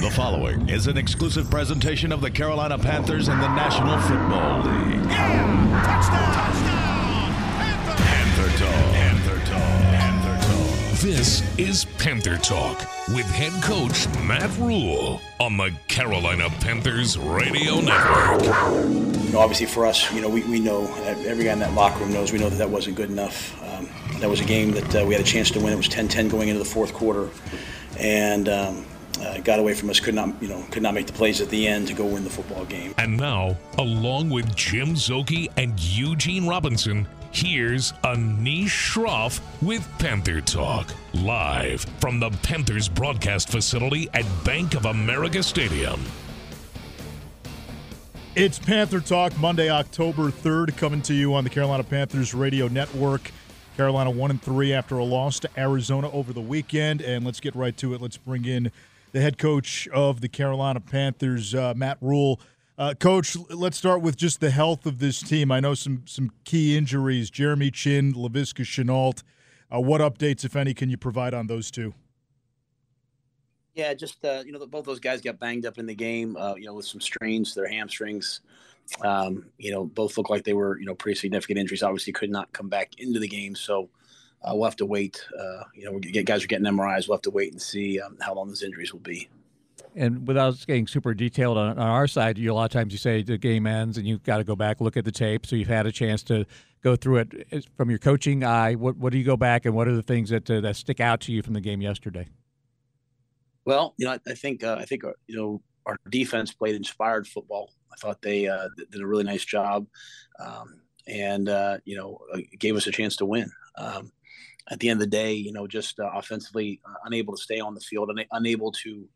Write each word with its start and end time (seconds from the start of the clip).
The 0.00 0.10
following 0.12 0.68
is 0.68 0.86
an 0.86 0.96
exclusive 0.96 1.50
presentation 1.50 2.12
of 2.12 2.20
the 2.20 2.30
Carolina 2.30 2.78
Panthers 2.78 3.26
and 3.26 3.42
the 3.42 3.48
National 3.48 3.98
Football 3.98 4.58
League. 4.58 5.10
Yeah! 5.10 5.82
Touchdown! 5.84 6.34
Touchdown! 6.34 7.96
Panther 7.96 8.58
Talk. 8.58 8.94
Panther 8.94 9.38
Talk. 9.38 9.82
Panther 9.90 10.46
Talk. 10.46 10.98
This 11.00 11.58
is 11.58 11.84
Panther 11.98 12.36
Talk 12.36 12.78
with 13.08 13.26
head 13.26 13.52
coach 13.60 14.06
Matt 14.22 14.56
Rhule 14.58 15.20
on 15.40 15.56
the 15.56 15.74
Carolina 15.88 16.48
Panthers 16.60 17.18
Radio 17.18 17.80
Network. 17.80 18.44
You 18.44 19.32
know, 19.32 19.40
obviously 19.40 19.66
for 19.66 19.84
us, 19.84 20.12
you 20.14 20.20
know, 20.20 20.28
we, 20.28 20.44
we 20.44 20.60
know, 20.60 20.86
every 21.26 21.42
guy 21.42 21.54
in 21.54 21.58
that 21.58 21.74
locker 21.74 21.98
room 21.98 22.12
knows, 22.12 22.32
we 22.32 22.38
know 22.38 22.48
that 22.48 22.58
that 22.58 22.70
wasn't 22.70 22.94
good 22.94 23.10
enough. 23.10 23.60
Um, 23.64 23.88
that 24.20 24.30
was 24.30 24.40
a 24.40 24.44
game 24.44 24.70
that 24.70 24.94
uh, 24.94 25.04
we 25.04 25.14
had 25.14 25.20
a 25.20 25.26
chance 25.26 25.50
to 25.50 25.58
win. 25.58 25.72
It 25.72 25.76
was 25.76 25.88
10-10 25.88 26.30
going 26.30 26.50
into 26.50 26.60
the 26.60 26.64
fourth 26.64 26.94
quarter. 26.94 27.30
And, 27.98 28.48
um, 28.48 28.84
uh, 29.20 29.38
got 29.40 29.58
away 29.58 29.74
from 29.74 29.90
us. 29.90 30.00
Could 30.00 30.14
not, 30.14 30.30
you 30.40 30.48
know, 30.48 30.64
could 30.70 30.82
not 30.82 30.94
make 30.94 31.06
the 31.06 31.12
plays 31.12 31.40
at 31.40 31.48
the 31.48 31.66
end 31.66 31.88
to 31.88 31.94
go 31.94 32.06
win 32.06 32.24
the 32.24 32.30
football 32.30 32.64
game. 32.64 32.94
And 32.98 33.16
now, 33.16 33.56
along 33.78 34.30
with 34.30 34.54
Jim 34.54 34.94
Szoke 34.94 35.48
and 35.56 35.78
Eugene 35.80 36.46
Robinson, 36.46 37.06
here's 37.32 37.92
Anish 38.04 38.66
Shroff 38.66 39.40
with 39.62 39.86
Panther 39.98 40.40
Talk 40.40 40.92
live 41.14 41.84
from 42.00 42.20
the 42.20 42.30
Panthers 42.42 42.88
broadcast 42.88 43.50
facility 43.50 44.08
at 44.14 44.24
Bank 44.44 44.74
of 44.74 44.86
America 44.86 45.42
Stadium. 45.42 46.00
It's 48.34 48.58
Panther 48.58 49.00
Talk 49.00 49.36
Monday, 49.38 49.68
October 49.68 50.30
3rd, 50.30 50.76
coming 50.76 51.02
to 51.02 51.14
you 51.14 51.34
on 51.34 51.42
the 51.42 51.50
Carolina 51.50 51.82
Panthers 51.82 52.34
Radio 52.34 52.68
Network. 52.68 53.32
Carolina 53.76 54.10
1 54.10 54.30
and 54.32 54.42
3 54.42 54.72
after 54.72 54.98
a 54.98 55.04
loss 55.04 55.38
to 55.38 55.48
Arizona 55.56 56.10
over 56.10 56.32
the 56.32 56.40
weekend. 56.40 57.00
And 57.00 57.24
let's 57.24 57.38
get 57.38 57.54
right 57.54 57.76
to 57.76 57.94
it. 57.94 58.00
Let's 58.00 58.16
bring 58.16 58.44
in 58.44 58.72
the 59.12 59.20
head 59.20 59.38
coach 59.38 59.88
of 59.88 60.20
the 60.20 60.28
Carolina 60.28 60.80
Panthers, 60.80 61.54
uh, 61.54 61.74
Matt 61.76 61.98
Rhule. 62.00 62.40
Uh, 62.76 62.94
coach, 62.94 63.36
let's 63.50 63.76
start 63.76 64.02
with 64.02 64.16
just 64.16 64.40
the 64.40 64.50
health 64.50 64.86
of 64.86 64.98
this 65.00 65.20
team. 65.20 65.50
I 65.50 65.58
know 65.58 65.74
some 65.74 66.02
some 66.06 66.30
key 66.44 66.76
injuries: 66.76 67.28
Jeremy 67.28 67.70
Chinn, 67.70 68.14
Laviska 68.14 68.64
Shenault. 68.64 69.22
Uh, 69.74 69.80
what 69.80 70.00
updates, 70.00 70.44
if 70.44 70.56
any, 70.56 70.74
can 70.74 70.88
you 70.88 70.96
provide 70.96 71.34
on 71.34 71.48
those 71.48 71.70
two? 71.70 71.94
Yeah, 73.74 73.94
just 73.94 74.24
uh, 74.24 74.42
you 74.46 74.52
know, 74.52 74.64
both 74.66 74.84
those 74.84 75.00
guys 75.00 75.20
got 75.20 75.38
banged 75.38 75.66
up 75.66 75.78
in 75.78 75.86
the 75.86 75.94
game. 75.94 76.36
Uh, 76.36 76.54
you 76.54 76.66
know, 76.66 76.74
with 76.74 76.86
some 76.86 77.00
strains 77.00 77.54
to 77.54 77.60
their 77.60 77.68
hamstrings. 77.68 78.40
Um, 79.02 79.46
you 79.58 79.70
know, 79.70 79.84
both 79.84 80.16
look 80.16 80.30
like 80.30 80.44
they 80.44 80.54
were 80.54 80.78
you 80.78 80.86
know 80.86 80.94
pretty 80.94 81.18
significant 81.18 81.58
injuries. 81.58 81.82
Obviously, 81.82 82.12
could 82.12 82.30
not 82.30 82.52
come 82.52 82.68
back 82.68 82.92
into 82.98 83.18
the 83.18 83.28
game, 83.28 83.54
so 83.54 83.88
uh, 84.42 84.52
we'll 84.54 84.64
have 84.64 84.76
to 84.76 84.86
wait. 84.86 85.24
Uh, 85.38 85.62
you 85.74 85.84
know, 85.84 85.98
get, 85.98 86.26
guys 86.26 86.44
are 86.44 86.46
getting 86.46 86.66
MRIs. 86.66 87.08
We'll 87.08 87.16
have 87.16 87.22
to 87.22 87.30
wait 87.30 87.52
and 87.52 87.60
see 87.60 88.00
um, 88.00 88.16
how 88.20 88.34
long 88.34 88.48
those 88.48 88.62
injuries 88.62 88.92
will 88.92 89.00
be. 89.00 89.28
And 89.96 90.28
without 90.28 90.64
getting 90.66 90.86
super 90.86 91.14
detailed 91.14 91.58
on, 91.58 91.70
on 91.70 91.78
our 91.78 92.06
side, 92.06 92.38
you 92.38 92.52
a 92.52 92.54
lot 92.54 92.64
of 92.66 92.70
times 92.70 92.92
you 92.92 92.98
say 92.98 93.22
the 93.22 93.38
game 93.38 93.66
ends 93.66 93.98
and 93.98 94.06
you've 94.06 94.22
got 94.22 94.38
to 94.38 94.44
go 94.44 94.54
back 94.54 94.80
look 94.80 94.96
at 94.96 95.04
the 95.04 95.12
tape. 95.12 95.44
So 95.44 95.56
you've 95.56 95.68
had 95.68 95.86
a 95.86 95.92
chance 95.92 96.22
to 96.24 96.46
go 96.82 96.94
through 96.94 97.26
it 97.50 97.66
from 97.76 97.90
your 97.90 97.98
coaching 97.98 98.44
eye. 98.44 98.74
What 98.74 98.96
what 98.96 99.12
do 99.12 99.18
you 99.18 99.24
go 99.24 99.36
back 99.36 99.64
and 99.64 99.74
what 99.74 99.88
are 99.88 99.96
the 99.96 100.02
things 100.02 100.30
that 100.30 100.48
uh, 100.50 100.60
that 100.60 100.76
stick 100.76 101.00
out 101.00 101.20
to 101.22 101.32
you 101.32 101.42
from 101.42 101.54
the 101.54 101.60
game 101.60 101.80
yesterday? 101.80 102.28
Well, 103.64 103.94
you 103.98 104.06
know, 104.06 104.12
I, 104.12 104.20
I 104.28 104.34
think 104.34 104.62
uh, 104.62 104.76
I 104.78 104.84
think 104.84 105.04
uh, 105.04 105.12
you 105.26 105.36
know 105.36 105.62
our 105.86 105.96
defense 106.10 106.52
played 106.52 106.76
inspired 106.76 107.26
football. 107.26 107.72
I 107.92 107.96
thought 107.96 108.22
they 108.22 108.46
uh, 108.46 108.68
did 108.90 109.00
a 109.00 109.06
really 109.06 109.24
nice 109.24 109.44
job, 109.44 109.86
um, 110.38 110.80
and 111.06 111.48
uh, 111.48 111.78
you 111.84 111.96
know, 111.96 112.18
gave 112.58 112.76
us 112.76 112.86
a 112.86 112.92
chance 112.92 113.16
to 113.16 113.26
win. 113.26 113.50
Um, 113.76 114.12
at 114.70 114.80
the 114.80 114.88
end 114.88 114.98
of 114.98 115.10
the 115.10 115.16
day, 115.16 115.32
you 115.32 115.52
know, 115.52 115.66
just 115.66 115.98
uh, 115.98 116.10
offensively 116.14 116.80
uh, 116.84 116.94
unable 117.04 117.34
to 117.34 117.42
stay 117.42 117.60
on 117.60 117.74
the 117.74 117.80
field 117.80 118.10
and 118.10 118.24
unable 118.32 118.72
to 118.72 119.08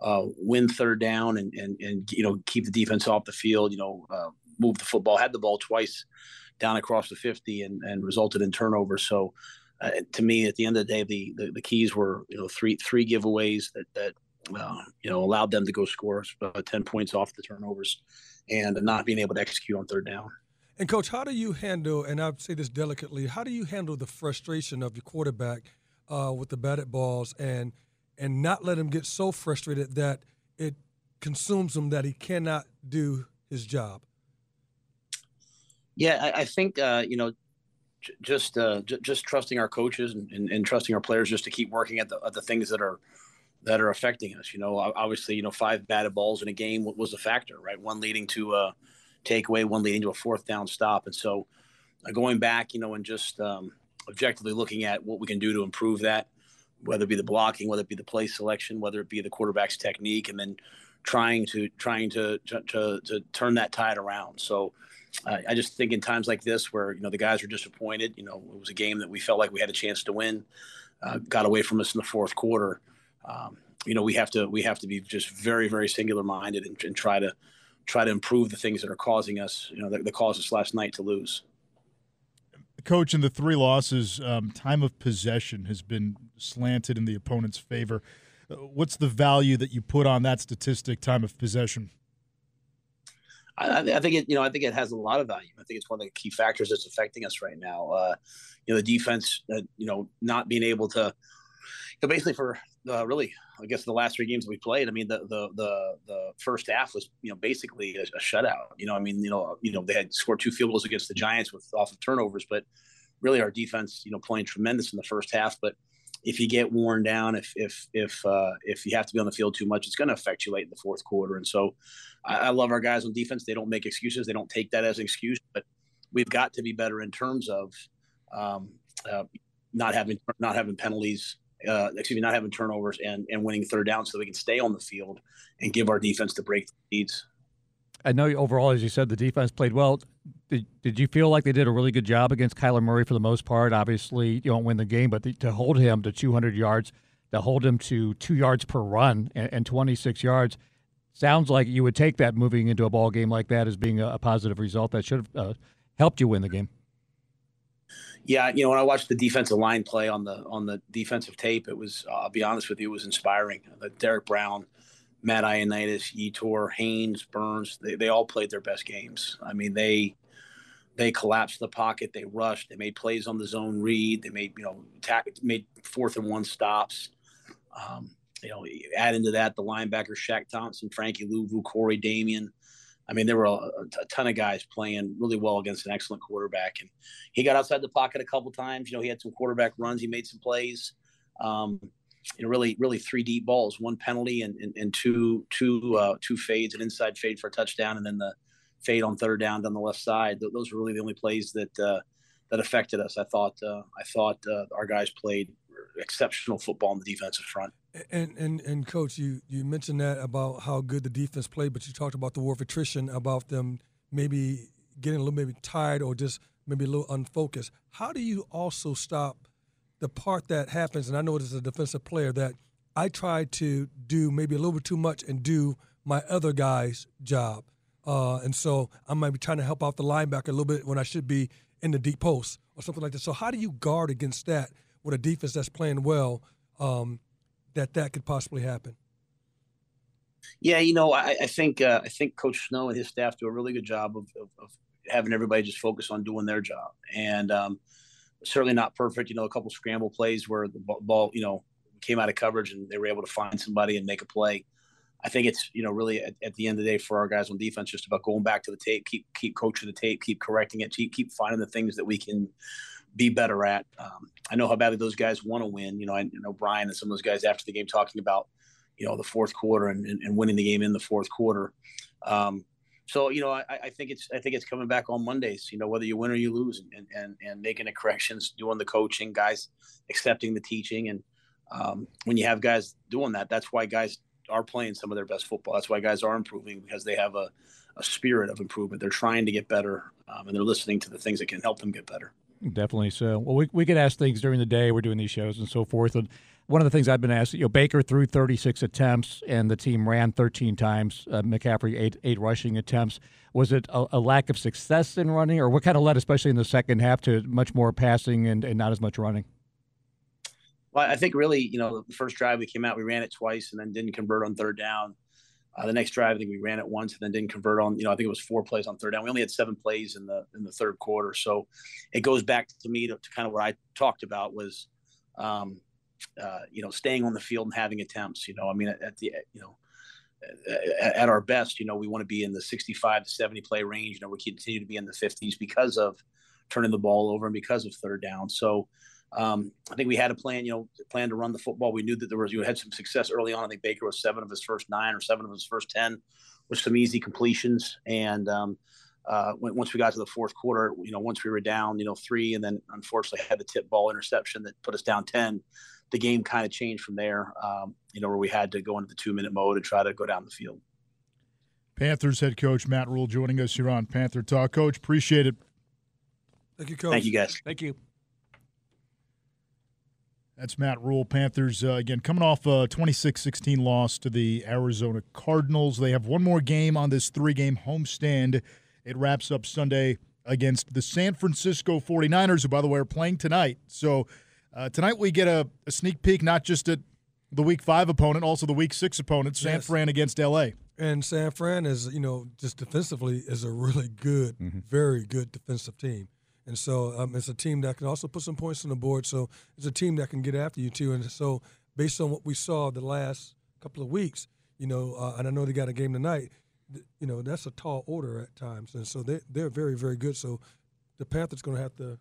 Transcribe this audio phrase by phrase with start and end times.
[0.00, 3.72] uh, win third down and, and, and, you know, keep the defense off the field,
[3.72, 6.04] you know, uh, move the football, had the ball twice
[6.58, 9.02] down across the 50 and, and resulted in turnovers.
[9.02, 9.32] So
[9.80, 12.36] uh, to me, at the end of the day, the, the, the, keys were, you
[12.36, 14.14] know, three, three giveaways that, that,
[14.58, 16.24] uh, you know, allowed them to go score
[16.64, 18.02] 10 points off the turnovers
[18.50, 20.28] and not being able to execute on third down.
[20.78, 22.04] And coach, how do you handle?
[22.04, 23.26] And I say this delicately.
[23.26, 25.72] How do you handle the frustration of your quarterback
[26.08, 27.72] uh, with the batted balls and
[28.16, 30.20] and not let him get so frustrated that
[30.56, 30.74] it
[31.20, 34.02] consumes him that he cannot do his job?
[35.96, 37.32] Yeah, I, I think uh, you know,
[38.22, 41.50] just uh, j- just trusting our coaches and, and, and, trusting our players just to
[41.50, 43.00] keep working at the at the things that are
[43.64, 44.54] that are affecting us.
[44.54, 47.80] You know, obviously, you know, five batted balls in a game was a factor, right?
[47.80, 48.72] One leading to uh,
[49.24, 51.06] takeaway, one leading to a fourth down stop.
[51.06, 51.46] And so
[52.06, 53.72] uh, going back, you know, and just um,
[54.08, 56.28] objectively looking at what we can do to improve that,
[56.84, 59.30] whether it be the blocking, whether it be the play selection, whether it be the
[59.30, 60.56] quarterback's technique, and then
[61.02, 64.38] trying to trying to to, to, to turn that tide around.
[64.38, 64.72] So
[65.26, 68.14] uh, I just think in times like this, where you know the guys are disappointed,
[68.16, 70.12] you know, it was a game that we felt like we had a chance to
[70.12, 70.44] win,
[71.02, 72.80] uh, got away from us in the fourth quarter.
[73.24, 76.66] Um, you know, we have to we have to be just very very singular minded
[76.66, 77.32] and, and try to
[77.88, 80.74] try to improve the things that are causing us, you know, that, caused us last
[80.74, 81.42] night to lose.
[82.84, 87.58] Coach, in the three losses, um, time of possession has been slanted in the opponent's
[87.58, 88.02] favor.
[88.50, 91.90] Uh, what's the value that you put on that statistic, time of possession?
[93.56, 95.48] I, I, think it, you know, I think it has a lot of value.
[95.58, 97.88] I think it's one of the key factors that's affecting us right now.
[97.88, 98.14] Uh,
[98.66, 102.58] you know, the defense, uh, you know, not being able to, you know, basically for
[102.88, 105.94] uh, really I guess the last three games we played, I mean, the the the,
[106.06, 108.72] the first half was you know basically a, a, shutout.
[108.76, 111.08] You know, I mean, you know, you know they had scored two field goals against
[111.08, 112.64] the Giants with off of turnovers, but
[113.20, 115.56] really our defense, you know, playing tremendous in the first half.
[115.60, 115.74] But
[116.24, 119.26] if you get worn down, if if if uh, if you have to be on
[119.26, 121.36] the field too much, it's going to affect you late in the fourth quarter.
[121.36, 121.74] And so,
[122.24, 123.44] I, I, love our guys on defense.
[123.44, 124.26] They don't make excuses.
[124.26, 125.38] They don't take that as an excuse.
[125.54, 125.64] But
[126.12, 127.72] we've got to be better in terms of
[128.36, 128.70] um,
[129.10, 129.24] uh,
[129.72, 131.36] not having not having penalties.
[131.66, 134.60] Uh, excuse me, not having turnovers and and winning third down, so we can stay
[134.60, 135.20] on the field
[135.60, 137.26] and give our defense the break needs.
[138.04, 140.00] I know overall, as you said, the defense played well.
[140.50, 143.14] Did, did you feel like they did a really good job against Kyler Murray for
[143.14, 143.72] the most part?
[143.72, 146.92] Obviously, you don't win the game, but the, to hold him to 200 yards,
[147.32, 150.56] to hold him to two yards per run and, and 26 yards,
[151.12, 154.00] sounds like you would take that moving into a ball game like that as being
[154.00, 155.54] a, a positive result that should have uh,
[155.98, 156.68] helped you win the game.
[158.24, 161.36] Yeah, you know, when I watched the defensive line play on the on the defensive
[161.36, 163.62] tape, it was I'll be honest with you, it was inspiring.
[163.82, 164.66] Uh, Derrick Brown
[165.22, 169.38] Matt Ioannidis, Yetur, Haynes, Burns, they, they all played their best games.
[169.42, 170.14] I mean, they
[170.96, 174.52] they collapsed the pocket, they rushed, they made plays on the zone read, they made
[174.56, 177.10] you know attack, made fourth and one stops.
[177.76, 178.10] Um,
[178.42, 178.64] you know,
[178.96, 182.52] add into that the linebacker Shaq Thompson, Frankie Luvu, Corey Damien.
[183.08, 186.22] I mean, there were a, a, ton of guys playing really well against an excellent
[186.22, 186.90] quarterback, and
[187.32, 188.90] he got outside the pocket a couple times.
[188.90, 190.92] You know, he had some quarterback runs, he made some plays.
[191.40, 191.80] Um,
[192.36, 196.16] you know, really, really three deep balls, one penalty and, and, and two, two, uh,
[196.20, 198.34] two fades, an inside fade for a touchdown, and then the
[198.84, 200.38] fade on third down down the left side.
[200.40, 202.00] Those were really the only plays that uh,
[202.50, 203.16] that affected us.
[203.16, 205.50] I thought uh, I thought uh, our guys played
[205.98, 207.72] exceptional football on the defensive front.
[208.10, 211.86] And and and coach, you you mentioned that about how good the defense played, but
[211.86, 213.80] you talked about the war of attrition, about them
[214.10, 214.68] maybe
[215.00, 217.70] getting a little maybe tired or just maybe a little unfocused.
[217.90, 219.48] How do you also stop
[220.00, 222.54] the part that happens, and I know it as a defensive player that
[222.94, 227.06] I try to do maybe a little bit too much and do my other guy's
[227.22, 227.64] job.
[228.06, 230.86] Uh, and so I might be trying to help out the linebacker a little bit
[230.86, 231.50] when I should be
[231.82, 233.20] in the deep post or something like that.
[233.20, 234.70] So how do you guard against that
[235.02, 236.42] with a defense that's playing well?
[236.80, 237.20] Um,
[237.74, 238.96] that that could possibly happen.
[240.60, 243.46] Yeah, you know, I, I think uh, I think Coach Snow and his staff do
[243.46, 244.70] a really good job of, of, of
[245.08, 246.92] having everybody just focus on doing their job.
[247.14, 247.80] And um,
[248.44, 249.30] certainly not perfect.
[249.30, 251.64] You know, a couple scramble plays where the ball, you know,
[252.00, 254.64] came out of coverage and they were able to find somebody and make a play.
[255.24, 257.26] I think it's you know really at, at, the end of the day for our
[257.26, 260.22] guys on defense just about going back to the tape, keep keep coaching the tape,
[260.22, 262.48] keep correcting it, keep keep finding the things that we can
[263.18, 263.84] be better at.
[263.98, 266.00] Um, I know how badly those guys want to win.
[266.00, 268.48] You know, I know Brian and some of those guys after the game talking about
[268.96, 271.72] you know the fourth quarter and, and, and winning the game in the fourth quarter.
[272.22, 272.64] Um,
[273.06, 275.68] so you know, I, I, think it's I think it's coming back on Mondays.
[275.72, 278.78] You know, whether you win or you lose, and and and making the corrections, doing
[278.78, 279.68] the coaching, guys
[280.10, 281.22] accepting the teaching, and
[281.70, 284.18] um, when you have guys doing that, that's why guys
[284.48, 285.74] are playing some of their best football.
[285.74, 287.50] That's why guys are improving because they have a,
[287.96, 289.00] a spirit of improvement.
[289.00, 291.78] They're trying to get better, um, and they're listening to the things that can help
[291.80, 292.32] them get better.
[292.62, 293.38] Definitely so.
[293.38, 294.90] Well, we we get asked things during the day.
[294.90, 296.28] We're doing these shows and so forth, and
[296.68, 299.76] one of the things I've been asked, you know, Baker threw 36 attempts and the
[299.76, 301.26] team ran 13 times.
[301.30, 303.20] Uh, McCaffrey eight eight rushing attempts.
[303.54, 306.50] Was it a, a, lack of success in running, or what kind of led, especially
[306.50, 309.46] in the second half, to much more passing and, and not as much running?
[310.92, 313.32] Well, I think really, you know, the first drive we came out, we ran it
[313.32, 315.14] twice and then didn't convert on third down.
[315.78, 317.96] Uh, the next drive, I think we ran it once and then didn't convert on.
[317.96, 319.22] You know, I think it was four plays on third down.
[319.22, 321.66] We only had seven plays in the in the third quarter, so
[322.12, 324.88] it goes back to me to, to kind of what I talked about was
[325.38, 325.80] um,
[326.42, 328.48] uh, you know, staying on the field and having attempts.
[328.48, 329.76] You know, I mean, at, at the you know,
[331.00, 333.60] at, at, our best, you know, we want to be in the 65 to 70
[333.62, 334.16] play range.
[334.16, 336.16] You know, we continue to be in the 50s because of
[336.70, 338.48] turning the ball over and because of third down.
[338.48, 338.88] So.
[339.36, 341.92] Um, I think we had a plan, you know, plan to run the football.
[341.92, 343.64] We knew that there was, you had some success early on.
[343.64, 346.20] I think Baker was seven of his first nine or seven of his first 10
[346.68, 347.98] with some easy completions.
[348.06, 348.78] And, um,
[349.26, 352.06] uh, once we got to the fourth quarter, you know, once we were down, you
[352.06, 355.60] know, three, and then unfortunately had the tip ball interception that put us down 10
[356.10, 357.52] the game kind of changed from there.
[357.62, 360.02] Um, you know, where we had to go into the two minute mode and try
[360.02, 360.80] to go down the field.
[361.96, 364.72] Panthers head coach Matt Rhule joining us here on Panther Talk.
[364.72, 365.56] Coach, appreciate it.
[366.76, 367.12] Thank you, coach.
[367.12, 367.60] Thank you, guys.
[367.64, 367.94] Thank you.
[370.58, 371.24] That's Matt Rhule.
[371.24, 375.98] Panthers, uh, again, coming off a 26 16 loss to the Arizona Cardinals.
[375.98, 378.60] They have one more game on this three game homestand.
[379.04, 383.36] It wraps up Sunday against the San Francisco 49ers, who, by the way, are playing
[383.36, 383.78] tonight.
[383.86, 384.26] So
[384.74, 386.98] uh, tonight we get a, a, sneak peek not just at
[387.52, 389.86] the Week Five opponent, also the Week Six opponent, San yes.
[389.86, 390.70] Fran against LA.
[390.98, 394.80] And San Fran is, you know, just defensively is a really good, mm-hmm.
[394.88, 396.26] very good defensive team.
[396.68, 399.24] And so um, it's a team that can also put some points on the board.
[399.24, 399.48] So
[399.78, 401.12] it's a team that can get after you too.
[401.12, 401.62] And so
[401.96, 404.46] based on what we saw the last couple of weeks,
[404.76, 406.52] you know, uh, and I know they got a game tonight.
[407.20, 410.36] You know, that's a tall order at times, and so they they're very very good.
[410.36, 410.58] So
[411.18, 412.18] the Panthers going to have to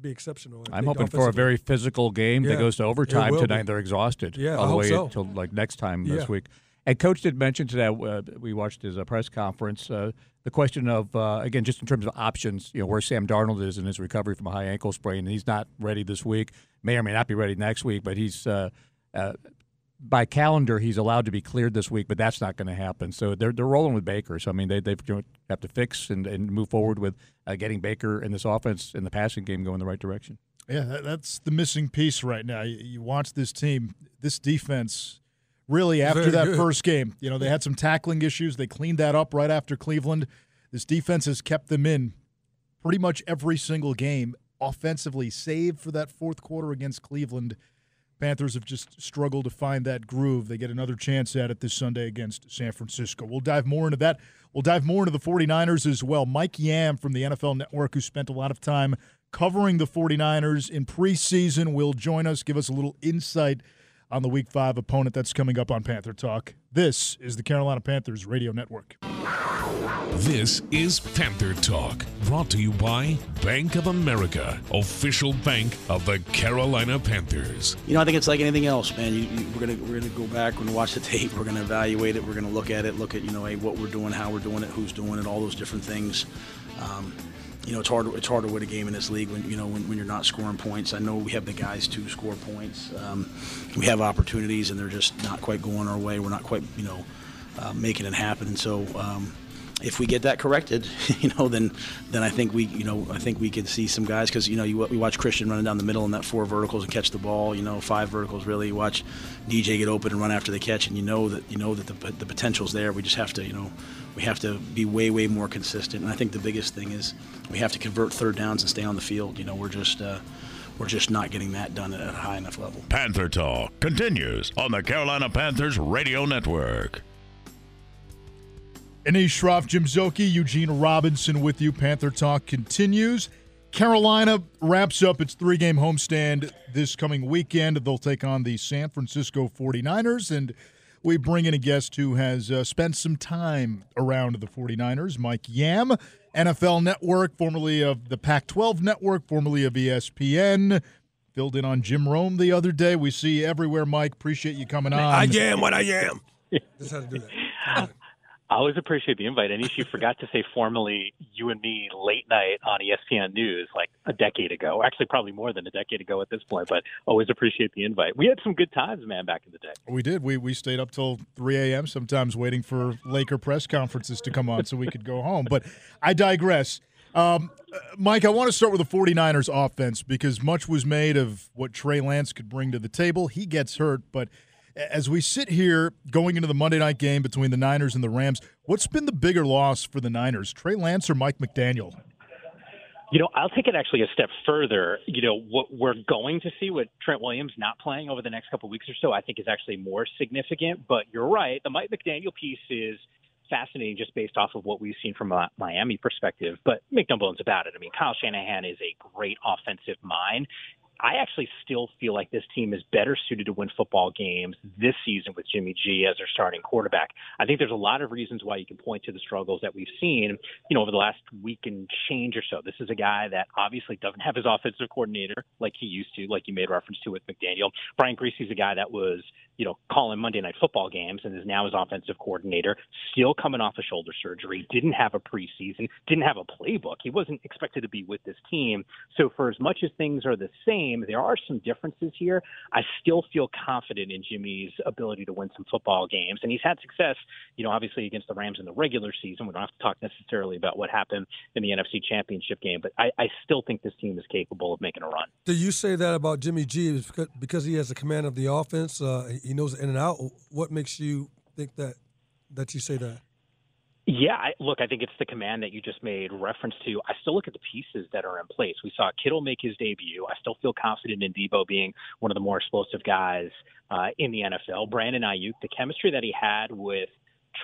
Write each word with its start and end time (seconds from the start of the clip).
be 0.00 0.10
exceptional. 0.10 0.64
I 0.72 0.78
am 0.78 0.86
hoping 0.86 1.08
for 1.08 1.28
a 1.28 1.32
very 1.32 1.58
physical 1.58 2.10
game 2.10 2.44
yeah. 2.44 2.52
that 2.52 2.58
goes 2.58 2.76
to 2.76 2.84
overtime 2.84 3.36
tonight. 3.36 3.62
Be. 3.62 3.66
They're 3.66 3.78
exhausted 3.78 4.38
yeah, 4.38 4.56
all 4.56 4.68
the 4.68 4.76
way 4.76 4.88
so. 4.88 5.04
until 5.04 5.24
like 5.24 5.52
next 5.52 5.76
time 5.76 6.04
yeah. 6.04 6.16
this 6.16 6.28
week. 6.28 6.46
And 6.86 6.98
coach 6.98 7.20
did 7.20 7.38
mention 7.38 7.66
today. 7.66 7.86
Uh, 7.86 8.22
we 8.38 8.52
watched 8.52 8.82
his 8.82 8.96
uh, 8.96 9.04
press 9.04 9.28
conference. 9.28 9.90
Uh, 9.90 10.12
the 10.44 10.50
question 10.50 10.88
of 10.88 11.14
uh, 11.14 11.40
again, 11.42 11.64
just 11.64 11.80
in 11.80 11.86
terms 11.86 12.06
of 12.06 12.12
options, 12.16 12.70
you 12.72 12.80
know, 12.80 12.86
where 12.86 13.00
Sam 13.00 13.26
Darnold 13.26 13.62
is 13.62 13.76
in 13.78 13.84
his 13.84 14.00
recovery 14.00 14.34
from 14.34 14.46
a 14.46 14.50
high 14.50 14.64
ankle 14.64 14.92
sprain, 14.92 15.20
and 15.20 15.28
he's 15.28 15.46
not 15.46 15.68
ready 15.78 16.02
this 16.02 16.24
week. 16.24 16.52
May 16.82 16.96
or 16.96 17.02
may 17.02 17.12
not 17.12 17.26
be 17.26 17.34
ready 17.34 17.54
next 17.54 17.84
week, 17.84 18.02
but 18.02 18.16
he's 18.16 18.46
uh, 18.46 18.70
uh, 19.12 19.34
by 20.02 20.24
calendar 20.24 20.78
he's 20.78 20.96
allowed 20.96 21.26
to 21.26 21.30
be 21.30 21.42
cleared 21.42 21.74
this 21.74 21.90
week, 21.90 22.08
but 22.08 22.16
that's 22.16 22.40
not 22.40 22.56
going 22.56 22.68
to 22.68 22.74
happen. 22.74 23.12
So 23.12 23.34
they're 23.34 23.52
they're 23.52 23.66
rolling 23.66 23.92
with 23.92 24.04
Baker. 24.06 24.38
So 24.38 24.50
I 24.50 24.54
mean, 24.54 24.68
they 24.68 24.80
they 24.80 24.96
have 25.50 25.60
to 25.60 25.68
fix 25.68 26.08
and, 26.08 26.26
and 26.26 26.50
move 26.50 26.70
forward 26.70 26.98
with 26.98 27.14
getting 27.58 27.80
Baker 27.80 28.22
in 28.22 28.32
this 28.32 28.46
offense 28.46 28.94
in 28.94 29.04
the 29.04 29.10
passing 29.10 29.44
game 29.44 29.64
going 29.64 29.80
the 29.80 29.86
right 29.86 29.98
direction. 29.98 30.38
Yeah, 30.68 31.00
that's 31.02 31.40
the 31.40 31.50
missing 31.50 31.88
piece 31.88 32.22
right 32.22 32.46
now. 32.46 32.62
You 32.62 33.02
watch 33.02 33.34
this 33.34 33.52
team, 33.52 33.94
this 34.20 34.38
defense 34.38 35.19
really 35.70 36.02
after 36.02 36.22
Very 36.22 36.32
that 36.32 36.44
good. 36.46 36.56
first 36.56 36.82
game. 36.82 37.14
You 37.20 37.30
know, 37.30 37.38
they 37.38 37.48
had 37.48 37.62
some 37.62 37.74
tackling 37.74 38.22
issues. 38.22 38.56
They 38.56 38.66
cleaned 38.66 38.98
that 38.98 39.14
up 39.14 39.32
right 39.32 39.50
after 39.50 39.76
Cleveland. 39.76 40.26
This 40.72 40.84
defense 40.84 41.24
has 41.24 41.40
kept 41.40 41.68
them 41.68 41.86
in 41.86 42.12
pretty 42.82 42.98
much 42.98 43.22
every 43.26 43.56
single 43.56 43.94
game 43.94 44.34
offensively, 44.60 45.30
save 45.30 45.78
for 45.78 45.90
that 45.92 46.10
fourth 46.10 46.42
quarter 46.42 46.72
against 46.72 47.02
Cleveland. 47.02 47.56
Panthers 48.20 48.52
have 48.52 48.66
just 48.66 49.00
struggled 49.00 49.44
to 49.44 49.50
find 49.50 49.86
that 49.86 50.06
groove. 50.06 50.48
They 50.48 50.58
get 50.58 50.70
another 50.70 50.94
chance 50.94 51.34
at 51.34 51.50
it 51.50 51.60
this 51.60 51.72
Sunday 51.72 52.06
against 52.06 52.50
San 52.50 52.72
Francisco. 52.72 53.24
We'll 53.24 53.40
dive 53.40 53.64
more 53.64 53.86
into 53.86 53.96
that. 53.98 54.20
We'll 54.52 54.60
dive 54.62 54.84
more 54.84 55.04
into 55.04 55.16
the 55.16 55.24
49ers 55.24 55.86
as 55.86 56.04
well. 56.04 56.26
Mike 56.26 56.58
Yam 56.58 56.98
from 56.98 57.12
the 57.12 57.22
NFL 57.22 57.56
Network, 57.56 57.94
who 57.94 58.00
spent 58.02 58.28
a 58.28 58.34
lot 58.34 58.50
of 58.50 58.60
time 58.60 58.96
covering 59.32 59.78
the 59.78 59.86
49ers 59.86 60.68
in 60.68 60.84
preseason, 60.84 61.72
will 61.72 61.94
join 61.94 62.26
us, 62.26 62.42
give 62.42 62.56
us 62.56 62.68
a 62.68 62.72
little 62.72 62.96
insight– 63.00 63.60
on 64.10 64.22
the 64.22 64.28
Week 64.28 64.50
5 64.50 64.76
opponent 64.76 65.14
that's 65.14 65.32
coming 65.32 65.58
up 65.58 65.70
on 65.70 65.82
Panther 65.82 66.12
Talk. 66.12 66.54
This 66.72 67.16
is 67.20 67.36
the 67.36 67.42
Carolina 67.42 67.80
Panthers 67.80 68.26
Radio 68.26 68.52
Network. 68.52 68.96
This 70.14 70.60
is 70.70 71.00
Panther 71.00 71.54
Talk, 71.54 72.04
brought 72.24 72.50
to 72.50 72.58
you 72.58 72.72
by 72.72 73.16
Bank 73.42 73.76
of 73.76 73.86
America, 73.86 74.60
official 74.72 75.32
bank 75.32 75.76
of 75.88 76.04
the 76.04 76.18
Carolina 76.32 76.98
Panthers. 76.98 77.76
You 77.86 77.94
know, 77.94 78.00
I 78.00 78.04
think 78.04 78.16
it's 78.16 78.28
like 78.28 78.40
anything 78.40 78.66
else, 78.66 78.96
man. 78.96 79.14
You, 79.14 79.20
you, 79.20 79.46
we're 79.54 79.60
gonna 79.66 79.78
we're 79.82 80.00
gonna 80.00 80.12
go 80.12 80.26
back 80.26 80.58
and 80.58 80.74
watch 80.74 80.94
the 80.94 81.00
tape. 81.00 81.32
We're 81.38 81.44
gonna 81.44 81.62
evaluate 81.62 82.16
it. 82.16 82.24
We're 82.24 82.34
gonna 82.34 82.50
look 82.50 82.70
at 82.70 82.84
it. 82.84 82.96
Look 82.96 83.14
at 83.14 83.22
you 83.22 83.30
know, 83.30 83.44
hey, 83.44 83.56
what 83.56 83.78
we're 83.78 83.86
doing, 83.86 84.12
how 84.12 84.30
we're 84.30 84.40
doing 84.40 84.62
it, 84.62 84.68
who's 84.70 84.92
doing 84.92 85.18
it, 85.18 85.26
all 85.26 85.40
those 85.40 85.54
different 85.54 85.84
things. 85.84 86.26
Um, 86.80 87.14
you 87.66 87.72
know, 87.72 87.80
it's 87.80 87.88
hard. 87.88 88.06
It's 88.14 88.26
hard 88.26 88.44
to 88.44 88.52
win 88.52 88.62
a 88.62 88.66
game 88.66 88.88
in 88.88 88.94
this 88.94 89.10
league 89.10 89.28
when 89.28 89.48
you 89.48 89.56
know 89.56 89.66
when, 89.66 89.86
when 89.88 89.98
you're 89.98 90.06
not 90.06 90.24
scoring 90.24 90.56
points. 90.56 90.94
I 90.94 90.98
know 90.98 91.16
we 91.16 91.32
have 91.32 91.44
the 91.44 91.52
guys 91.52 91.86
to 91.88 92.08
score 92.08 92.34
points. 92.34 92.92
Um, 92.96 93.30
we 93.76 93.86
have 93.86 94.00
opportunities, 94.00 94.70
and 94.70 94.80
they're 94.80 94.88
just 94.88 95.22
not 95.22 95.40
quite 95.40 95.60
going 95.62 95.86
our 95.86 95.98
way. 95.98 96.18
We're 96.18 96.30
not 96.30 96.42
quite, 96.42 96.62
you 96.76 96.84
know, 96.84 97.04
uh, 97.58 97.72
making 97.74 98.06
it 98.06 98.14
happen. 98.14 98.48
And 98.48 98.58
so, 98.58 98.86
um, 98.96 99.32
if 99.82 99.98
we 99.98 100.06
get 100.06 100.22
that 100.22 100.38
corrected, 100.38 100.86
you 101.20 101.30
know, 101.36 101.48
then 101.48 101.72
then 102.10 102.22
I 102.22 102.28
think 102.28 102.52
we, 102.52 102.64
you 102.64 102.84
know, 102.84 103.06
I 103.10 103.18
think 103.18 103.40
we 103.40 103.50
could 103.50 103.68
see 103.68 103.86
some 103.86 104.04
guys 104.04 104.28
because 104.28 104.48
you 104.48 104.56
know 104.56 104.64
you 104.64 104.78
we 104.78 104.96
watch 104.96 105.18
Christian 105.18 105.48
running 105.48 105.64
down 105.64 105.78
the 105.78 105.84
middle 105.84 106.04
in 106.04 106.12
that 106.12 106.24
four 106.24 106.44
verticals 106.44 106.84
and 106.84 106.92
catch 106.92 107.10
the 107.10 107.18
ball, 107.18 107.54
you 107.54 107.62
know, 107.62 107.80
five 107.80 108.08
verticals 108.08 108.46
really. 108.46 108.68
You 108.68 108.74
watch 108.74 109.04
DJ 109.48 109.78
get 109.78 109.88
open 109.88 110.12
and 110.12 110.20
run 110.20 110.32
after 110.32 110.52
the 110.52 110.58
catch, 110.58 110.86
and 110.86 110.96
you 110.96 111.02
know 111.02 111.28
that 111.28 111.50
you 111.50 111.56
know 111.56 111.74
that 111.74 111.86
the 111.86 112.12
the 112.12 112.26
potential's 112.26 112.72
there. 112.72 112.92
We 112.92 113.02
just 113.02 113.16
have 113.16 113.32
to, 113.34 113.44
you 113.44 113.52
know, 113.52 113.70
we 114.16 114.22
have 114.22 114.38
to 114.40 114.58
be 114.58 114.84
way 114.84 115.10
way 115.10 115.26
more 115.26 115.48
consistent. 115.48 116.02
And 116.02 116.12
I 116.12 116.16
think 116.16 116.32
the 116.32 116.38
biggest 116.38 116.74
thing 116.74 116.92
is 116.92 117.14
we 117.50 117.58
have 117.58 117.72
to 117.72 117.78
convert 117.78 118.12
third 118.12 118.36
downs 118.36 118.62
and 118.62 118.70
stay 118.70 118.84
on 118.84 118.94
the 118.94 119.02
field. 119.02 119.38
You 119.38 119.44
know, 119.44 119.54
we're 119.54 119.68
just. 119.68 120.00
Uh, 120.00 120.18
we're 120.78 120.86
just 120.86 121.10
not 121.10 121.30
getting 121.30 121.52
that 121.52 121.74
done 121.74 121.92
at 121.92 122.00
a 122.00 122.10
high 122.10 122.38
enough 122.38 122.56
level. 122.56 122.82
Panther 122.88 123.28
Talk 123.28 123.70
continues 123.80 124.50
on 124.56 124.72
the 124.72 124.82
Carolina 124.82 125.28
Panthers 125.28 125.78
Radio 125.78 126.24
Network. 126.24 127.02
Anish 129.06 129.40
Shroff, 129.40 129.66
Jim 129.66 129.84
Szoke, 129.84 130.30
Eugene 130.30 130.78
Robinson 130.78 131.40
with 131.40 131.62
you. 131.62 131.72
Panther 131.72 132.10
Talk 132.10 132.44
continues. 132.44 133.30
Carolina 133.72 134.42
wraps 134.60 135.02
up 135.02 135.22
its 135.22 135.32
three 135.32 135.56
game 135.56 135.76
homestand 135.76 136.52
this 136.74 136.96
coming 136.96 137.24
weekend. 137.24 137.78
They'll 137.78 137.96
take 137.96 138.24
on 138.24 138.42
the 138.42 138.58
San 138.58 138.90
Francisco 138.90 139.48
49ers. 139.48 140.30
And 140.36 140.52
we 141.02 141.16
bring 141.16 141.46
in 141.46 141.54
a 141.54 141.58
guest 141.58 141.96
who 141.96 142.16
has 142.16 142.50
uh, 142.50 142.62
spent 142.62 142.94
some 142.94 143.16
time 143.16 143.84
around 143.96 144.38
the 144.38 144.46
49ers, 144.46 145.18
Mike 145.18 145.46
Yam, 145.48 145.92
NFL 146.34 146.82
Network, 146.82 147.38
formerly 147.38 147.82
of 147.82 148.10
the 148.10 148.18
Pac 148.18 148.46
12 148.48 148.82
Network, 148.82 149.26
formerly 149.26 149.64
of 149.64 149.72
ESPN. 149.72 150.82
Filled 151.32 151.56
in 151.56 151.64
on 151.64 151.80
Jim 151.80 152.06
Rome 152.06 152.36
the 152.36 152.52
other 152.52 152.70
day. 152.70 152.96
We 152.96 153.10
see 153.10 153.40
you 153.40 153.46
everywhere, 153.46 153.86
Mike. 153.86 154.12
Appreciate 154.12 154.56
you 154.56 154.66
coming 154.66 154.92
on. 154.92 155.00
I 155.00 155.24
am 155.24 155.60
what 155.62 155.72
I 155.72 155.82
am. 155.82 156.20
Just 156.78 156.90
had 156.90 157.08
to 157.10 157.18
do 157.18 157.24
that. 157.24 157.90
I 158.50 158.56
always 158.56 158.76
appreciate 158.76 159.16
the 159.16 159.26
invite. 159.26 159.52
And 159.52 159.70
she 159.70 159.84
forgot 159.84 160.18
to 160.18 160.28
say 160.32 160.44
formally 160.52 161.14
you 161.32 161.50
and 161.50 161.60
me 161.60 161.88
late 161.96 162.28
night 162.28 162.58
on 162.64 162.80
ESPNews 162.80 163.66
like 163.76 163.90
a 164.06 164.12
decade 164.12 164.50
ago. 164.50 164.82
Actually, 164.84 165.06
probably 165.06 165.30
more 165.30 165.52
than 165.52 165.66
a 165.68 165.70
decade 165.70 166.00
ago 166.00 166.20
at 166.20 166.30
this 166.30 166.42
point, 166.42 166.68
but 166.68 166.82
always 167.06 167.28
appreciate 167.30 167.72
the 167.74 167.84
invite. 167.84 168.16
We 168.16 168.26
had 168.26 168.40
some 168.42 168.54
good 168.54 168.72
times, 168.72 169.06
man, 169.06 169.24
back 169.24 169.42
in 169.46 169.52
the 169.52 169.58
day. 169.58 169.72
We 169.88 170.02
did. 170.02 170.24
We, 170.24 170.36
we 170.36 170.52
stayed 170.52 170.80
up 170.80 170.90
till 170.90 171.20
3 171.36 171.56
a.m. 171.56 171.86
sometimes 171.86 172.36
waiting 172.36 172.62
for 172.62 172.98
Laker 173.04 173.38
press 173.38 173.68
conferences 173.68 174.20
to 174.22 174.32
come 174.32 174.48
on 174.50 174.64
so 174.64 174.76
we 174.76 174.88
could 174.88 175.04
go 175.04 175.22
home. 175.22 175.46
But 175.48 175.64
I 176.02 176.12
digress. 176.12 176.80
Um, 177.14 177.50
Mike, 177.96 178.24
I 178.24 178.30
want 178.30 178.48
to 178.48 178.52
start 178.52 178.72
with 178.72 178.80
the 178.80 178.96
49ers 178.96 179.48
offense 179.52 180.02
because 180.02 180.42
much 180.42 180.68
was 180.68 180.84
made 180.84 181.16
of 181.16 181.50
what 181.54 181.72
Trey 181.72 182.00
Lance 182.00 182.32
could 182.32 182.48
bring 182.48 182.72
to 182.72 182.80
the 182.80 182.88
table. 182.88 183.28
He 183.28 183.46
gets 183.46 183.76
hurt, 183.76 184.02
but– 184.10 184.28
as 184.90 185.10
we 185.10 185.20
sit 185.20 185.50
here 185.50 185.92
going 186.10 186.36
into 186.36 186.48
the 186.48 186.54
Monday 186.54 186.78
night 186.78 186.98
game 186.98 187.22
between 187.22 187.50
the 187.50 187.56
Niners 187.56 187.94
and 187.94 188.02
the 188.02 188.08
Rams, 188.08 188.40
what's 188.64 188.86
been 188.86 189.06
the 189.06 189.12
bigger 189.12 189.44
loss 189.44 189.84
for 189.84 190.00
the 190.00 190.10
Niners, 190.10 190.52
Trey 190.52 190.74
Lance 190.74 191.10
or 191.10 191.14
Mike 191.14 191.38
McDaniel? 191.38 191.92
You 193.12 193.18
know, 193.18 193.28
I'll 193.34 193.48
take 193.48 193.66
it 193.66 193.74
actually 193.74 194.02
a 194.02 194.06
step 194.14 194.28
further. 194.46 195.00
You 195.06 195.20
know, 195.20 195.40
what 195.40 195.66
we're 195.72 195.94
going 196.08 196.40
to 196.42 196.50
see 196.60 196.70
with 196.70 196.88
Trent 197.02 197.20
Williams 197.20 197.52
not 197.58 197.76
playing 197.80 198.08
over 198.08 198.22
the 198.22 198.30
next 198.30 198.50
couple 198.50 198.68
of 198.68 198.70
weeks 198.70 198.88
or 198.88 198.94
so, 199.00 199.12
I 199.12 199.20
think 199.20 199.40
is 199.40 199.48
actually 199.48 199.78
more 199.78 200.06
significant. 200.16 200.86
But 200.86 201.06
you're 201.12 201.26
right. 201.28 201.60
The 201.64 201.70
Mike 201.70 201.90
McDaniel 201.90 202.32
piece 202.40 202.58
is 202.70 202.98
fascinating 203.50 203.96
just 203.96 204.14
based 204.14 204.36
off 204.36 204.50
of 204.54 204.64
what 204.64 204.80
we've 204.80 204.94
seen 205.02 205.12
from 205.14 205.32
a 205.32 205.50
Miami 205.58 205.96
perspective. 205.96 206.56
But 206.64 206.82
make 206.92 207.10
no 207.10 207.16
bones 207.16 207.38
about 207.40 207.66
it. 207.66 207.74
I 207.74 207.80
mean, 207.80 207.90
Kyle 207.98 208.14
Shanahan 208.22 208.64
is 208.64 208.78
a 208.80 208.94
great 209.12 209.38
offensive 209.44 209.96
mind. 210.02 210.46
I 211.02 211.14
actually 211.20 211.48
still 211.64 211.88
feel 211.98 212.14
like 212.14 212.30
this 212.30 212.44
team 212.54 212.74
is 212.74 212.82
better 212.92 213.16
suited 213.28 213.46
to 213.46 213.52
win 213.52 213.70
football 213.76 214.12
games 214.16 214.56
this 214.78 214.94
season 215.04 215.32
with 215.34 215.46
Jimmy 215.52 215.74
G 215.74 216.06
as 216.08 216.16
their 216.18 216.28
starting 216.32 216.60
quarterback. 216.62 217.10
I 217.38 217.46
think 217.46 217.58
there's 217.58 217.70
a 217.70 217.74
lot 217.74 218.02
of 218.02 218.12
reasons 218.12 218.44
why 218.44 218.56
you 218.56 218.66
can 218.66 218.76
point 218.76 219.04
to 219.04 219.12
the 219.12 219.18
struggles 219.18 219.60
that 219.62 219.74
we've 219.74 219.86
seen, 220.00 220.36
you 220.68 220.74
know, 220.74 220.82
over 220.82 220.90
the 220.90 220.96
last 220.96 221.20
week 221.42 221.60
and 221.64 221.88
change 222.08 222.36
or 222.36 222.42
so. 222.50 222.60
This 222.64 222.74
is 222.80 222.90
a 222.90 222.94
guy 222.94 223.28
that 223.30 223.46
obviously 223.56 223.96
doesn't 223.96 224.20
have 224.20 224.36
his 224.36 224.44
offensive 224.46 224.88
coordinator 224.92 225.44
like 225.58 225.72
he 225.78 225.86
used 225.86 226.14
to, 226.16 226.26
like 226.28 226.44
you 226.46 226.54
made 226.54 226.70
reference 226.70 226.98
to 227.04 227.10
with 227.10 227.22
McDaniel. 227.26 227.70
Brian 227.96 228.14
Griese's 228.14 228.50
a 228.50 228.54
guy 228.54 228.74
that 228.74 228.90
was, 228.90 229.22
you 229.56 229.64
know, 229.64 229.78
calling 229.92 230.18
Monday 230.18 230.40
night 230.40 230.54
football 230.60 230.88
games 230.88 231.20
and 231.24 231.38
is 231.38 231.46
now 231.46 231.64
his 231.64 231.74
offensive 231.76 232.18
coordinator, 232.18 232.76
still 233.12 233.34
coming 233.34 233.60
off 233.60 233.74
a 233.78 233.82
shoulder 233.82 234.12
surgery, 234.22 234.66
didn't 234.70 234.92
have 234.92 235.14
a 235.14 235.20
preseason, 235.20 235.88
didn't 236.06 236.24
have 236.24 236.36
a 236.36 236.44
playbook. 236.44 236.96
He 237.02 237.10
wasn't 237.10 237.40
expected 237.44 237.82
to 237.82 237.88
be 237.88 238.04
with 238.04 238.22
this 238.24 238.36
team. 238.50 238.84
So 239.16 239.30
for 239.36 239.50
as 239.50 239.60
much 239.60 239.80
as 239.84 239.90
things 239.98 240.24
are 240.24 240.36
the 240.36 240.48
same, 240.66 240.89
game. 240.90 241.04
There 241.06 241.20
are 241.20 241.36
some 241.46 241.58
differences 241.58 242.12
here. 242.18 242.42
I 242.72 242.80
still 243.00 243.24
feel 243.32 243.48
confident 243.66 244.12
in 244.12 244.22
Jimmy's 244.28 244.72
ability 244.86 245.24
to 245.26 245.32
win 245.32 245.50
some 245.56 245.64
football 245.70 246.06
games, 246.06 246.40
and 246.42 246.50
he's 246.50 246.60
had 246.62 246.78
success. 246.80 247.16
You 247.56 247.64
know, 247.64 247.70
obviously 247.70 248.06
against 248.06 248.28
the 248.28 248.34
Rams 248.34 248.58
in 248.58 248.66
the 248.66 248.72
regular 248.72 249.12
season. 249.22 249.46
We 249.46 249.52
don't 249.52 249.62
have 249.62 249.70
to 249.70 249.82
talk 249.82 249.96
necessarily 250.02 250.56
about 250.56 250.78
what 250.78 250.90
happened 250.90 251.26
in 251.54 251.62
the 251.62 251.70
NFC 251.70 252.00
Championship 252.06 252.60
game, 252.60 252.80
but 252.82 252.92
I, 252.98 253.10
I 253.18 253.28
still 253.44 253.62
think 253.66 253.82
this 253.82 253.94
team 254.00 254.18
is 254.18 254.24
capable 254.30 254.74
of 254.74 254.80
making 254.80 255.02
a 255.02 255.08
run. 255.08 255.28
Do 255.44 255.54
you 255.54 255.70
say 255.70 255.96
that 255.96 256.14
about 256.14 256.40
Jimmy 256.40 256.64
G 256.64 257.02
because 257.38 257.64
he 257.64 257.74
has 257.74 257.88
the 257.88 257.94
command 257.94 258.26
of 258.26 258.34
the 258.34 258.46
offense? 258.46 259.00
Uh, 259.00 259.32
he 259.42 259.54
knows 259.54 259.78
in 259.78 259.88
and 259.88 259.98
out. 259.98 260.18
What 260.50 260.70
makes 260.70 261.00
you 261.00 261.30
think 261.56 261.76
that 261.76 261.94
that 262.52 262.74
you 262.74 262.80
say 262.80 262.96
that? 262.96 263.20
Yeah, 264.06 264.34
I, 264.34 264.52
look, 264.58 264.80
I 264.80 264.86
think 264.86 265.02
it's 265.02 265.12
the 265.18 265.26
command 265.26 265.62
that 265.62 265.72
you 265.72 265.80
just 265.80 266.02
made 266.02 266.32
reference 266.32 266.74
to. 266.84 267.00
I 267.06 267.12
still 267.20 267.34
look 267.34 267.46
at 267.46 267.52
the 267.52 267.60
pieces 267.72 268.08
that 268.12 268.24
are 268.24 268.40
in 268.40 268.46
place. 268.46 268.74
We 268.82 268.92
saw 268.96 269.10
Kittle 269.22 269.40
make 269.40 269.58
his 269.60 269.76
debut. 269.76 270.26
I 270.28 270.34
still 270.40 270.56
feel 270.62 270.72
confident 270.72 271.22
in 271.22 271.32
Deebo 271.32 271.66
being 271.66 271.92
one 272.18 272.30
of 272.32 272.34
the 272.34 272.40
more 272.40 272.56
explosive 272.56 273.02
guys 273.04 273.50
uh, 273.90 274.08
in 274.18 274.32
the 274.32 274.40
NFL. 274.40 274.90
Brandon 274.90 275.22
Aiyuk, 275.22 275.52
the 275.62 275.68
chemistry 275.68 276.10
that 276.10 276.24
he 276.24 276.34
had 276.38 276.72
with 276.72 277.08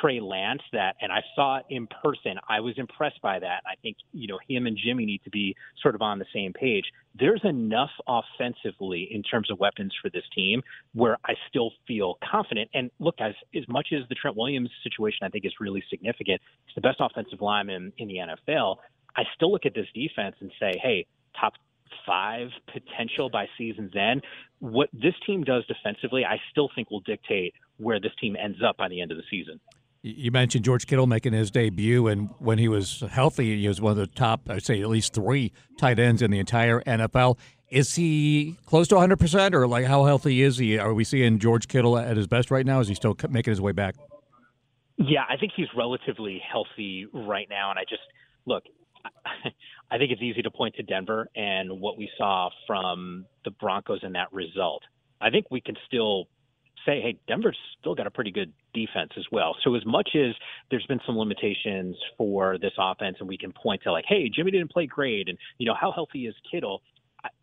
Trey 0.00 0.20
Lance 0.20 0.62
that, 0.72 0.96
and 1.00 1.12
I 1.12 1.22
saw 1.34 1.58
it 1.58 1.66
in 1.70 1.86
person. 1.86 2.38
I 2.48 2.60
was 2.60 2.74
impressed 2.76 3.20
by 3.22 3.38
that. 3.38 3.62
I 3.66 3.74
think, 3.82 3.96
you 4.12 4.26
know, 4.26 4.38
him 4.48 4.66
and 4.66 4.76
Jimmy 4.76 5.06
need 5.06 5.22
to 5.24 5.30
be 5.30 5.56
sort 5.82 5.94
of 5.94 6.02
on 6.02 6.18
the 6.18 6.26
same 6.34 6.52
page. 6.52 6.84
There's 7.18 7.40
enough 7.44 7.90
offensively 8.06 9.08
in 9.10 9.22
terms 9.22 9.50
of 9.50 9.58
weapons 9.58 9.92
for 10.02 10.10
this 10.10 10.24
team 10.34 10.62
where 10.92 11.16
I 11.24 11.34
still 11.48 11.72
feel 11.86 12.18
confident. 12.30 12.70
And 12.74 12.90
look, 12.98 13.16
as, 13.20 13.34
as 13.54 13.66
much 13.68 13.88
as 13.92 14.08
the 14.08 14.14
Trent 14.14 14.36
Williams 14.36 14.70
situation 14.82 15.20
I 15.22 15.28
think 15.28 15.44
is 15.44 15.52
really 15.60 15.82
significant, 15.88 16.40
it's 16.66 16.74
the 16.74 16.80
best 16.80 16.98
offensive 17.00 17.40
lineman 17.40 17.92
in 17.98 18.08
the 18.08 18.16
NFL. 18.16 18.76
I 19.16 19.22
still 19.34 19.50
look 19.50 19.64
at 19.64 19.74
this 19.74 19.86
defense 19.94 20.36
and 20.40 20.52
say, 20.60 20.78
hey, 20.82 21.06
top 21.40 21.54
five 22.06 22.48
potential 22.72 23.30
by 23.30 23.46
season's 23.56 23.94
end. 23.96 24.22
What 24.58 24.88
this 24.92 25.14
team 25.26 25.44
does 25.44 25.64
defensively, 25.66 26.24
I 26.24 26.38
still 26.50 26.68
think 26.74 26.90
will 26.90 27.00
dictate 27.00 27.54
where 27.78 28.00
this 28.00 28.12
team 28.20 28.36
ends 28.36 28.58
up 28.66 28.76
by 28.76 28.88
the 28.88 29.00
end 29.00 29.10
of 29.10 29.18
the 29.18 29.24
season. 29.30 29.60
You 30.06 30.30
mentioned 30.30 30.64
George 30.64 30.86
Kittle 30.86 31.08
making 31.08 31.32
his 31.32 31.50
debut, 31.50 32.06
and 32.06 32.30
when 32.38 32.58
he 32.58 32.68
was 32.68 33.02
healthy, 33.10 33.60
he 33.60 33.66
was 33.66 33.80
one 33.80 33.90
of 33.90 33.96
the 33.96 34.06
top, 34.06 34.48
I'd 34.48 34.64
say, 34.64 34.80
at 34.80 34.88
least 34.88 35.12
three 35.12 35.52
tight 35.78 35.98
ends 35.98 36.22
in 36.22 36.30
the 36.30 36.38
entire 36.38 36.80
NFL. 36.82 37.38
Is 37.70 37.96
he 37.96 38.56
close 38.66 38.86
to 38.88 38.94
100%, 38.94 39.52
or 39.52 39.66
like 39.66 39.84
how 39.86 40.04
healthy 40.04 40.42
is 40.42 40.58
he? 40.58 40.78
Are 40.78 40.94
we 40.94 41.02
seeing 41.02 41.40
George 41.40 41.66
Kittle 41.66 41.98
at 41.98 42.16
his 42.16 42.28
best 42.28 42.52
right 42.52 42.64
now? 42.64 42.78
Is 42.78 42.86
he 42.86 42.94
still 42.94 43.16
making 43.28 43.50
his 43.50 43.60
way 43.60 43.72
back? 43.72 43.96
Yeah, 44.96 45.24
I 45.28 45.36
think 45.38 45.52
he's 45.56 45.66
relatively 45.76 46.40
healthy 46.52 47.08
right 47.12 47.48
now. 47.50 47.70
And 47.70 47.78
I 47.80 47.82
just, 47.82 48.02
look, 48.46 48.62
I 49.90 49.98
think 49.98 50.12
it's 50.12 50.22
easy 50.22 50.42
to 50.42 50.52
point 50.52 50.76
to 50.76 50.84
Denver 50.84 51.28
and 51.34 51.80
what 51.80 51.98
we 51.98 52.08
saw 52.16 52.50
from 52.64 53.26
the 53.44 53.50
Broncos 53.50 54.04
in 54.04 54.12
that 54.12 54.32
result. 54.32 54.84
I 55.20 55.30
think 55.30 55.46
we 55.50 55.60
can 55.60 55.74
still 55.84 56.28
say, 56.86 57.00
hey, 57.00 57.18
Denver's 57.28 57.58
still 57.80 57.94
got 57.94 58.06
a 58.06 58.10
pretty 58.10 58.30
good 58.30 58.52
defense 58.72 59.10
as 59.16 59.24
well. 59.30 59.56
So 59.62 59.74
as 59.74 59.84
much 59.84 60.10
as 60.14 60.34
there's 60.70 60.86
been 60.86 61.00
some 61.06 61.18
limitations 61.18 61.96
for 62.16 62.58
this 62.58 62.72
offense, 62.78 63.16
and 63.20 63.28
we 63.28 63.36
can 63.36 63.52
point 63.52 63.82
to 63.82 63.92
like, 63.92 64.04
hey, 64.08 64.30
Jimmy 64.34 64.52
didn't 64.52 64.70
play 64.70 64.86
great, 64.86 65.28
and 65.28 65.36
you 65.58 65.66
know 65.66 65.74
how 65.78 65.92
healthy 65.92 66.26
is 66.26 66.34
Kittle? 66.50 66.82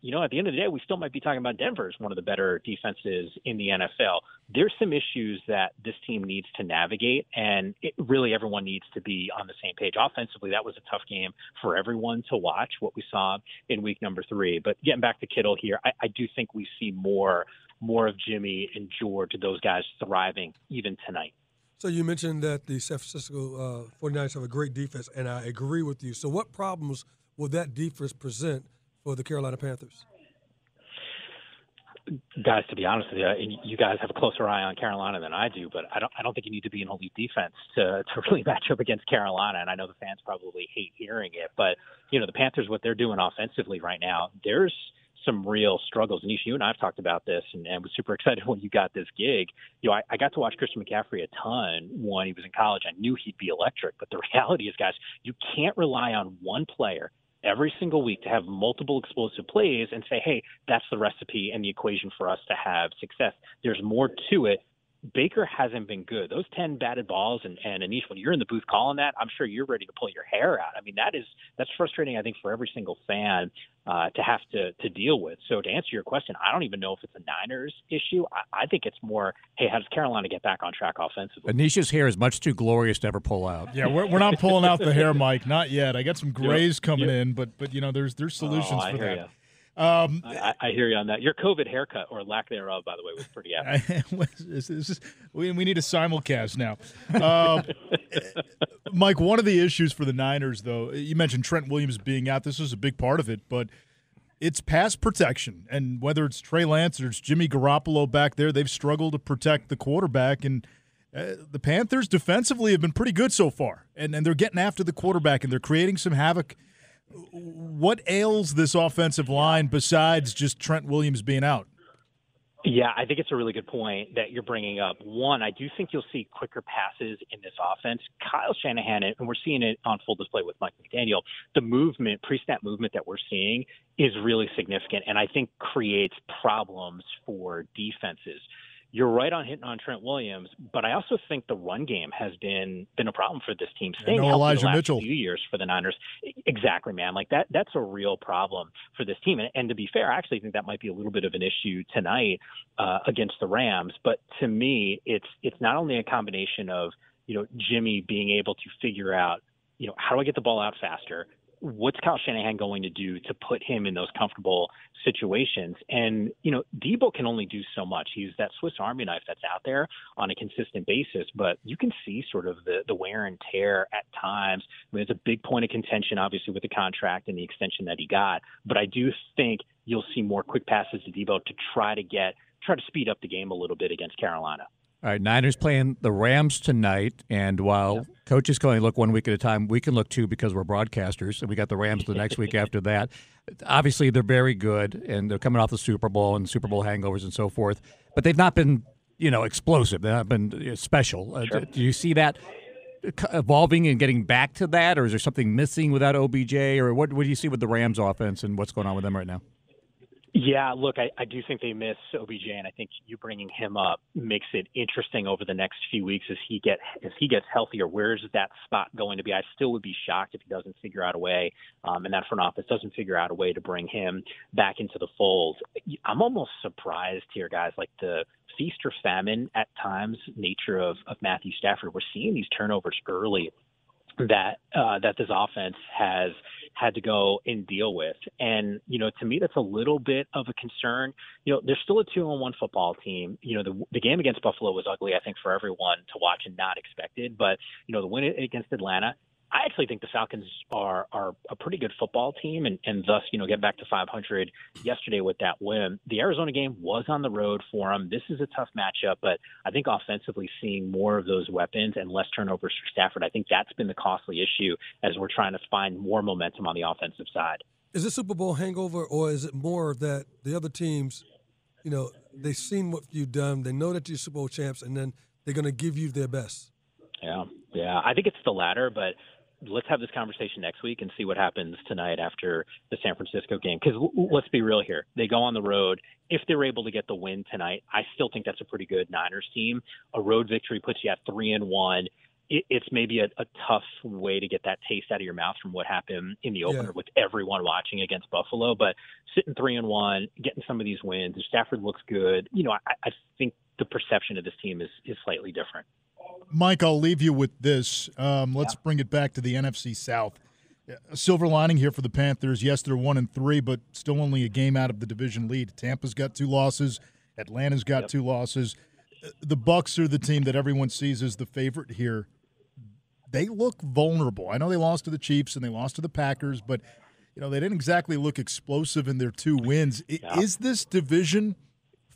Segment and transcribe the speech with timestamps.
[0.00, 1.88] you know, at the end of the day, we still might be talking about Denver
[1.88, 4.20] as one of the better defenses in the NFL.
[4.54, 9.00] There's some issues that this team needs to navigate, and it, really everyone needs to
[9.00, 9.94] be on the same page.
[9.98, 11.32] Offensively, that was a tough game
[11.62, 14.60] for everyone to watch, what we saw in week number three.
[14.62, 17.46] But getting back to Kittle here, I, I do think we see more
[17.84, 21.34] more of Jimmy and George, to those guys thriving even tonight.
[21.78, 25.44] So you mentioned that the San Francisco uh, 49ers have a great defense, and I
[25.44, 26.14] agree with you.
[26.14, 27.04] So what problems
[27.36, 28.64] will that defense present
[29.02, 30.06] for the Carolina Panthers?
[32.44, 35.20] Guys, to be honest with you, and you guys have a closer eye on Carolina
[35.20, 36.12] than I do, but I don't.
[36.18, 38.78] I don't think you need to be an elite defense to to really match up
[38.78, 39.58] against Carolina.
[39.60, 41.76] And I know the fans probably hate hearing it, but
[42.10, 44.74] you know the Panthers, what they're doing offensively right now, there's
[45.24, 46.22] some real struggles.
[46.24, 48.70] Anish, you and I have talked about this, and, and was super excited when you
[48.70, 49.48] got this gig.
[49.82, 52.50] You know, I, I got to watch Christian McCaffrey a ton when he was in
[52.56, 52.82] college.
[52.86, 56.66] I knew he'd be electric, but the reality is, guys, you can't rely on one
[56.66, 57.10] player
[57.44, 61.62] every single week to have multiple explosive plays and say, hey, that's the recipe and
[61.62, 63.32] the equation for us to have success.
[63.62, 64.60] There's more to it.
[65.12, 66.30] Baker hasn't been good.
[66.30, 69.28] Those 10 batted balls and, and Anish, when you're in the booth calling that, I'm
[69.36, 70.72] sure you're ready to pull your hair out.
[70.76, 71.24] I mean, that is,
[71.58, 73.50] that's frustrating, I think, for every single fan
[73.86, 75.38] uh, to have to, to deal with.
[75.48, 78.24] So to answer your question, I don't even know if it's a Niners issue.
[78.32, 81.52] I, I think it's more, hey, how does Carolina get back on track offensively?
[81.52, 83.74] Anish's hair is much too glorious to ever pull out.
[83.74, 85.46] Yeah, we're, we're not pulling out the hair, Mike.
[85.46, 85.96] Not yet.
[85.96, 88.98] I got some grays coming in, but, but, you know, there's, there's solutions oh, for
[88.98, 89.16] that.
[89.16, 89.24] You.
[89.76, 91.20] Um, I, I, hear you on that.
[91.20, 94.04] Your COVID haircut or lack thereof, by the way, was pretty epic.
[95.32, 96.78] we, we need a simulcast now.
[97.12, 97.62] Uh,
[98.92, 102.44] Mike, one of the issues for the Niners, though, you mentioned Trent Williams being out.
[102.44, 103.68] This is a big part of it, but
[104.40, 105.66] it's pass protection.
[105.68, 109.70] And whether it's Trey Lance or it's Jimmy Garoppolo back there, they've struggled to protect
[109.70, 110.44] the quarterback.
[110.44, 110.64] And
[111.12, 113.86] uh, the Panthers defensively have been pretty good so far.
[113.96, 116.54] And, and they're getting after the quarterback and they're creating some havoc–
[117.32, 121.68] what ails this offensive line besides just Trent Williams being out?
[122.66, 124.96] Yeah, I think it's a really good point that you're bringing up.
[125.04, 128.00] One, I do think you'll see quicker passes in this offense.
[128.30, 131.20] Kyle Shanahan, and we're seeing it on full display with Mike McDaniel,
[131.54, 133.66] the movement, pre snap movement that we're seeing
[133.98, 138.40] is really significant and I think creates problems for defenses
[138.94, 142.30] you're right on hitting on Trent Williams, but I also think the run game has
[142.40, 143.92] been been a problem for this team.
[144.00, 145.00] Staying no Elijah Mitchell.
[145.00, 145.96] few years for the Niners,
[146.46, 147.12] exactly, man.
[147.12, 149.40] Like that, that's a real problem for this team.
[149.40, 151.34] And, and to be fair, I actually think that might be a little bit of
[151.34, 152.38] an issue tonight
[152.78, 153.94] uh, against the Rams.
[154.04, 156.92] But to me, it's it's not only a combination of
[157.26, 159.42] you know Jimmy being able to figure out
[159.78, 161.26] you know how do I get the ball out faster
[161.64, 164.70] what's Kyle Shanahan going to do to put him in those comfortable
[165.02, 165.76] situations?
[165.88, 168.10] And, you know, Deebo can only do so much.
[168.14, 171.90] He's that Swiss Army knife that's out there on a consistent basis, but you can
[172.04, 174.62] see sort of the, the wear and tear at times.
[174.92, 177.86] I mean, it's a big point of contention, obviously, with the contract and the extension
[177.86, 178.42] that he got.
[178.66, 182.34] But I do think you'll see more quick passes to Deebo to try to get,
[182.62, 184.64] try to speed up the game a little bit against Carolina.
[185.04, 189.28] All right, Niners playing the Rams tonight, and while coaches can only look one week
[189.28, 192.06] at a time, we can look two because we're broadcasters, and we got the Rams
[192.06, 193.10] the next week after that.
[193.66, 197.22] Obviously, they're very good, and they're coming off the Super Bowl and Super Bowl hangovers
[197.22, 197.82] and so forth,
[198.14, 198.82] but they've not been,
[199.18, 200.00] you know, explosive.
[200.00, 201.36] They've not been special.
[201.36, 201.56] Uh, sure.
[201.58, 202.38] Uh, do you see that
[203.34, 207.12] evolving and getting back to that, or is there something missing without OBJ, or what?
[207.12, 209.26] What do you see with the Rams offense and what's going on with them right
[209.26, 209.42] now?
[210.36, 213.76] Yeah, look, I, I do think they miss OBJ, and I think you bringing him
[213.76, 217.46] up makes it interesting over the next few weeks as he get as he gets
[217.52, 217.86] healthier.
[217.86, 219.32] Where's that spot going to be?
[219.32, 221.52] I still would be shocked if he doesn't figure out a way,
[221.84, 224.98] um, and that front office doesn't figure out a way to bring him back into
[224.98, 225.56] the fold.
[226.04, 228.24] I'm almost surprised here, guys, like the
[228.58, 231.94] feast or famine at times nature of of Matthew Stafford.
[231.94, 233.52] We're seeing these turnovers early
[234.18, 236.30] that uh, that this offense has
[236.74, 238.16] had to go and deal with.
[238.40, 241.12] And, you know, to me, that's a little bit of a concern.
[241.44, 243.38] You know, there's still a two on one football team.
[243.42, 246.42] You know, the, the game against Buffalo was ugly, I think, for everyone to watch
[246.46, 247.38] and not expected.
[247.38, 249.14] But, you know, the win against Atlanta,
[249.54, 253.22] I actually think the Falcons are are a pretty good football team, and and thus
[253.30, 254.50] you know get back to 500
[254.82, 256.00] yesterday with that win.
[256.08, 258.08] The Arizona game was on the road for them.
[258.10, 262.10] This is a tough matchup, but I think offensively seeing more of those weapons and
[262.10, 265.60] less turnovers for Stafford, I think that's been the costly issue as we're trying to
[265.70, 267.58] find more momentum on the offensive side.
[267.92, 271.24] Is it Super Bowl hangover, or is it more that the other teams,
[271.84, 274.96] you know, they've seen what you've done, they know that you're Super Bowl champs, and
[274.96, 275.12] then
[275.44, 276.72] they're going to give you their best?
[277.22, 278.00] Yeah, yeah.
[278.04, 279.14] I think it's the latter, but
[279.68, 283.58] let's have this conversation next week and see what happens tonight after the San Francisco
[283.58, 283.78] game.
[283.82, 284.00] Because
[284.30, 286.00] let's be real here, they go on the road.
[286.30, 289.10] If they're able to get the win tonight, I still think that's a pretty good
[289.10, 289.82] Niners team.
[290.14, 292.06] A road victory puts you at three and one.
[292.48, 295.72] it's maybe a, a, tough way to get that taste out of your mouth from
[295.72, 296.90] what happened in the opener yeah.
[296.94, 298.74] with everyone watching against Buffalo.
[298.74, 298.96] But
[299.34, 302.48] sitting three and one, getting some of these wins, if Stafford looks good.
[302.52, 305.86] You know, I, I think the perception of this team is is slightly different.
[306.54, 308.08] Mike, I'll leave you with this.
[308.16, 308.80] Um, let's yeah.
[308.84, 310.38] bring it back to the NFC South.
[311.10, 312.62] A silver lining here for the Panthers.
[312.62, 315.76] Yes, they're one and three, but still only a game out of the division lead.
[315.76, 317.00] Tampa's got two losses.
[317.36, 318.10] Atlanta's got yep.
[318.10, 318.76] two losses.
[319.24, 322.28] Uh, the Bucs are the team that everyone sees as the favorite here.
[323.32, 324.50] They look vulnerable.
[324.50, 326.80] I know they lost to the Chiefs and they lost to the Packers, but
[327.34, 330.02] you know they didn't exactly look explosive in their two wins.
[330.06, 330.38] Yeah.
[330.38, 331.56] Is this division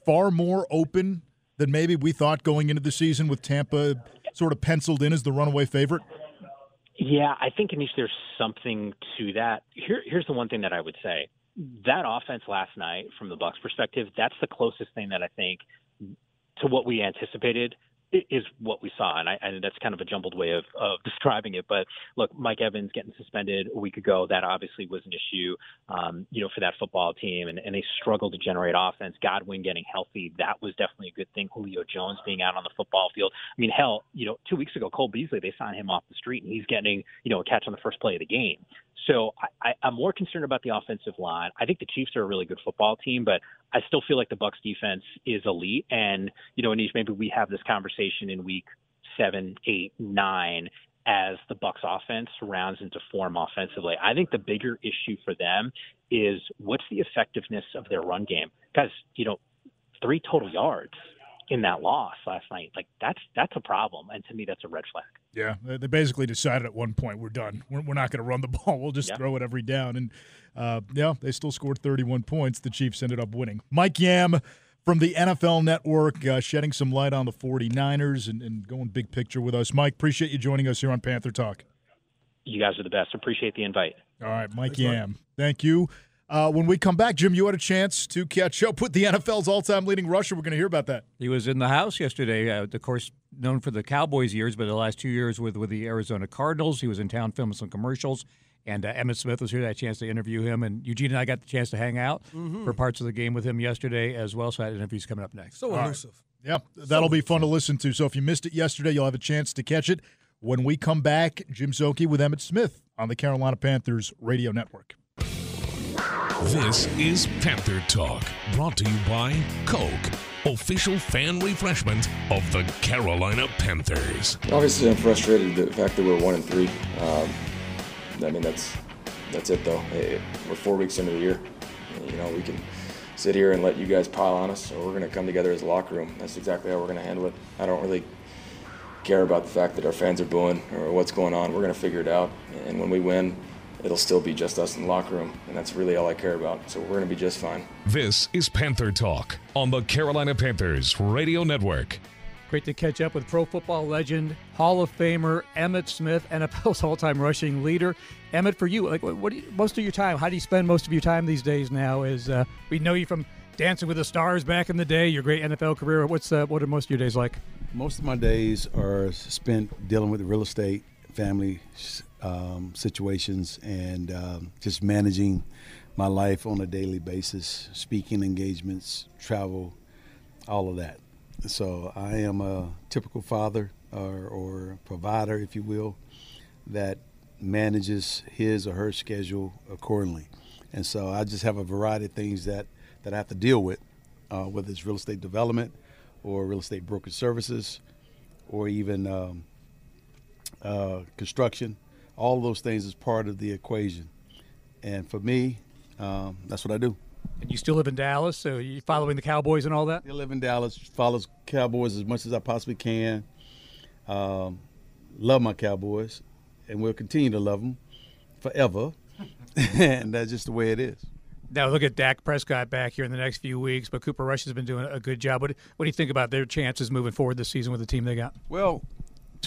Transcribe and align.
far 0.06 0.30
more 0.30 0.66
open 0.70 1.22
than 1.58 1.72
maybe 1.72 1.96
we 1.96 2.12
thought 2.12 2.44
going 2.44 2.70
into 2.70 2.80
the 2.80 2.92
season 2.92 3.28
with 3.28 3.42
Tampa 3.42 3.96
sort 4.36 4.52
of 4.52 4.60
penciled 4.60 5.02
in 5.02 5.12
as 5.12 5.22
the 5.22 5.32
runaway 5.32 5.64
favorite? 5.64 6.02
Yeah, 6.98 7.34
I 7.40 7.50
think 7.56 7.70
Anish, 7.70 7.90
there's 7.96 8.12
something 8.36 8.92
to 9.18 9.32
that. 9.34 9.62
Here, 9.70 10.02
here's 10.04 10.26
the 10.26 10.32
one 10.32 10.48
thing 10.48 10.62
that 10.62 10.72
I 10.72 10.80
would 10.80 10.96
say: 11.02 11.28
that 11.84 12.02
offense 12.06 12.42
last 12.48 12.76
night, 12.76 13.06
from 13.18 13.28
the 13.28 13.36
Bucs' 13.36 13.60
perspective, 13.62 14.08
that's 14.16 14.34
the 14.40 14.48
closest 14.48 14.92
thing 14.94 15.10
that 15.10 15.22
I 15.22 15.28
think 15.36 15.60
to 16.58 16.66
what 16.66 16.86
we 16.86 17.02
anticipated 17.02 17.76
is 18.12 18.44
what 18.60 18.82
we 18.82 18.90
saw, 18.96 19.18
and 19.20 19.28
I 19.28 19.38
and 19.40 19.62
that's 19.62 19.76
kind 19.82 19.94
of 19.94 20.00
a 20.00 20.04
jumbled 20.04 20.36
way 20.36 20.52
of, 20.52 20.64
of 20.80 20.98
describing 21.04 21.54
it. 21.54 21.66
But 21.68 21.86
look, 22.16 22.30
Mike 22.36 22.60
Evans 22.60 22.90
getting 22.94 23.12
suspended 23.16 23.68
a 23.74 23.78
week 23.78 23.96
ago, 23.96 24.26
that 24.30 24.44
obviously 24.44 24.86
was 24.86 25.02
an 25.04 25.12
issue, 25.12 25.56
um, 25.88 26.26
you 26.30 26.42
know, 26.42 26.48
for 26.54 26.60
that 26.60 26.74
football 26.78 27.14
team, 27.14 27.48
and, 27.48 27.58
and 27.58 27.74
they 27.74 27.84
struggled 28.00 28.32
to 28.32 28.38
generate 28.38 28.74
offense. 28.76 29.16
Godwin 29.22 29.62
getting 29.62 29.84
healthy, 29.92 30.32
that 30.38 30.60
was 30.62 30.74
definitely 30.76 31.08
a 31.08 31.18
good 31.18 31.28
thing. 31.34 31.48
Julio 31.52 31.82
Jones 31.92 32.18
being 32.24 32.42
out 32.42 32.56
on 32.56 32.64
the 32.64 32.70
football 32.76 33.10
field. 33.14 33.32
I 33.36 33.60
mean, 33.60 33.70
hell, 33.70 34.04
you 34.14 34.26
know, 34.26 34.38
two 34.48 34.56
weeks 34.56 34.74
ago, 34.76 34.90
Cole 34.90 35.08
Beasley, 35.08 35.40
they 35.40 35.52
signed 35.58 35.76
him 35.76 35.90
off 35.90 36.04
the 36.08 36.14
street, 36.14 36.42
and 36.42 36.52
he's 36.52 36.66
getting, 36.66 37.02
you 37.24 37.30
know, 37.30 37.40
a 37.40 37.44
catch 37.44 37.64
on 37.66 37.72
the 37.72 37.80
first 37.82 38.00
play 38.00 38.14
of 38.14 38.20
the 38.20 38.26
game. 38.26 38.64
So 39.06 39.32
I, 39.62 39.72
I'm 39.82 39.94
more 39.94 40.12
concerned 40.12 40.44
about 40.44 40.62
the 40.62 40.70
offensive 40.76 41.14
line. 41.18 41.50
I 41.58 41.64
think 41.64 41.78
the 41.78 41.86
Chiefs 41.94 42.16
are 42.16 42.22
a 42.22 42.26
really 42.26 42.44
good 42.44 42.60
football 42.64 42.96
team, 42.96 43.24
but 43.24 43.40
I 43.72 43.80
still 43.86 44.02
feel 44.06 44.16
like 44.16 44.28
the 44.28 44.36
Bucs 44.36 44.60
defense 44.62 45.02
is 45.24 45.42
elite. 45.44 45.86
And 45.90 46.30
you 46.56 46.62
know, 46.62 46.70
Anish, 46.70 46.90
maybe 46.94 47.12
we 47.12 47.32
have 47.34 47.48
this 47.48 47.60
conversation 47.66 48.28
in 48.30 48.44
week 48.44 48.64
seven, 49.16 49.54
eight, 49.66 49.92
nine 49.98 50.68
as 51.06 51.36
the 51.48 51.54
Bucs 51.54 51.82
offense 51.82 52.28
rounds 52.42 52.78
into 52.82 53.00
form 53.10 53.36
offensively. 53.36 53.94
I 54.02 54.12
think 54.12 54.30
the 54.30 54.38
bigger 54.38 54.78
issue 54.82 55.16
for 55.24 55.34
them 55.34 55.72
is 56.10 56.40
what's 56.58 56.84
the 56.90 56.98
effectiveness 56.98 57.64
of 57.74 57.86
their 57.88 58.02
run 58.02 58.24
game? 58.24 58.50
Because, 58.72 58.90
you 59.16 59.24
know, 59.24 59.38
three 60.02 60.20
total 60.30 60.50
yards 60.50 60.92
in 61.50 61.62
that 61.62 61.82
loss 61.82 62.14
last 62.26 62.46
night. 62.50 62.72
Like 62.76 62.86
that's 63.00 63.20
that's 63.34 63.52
a 63.56 63.60
problem, 63.60 64.08
and 64.10 64.24
to 64.26 64.34
me, 64.34 64.44
that's 64.44 64.64
a 64.64 64.68
red 64.68 64.84
flag. 64.92 65.04
Yeah, 65.34 65.54
they 65.64 65.86
basically 65.86 66.26
decided 66.26 66.66
at 66.66 66.74
one 66.74 66.94
point 66.94 67.18
we're 67.18 67.28
done. 67.28 67.62
We're, 67.70 67.82
we're 67.82 67.94
not 67.94 68.10
going 68.10 68.18
to 68.18 68.24
run 68.24 68.40
the 68.40 68.48
ball. 68.64 68.78
We'll 68.78 68.92
just 68.92 69.14
throw 69.16 69.36
it 69.36 69.42
every 69.42 69.62
down. 69.62 69.96
And 69.96 70.12
uh, 70.56 70.80
yeah, 70.92 71.14
they 71.20 71.32
still 71.32 71.52
scored 71.52 71.78
31 71.78 72.24
points. 72.24 72.60
The 72.60 72.70
Chiefs 72.70 73.02
ended 73.02 73.20
up 73.20 73.34
winning. 73.34 73.60
Mike 73.70 73.98
Yam 73.98 74.40
from 74.84 74.98
the 74.98 75.14
NFL 75.14 75.64
Network, 75.64 76.26
uh, 76.26 76.40
shedding 76.40 76.72
some 76.72 76.90
light 76.90 77.12
on 77.12 77.26
the 77.26 77.32
49ers 77.32 78.28
and, 78.28 78.42
and 78.42 78.66
going 78.66 78.88
big 78.88 79.10
picture 79.10 79.40
with 79.40 79.54
us. 79.54 79.74
Mike, 79.74 79.94
appreciate 79.94 80.30
you 80.30 80.38
joining 80.38 80.66
us 80.66 80.80
here 80.80 80.90
on 80.90 81.00
Panther 81.00 81.30
Talk. 81.30 81.64
You 82.44 82.58
guys 82.58 82.78
are 82.78 82.82
the 82.82 82.90
best. 82.90 83.14
Appreciate 83.14 83.54
the 83.54 83.64
invite. 83.64 83.96
All 84.22 84.28
right, 84.28 84.48
Mike 84.54 84.70
Thanks, 84.70 84.78
Yam. 84.78 85.10
Mike. 85.10 85.18
Thank 85.36 85.62
you. 85.62 85.88
Uh, 86.30 86.50
when 86.50 86.66
we 86.66 86.76
come 86.76 86.94
back, 86.94 87.14
Jim, 87.14 87.34
you 87.34 87.46
had 87.46 87.54
a 87.54 87.58
chance 87.58 88.06
to 88.06 88.26
catch 88.26 88.62
up 88.62 88.82
with 88.82 88.92
the 88.92 89.04
NFL's 89.04 89.48
all-time 89.48 89.86
leading 89.86 90.06
rusher. 90.06 90.34
We're 90.34 90.42
going 90.42 90.50
to 90.50 90.58
hear 90.58 90.66
about 90.66 90.86
that. 90.86 91.04
He 91.18 91.28
was 91.28 91.48
in 91.48 91.58
the 91.58 91.68
house 91.68 91.98
yesterday. 91.98 92.50
Uh, 92.50 92.64
of 92.64 92.82
course, 92.82 93.10
known 93.38 93.60
for 93.60 93.70
the 93.70 93.82
Cowboys 93.82 94.34
years, 94.34 94.54
but 94.54 94.66
the 94.66 94.74
last 94.74 94.98
two 94.98 95.08
years 95.08 95.40
with 95.40 95.56
with 95.56 95.70
the 95.70 95.86
Arizona 95.86 96.26
Cardinals. 96.26 96.82
He 96.82 96.86
was 96.86 96.98
in 96.98 97.08
town 97.08 97.32
filming 97.32 97.54
some 97.54 97.70
commercials. 97.70 98.26
And 98.66 98.84
uh, 98.84 98.92
Emmitt 98.92 99.16
Smith 99.16 99.40
was 99.40 99.50
here. 99.50 99.62
I 99.62 99.68
had 99.68 99.70
a 99.70 99.74
chance 99.74 99.98
to 100.00 100.10
interview 100.10 100.42
him, 100.42 100.62
and 100.62 100.86
Eugene 100.86 101.12
and 101.12 101.18
I 101.18 101.24
got 101.24 101.40
the 101.40 101.46
chance 101.46 101.70
to 101.70 101.78
hang 101.78 101.96
out 101.96 102.24
mm-hmm. 102.24 102.64
for 102.64 102.74
parts 102.74 103.00
of 103.00 103.06
the 103.06 103.12
game 103.12 103.32
with 103.32 103.44
him 103.44 103.60
yesterday 103.60 104.14
as 104.14 104.36
well. 104.36 104.52
So 104.52 104.62
that 104.62 104.74
interview's 104.74 105.06
coming 105.06 105.24
up 105.24 105.32
next. 105.32 105.58
So 105.58 105.74
elusive. 105.74 106.10
Right. 106.44 106.50
Yep, 106.50 106.66
that'll 106.76 107.08
so 107.08 107.12
be 107.12 107.22
fun 107.22 107.40
to 107.40 107.46
listen 107.46 107.78
to. 107.78 107.92
So 107.94 108.04
if 108.04 108.14
you 108.14 108.20
missed 108.20 108.44
it 108.44 108.52
yesterday, 108.52 108.90
you'll 108.90 109.06
have 109.06 109.14
a 109.14 109.18
chance 109.18 109.52
to 109.54 109.62
catch 109.62 109.88
it 109.88 110.00
when 110.40 110.64
we 110.64 110.76
come 110.76 111.00
back. 111.00 111.42
Jim 111.50 111.72
Szoke 111.72 112.06
with 112.06 112.20
Emmitt 112.20 112.40
Smith 112.40 112.82
on 112.98 113.08
the 113.08 113.16
Carolina 113.16 113.56
Panthers 113.56 114.12
Radio 114.20 114.52
Network. 114.52 114.94
This 116.44 116.86
is 116.96 117.26
Panther 117.40 117.82
Talk, 117.88 118.22
brought 118.52 118.76
to 118.78 118.84
you 118.88 118.96
by 119.08 119.36
Coke, 119.66 119.90
official 120.46 120.98
fan 120.98 121.40
refreshment 121.40 122.08
of 122.30 122.42
the 122.52 122.62
Carolina 122.80 123.48
Panthers. 123.58 124.38
Obviously, 124.52 124.88
I'm 124.88 124.96
frustrated 124.96 125.56
the 125.56 125.72
fact 125.72 125.96
that 125.96 126.04
we're 126.04 126.22
one 126.22 126.36
and 126.36 126.44
three. 126.44 126.70
Um, 127.00 127.28
I 128.24 128.30
mean, 128.30 128.42
that's 128.42 128.72
that's 129.32 129.50
it 129.50 129.64
though. 129.64 129.78
Hey, 129.90 130.20
we're 130.48 130.54
four 130.54 130.76
weeks 130.76 130.98
into 130.98 131.12
the 131.12 131.18
year. 131.18 131.40
You 132.06 132.16
know, 132.16 132.30
we 132.32 132.42
can 132.42 132.58
sit 133.16 133.34
here 133.34 133.52
and 133.52 133.62
let 133.62 133.76
you 133.76 133.86
guys 133.86 134.08
pile 134.08 134.34
on 134.34 134.48
us, 134.50 134.72
or 134.72 134.78
we're 134.78 134.98
going 134.98 135.02
to 135.02 135.08
come 135.08 135.26
together 135.26 135.52
as 135.52 135.62
a 135.62 135.66
locker 135.66 135.96
room. 135.96 136.14
That's 136.18 136.36
exactly 136.36 136.70
how 136.70 136.78
we're 136.78 136.84
going 136.86 136.96
to 136.96 137.04
handle 137.04 137.26
it. 137.26 137.34
I 137.58 137.66
don't 137.66 137.82
really 137.82 138.04
care 139.04 139.22
about 139.22 139.42
the 139.42 139.50
fact 139.50 139.74
that 139.76 139.84
our 139.84 139.92
fans 139.92 140.20
are 140.20 140.24
booing 140.24 140.62
or 140.72 140.92
what's 140.92 141.12
going 141.12 141.34
on. 141.34 141.52
We're 141.52 141.62
going 141.62 141.74
to 141.74 141.80
figure 141.80 142.00
it 142.00 142.08
out, 142.08 142.30
and 142.66 142.78
when 142.78 142.90
we 142.90 143.00
win 143.00 143.36
it'll 143.84 143.96
still 143.96 144.20
be 144.20 144.34
just 144.34 144.58
us 144.58 144.76
in 144.76 144.82
the 144.82 144.88
locker 144.88 145.14
room, 145.14 145.32
and 145.48 145.56
that's 145.56 145.74
really 145.74 145.96
all 145.96 146.08
I 146.08 146.14
care 146.14 146.34
about. 146.34 146.70
So 146.70 146.80
we're 146.80 146.88
going 146.88 147.00
to 147.02 147.06
be 147.06 147.16
just 147.16 147.38
fine. 147.38 147.66
This 147.86 148.28
is 148.32 148.48
Panther 148.48 148.92
Talk 148.92 149.38
on 149.54 149.70
the 149.70 149.82
Carolina 149.82 150.34
Panthers 150.34 150.98
Radio 151.00 151.44
Network. 151.44 151.98
Great 152.50 152.64
to 152.64 152.72
catch 152.72 153.02
up 153.02 153.14
with 153.14 153.26
pro 153.26 153.44
football 153.44 153.86
legend, 153.86 154.34
Hall 154.54 154.80
of 154.80 154.96
Famer 154.96 155.42
Emmitt 155.54 155.88
Smith, 155.88 156.26
NFL's 156.30 156.82
all-time 156.82 157.20
rushing 157.20 157.62
leader. 157.62 157.94
Emmitt, 158.32 158.54
for 158.54 158.66
you, 158.66 158.88
like 158.88 159.02
what 159.02 159.30
do 159.30 159.36
you, 159.36 159.44
most 159.56 159.76
of 159.76 159.84
your 159.84 159.92
time? 159.92 160.16
How 160.16 160.28
do 160.28 160.34
you 160.34 160.40
spend 160.40 160.66
most 160.66 160.86
of 160.86 160.92
your 160.92 161.02
time 161.02 161.26
these 161.26 161.42
days? 161.42 161.70
Now, 161.70 162.02
is 162.02 162.28
uh, 162.30 162.44
we 162.70 162.78
know 162.78 162.94
you 162.94 163.06
from 163.06 163.26
Dancing 163.56 163.88
with 163.88 163.96
the 163.96 164.04
Stars 164.04 164.44
back 164.44 164.70
in 164.70 164.76
the 164.76 164.84
day, 164.84 165.08
your 165.08 165.22
great 165.22 165.42
NFL 165.42 165.76
career. 165.76 166.06
What's 166.06 166.30
uh, 166.32 166.46
what 166.46 166.62
are 166.62 166.66
most 166.66 166.86
of 166.86 166.90
your 166.90 166.98
days 166.98 167.16
like? 167.16 167.38
Most 167.74 167.98
of 167.98 168.04
my 168.04 168.16
days 168.16 168.66
are 168.74 169.12
spent 169.12 169.88
dealing 169.88 170.10
with 170.10 170.22
real 170.22 170.40
estate, 170.40 170.84
family 171.12 171.60
um, 172.22 172.72
situations 172.74 173.58
and 173.62 174.10
um, 174.10 174.52
just 174.60 174.82
managing 174.82 175.44
my 175.96 176.06
life 176.06 176.46
on 176.46 176.60
a 176.60 176.66
daily 176.66 176.98
basis, 176.98 177.68
speaking 177.72 178.22
engagements, 178.22 179.08
travel, 179.20 179.74
all 180.46 180.70
of 180.70 180.76
that. 180.76 181.00
So 181.46 181.92
I 181.94 182.18
am 182.18 182.40
a 182.40 182.72
typical 182.88 183.22
father 183.22 183.72
or, 183.92 184.28
or 184.28 184.78
provider, 184.84 185.38
if 185.38 185.54
you 185.54 185.62
will, 185.62 185.96
that 186.66 186.98
manages 187.40 188.22
his 188.32 188.66
or 188.66 188.74
her 188.74 188.92
schedule 188.92 189.52
accordingly. 189.70 190.28
And 190.72 190.84
so 190.84 191.08
I 191.08 191.24
just 191.24 191.42
have 191.44 191.56
a 191.56 191.64
variety 191.64 192.06
of 192.06 192.12
things 192.12 192.44
that, 192.44 192.66
that 193.02 193.14
I 193.14 193.16
have 193.16 193.28
to 193.28 193.34
deal 193.34 193.62
with, 193.62 193.80
uh, 194.30 194.44
whether 194.44 194.70
it's 194.70 194.84
real 194.84 194.96
estate 194.96 195.20
development 195.20 195.72
or 196.22 196.46
real 196.46 196.58
estate 196.60 196.86
brokerage 196.86 197.14
services 197.14 197.80
or 198.48 198.68
even 198.68 199.06
um, 199.06 199.44
uh, 200.62 201.00
construction 201.16 201.76
all 202.18 202.36
of 202.36 202.42
those 202.42 202.60
things 202.60 202.84
is 202.84 202.94
part 202.94 203.28
of 203.28 203.38
the 203.38 203.52
equation. 203.52 204.08
And 204.82 205.08
for 205.08 205.20
me, 205.20 205.58
um, 205.98 206.36
that's 206.46 206.64
what 206.64 206.74
I 206.74 206.78
do. 206.78 206.96
And 207.40 207.50
you 207.50 207.56
still 207.56 207.76
live 207.76 207.86
in 207.86 207.94
Dallas, 207.94 208.36
so 208.36 208.58
you're 208.58 208.82
following 208.82 209.16
the 209.16 209.22
Cowboys 209.22 209.64
and 209.64 209.72
all 209.72 209.86
that? 209.86 210.02
I 210.08 210.12
live 210.12 210.32
in 210.32 210.40
Dallas, 210.40 210.76
follows 210.76 211.28
Cowboys 211.46 211.96
as 211.96 212.04
much 212.04 212.26
as 212.26 212.32
I 212.32 212.40
possibly 212.40 212.74
can. 212.74 213.24
Um, 214.08 214.58
love 215.18 215.40
my 215.40 215.52
Cowboys, 215.52 216.22
and 216.68 216.80
we'll 216.82 216.92
continue 216.92 217.30
to 217.30 217.38
love 217.38 217.60
them 217.60 217.76
forever. 218.40 218.92
and 219.56 220.12
that's 220.12 220.30
just 220.30 220.46
the 220.46 220.52
way 220.52 220.72
it 220.72 220.80
is. 220.80 221.04
Now 221.50 221.68
look 221.68 221.82
at 221.82 221.96
Dak 221.96 222.24
Prescott 222.24 222.68
back 222.68 222.92
here 222.92 223.04
in 223.04 223.10
the 223.10 223.16
next 223.16 223.38
few 223.38 223.58
weeks, 223.58 223.88
but 223.88 224.02
Cooper 224.02 224.24
Rush 224.24 224.44
has 224.44 224.52
been 224.52 224.66
doing 224.66 224.84
a 224.84 225.00
good 225.00 225.18
job. 225.18 225.40
What, 225.40 225.54
what 225.76 225.84
do 225.84 225.88
you 225.88 225.94
think 225.94 226.10
about 226.10 226.30
their 226.30 226.44
chances 226.44 226.90
moving 226.90 227.12
forward 227.12 227.36
this 227.36 227.48
season 227.48 227.72
with 227.72 227.80
the 227.80 227.86
team 227.86 228.04
they 228.04 228.14
got? 228.14 228.34
Well, 228.48 228.82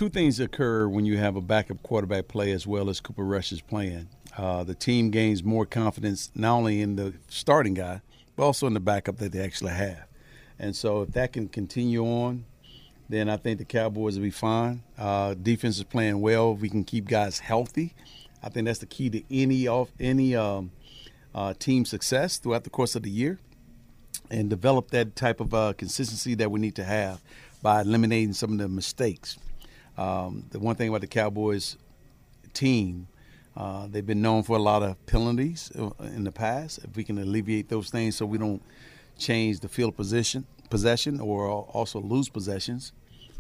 two 0.02 0.10
things 0.10 0.40
occur 0.40 0.88
when 0.88 1.06
you 1.06 1.16
have 1.16 1.36
a 1.36 1.42
backup 1.42 1.84
quarterback 1.84 2.28
play 2.28 2.52
as 2.52 2.66
well 2.66 2.90
as 2.90 3.00
Cooper 3.00 3.24
Rush 3.24 3.52
is 3.52 3.62
playing. 3.62 4.10
Uh, 4.36 4.64
the 4.64 4.74
team 4.74 5.12
gains 5.12 5.44
more 5.44 5.64
confidence 5.64 6.32
not 6.34 6.56
only 6.56 6.82
in 6.82 6.96
the 6.96 7.14
starting 7.28 7.76
guy, 7.76 8.02
but 8.36 8.44
also 8.44 8.66
in 8.66 8.74
the 8.74 8.80
backup 8.80 9.18
that 9.18 9.32
they 9.32 9.40
actually 9.40 9.74
have. 9.74 10.08
And 10.58 10.76
so 10.76 11.04
if 11.04 11.12
that 11.12 11.34
can 11.34 11.48
continue 11.50 12.04
on, 12.04 12.46
then 13.10 13.30
I 13.30 13.38
think 13.38 13.60
the 13.60 13.64
Cowboys 13.64 14.16
will 14.16 14.24
be 14.24 14.32
fine. 14.32 14.82
Uh, 14.98 15.36
defense 15.36 15.78
is 15.78 15.84
playing 15.84 16.20
well. 16.20 16.54
If 16.54 16.62
we 16.62 16.70
can 16.70 16.84
keep 16.84 17.08
guys 17.08 17.38
healthy, 17.38 17.94
I 18.42 18.50
think 18.50 18.66
that's 18.66 18.80
the 18.80 18.88
key 18.88 19.12
to 19.12 19.22
any 19.30 19.68
off 19.68 19.92
any 20.00 20.36
um, 20.36 20.72
uh, 21.36 21.54
team 21.60 21.86
success 21.86 22.40
throughout 22.40 22.64
the 22.64 22.72
course 22.72 22.96
of 22.96 23.04
the 23.04 23.12
year, 23.12 23.38
and 24.32 24.50
develop 24.50 24.90
that 24.90 25.16
type 25.16 25.40
of 25.40 25.54
uh, 25.54 25.74
consistency 25.78 26.34
that 26.34 26.50
we 26.50 26.60
need 26.60 26.74
to 26.78 26.86
have 26.86 27.22
by 27.62 27.82
eliminating 27.82 28.34
some 28.34 28.54
of 28.54 28.58
the 28.58 28.68
mistakes. 28.68 29.38
Um, 30.02 30.46
the 30.50 30.58
one 30.58 30.76
thing 30.76 30.90
about 30.90 31.02
the 31.02 31.08
Cowboys 31.08 31.78
team, 32.54 33.08
uh, 33.56 33.86
they've 33.88 34.06
been 34.06 34.22
known 34.22 34.42
for 34.42 34.56
a 34.56 34.60
lot 34.62 34.82
of 34.82 35.06
penalties 35.06 35.72
uh, 35.78 35.92
in 36.06 36.24
the 36.24 36.32
past. 36.32 36.80
If 36.84 36.96
we 36.96 37.04
can 37.04 37.20
alleviate 37.20 37.70
those 37.70 37.92
things 37.92 38.16
so 38.16 38.26
we 38.26 38.40
don't 38.40 38.64
change 39.20 39.60
the 39.60 39.70
field 39.70 39.96
position, 39.96 40.48
possession 40.72 41.20
or 41.20 41.48
also 41.50 42.00
lose 42.00 42.30
possessions, 42.30 42.94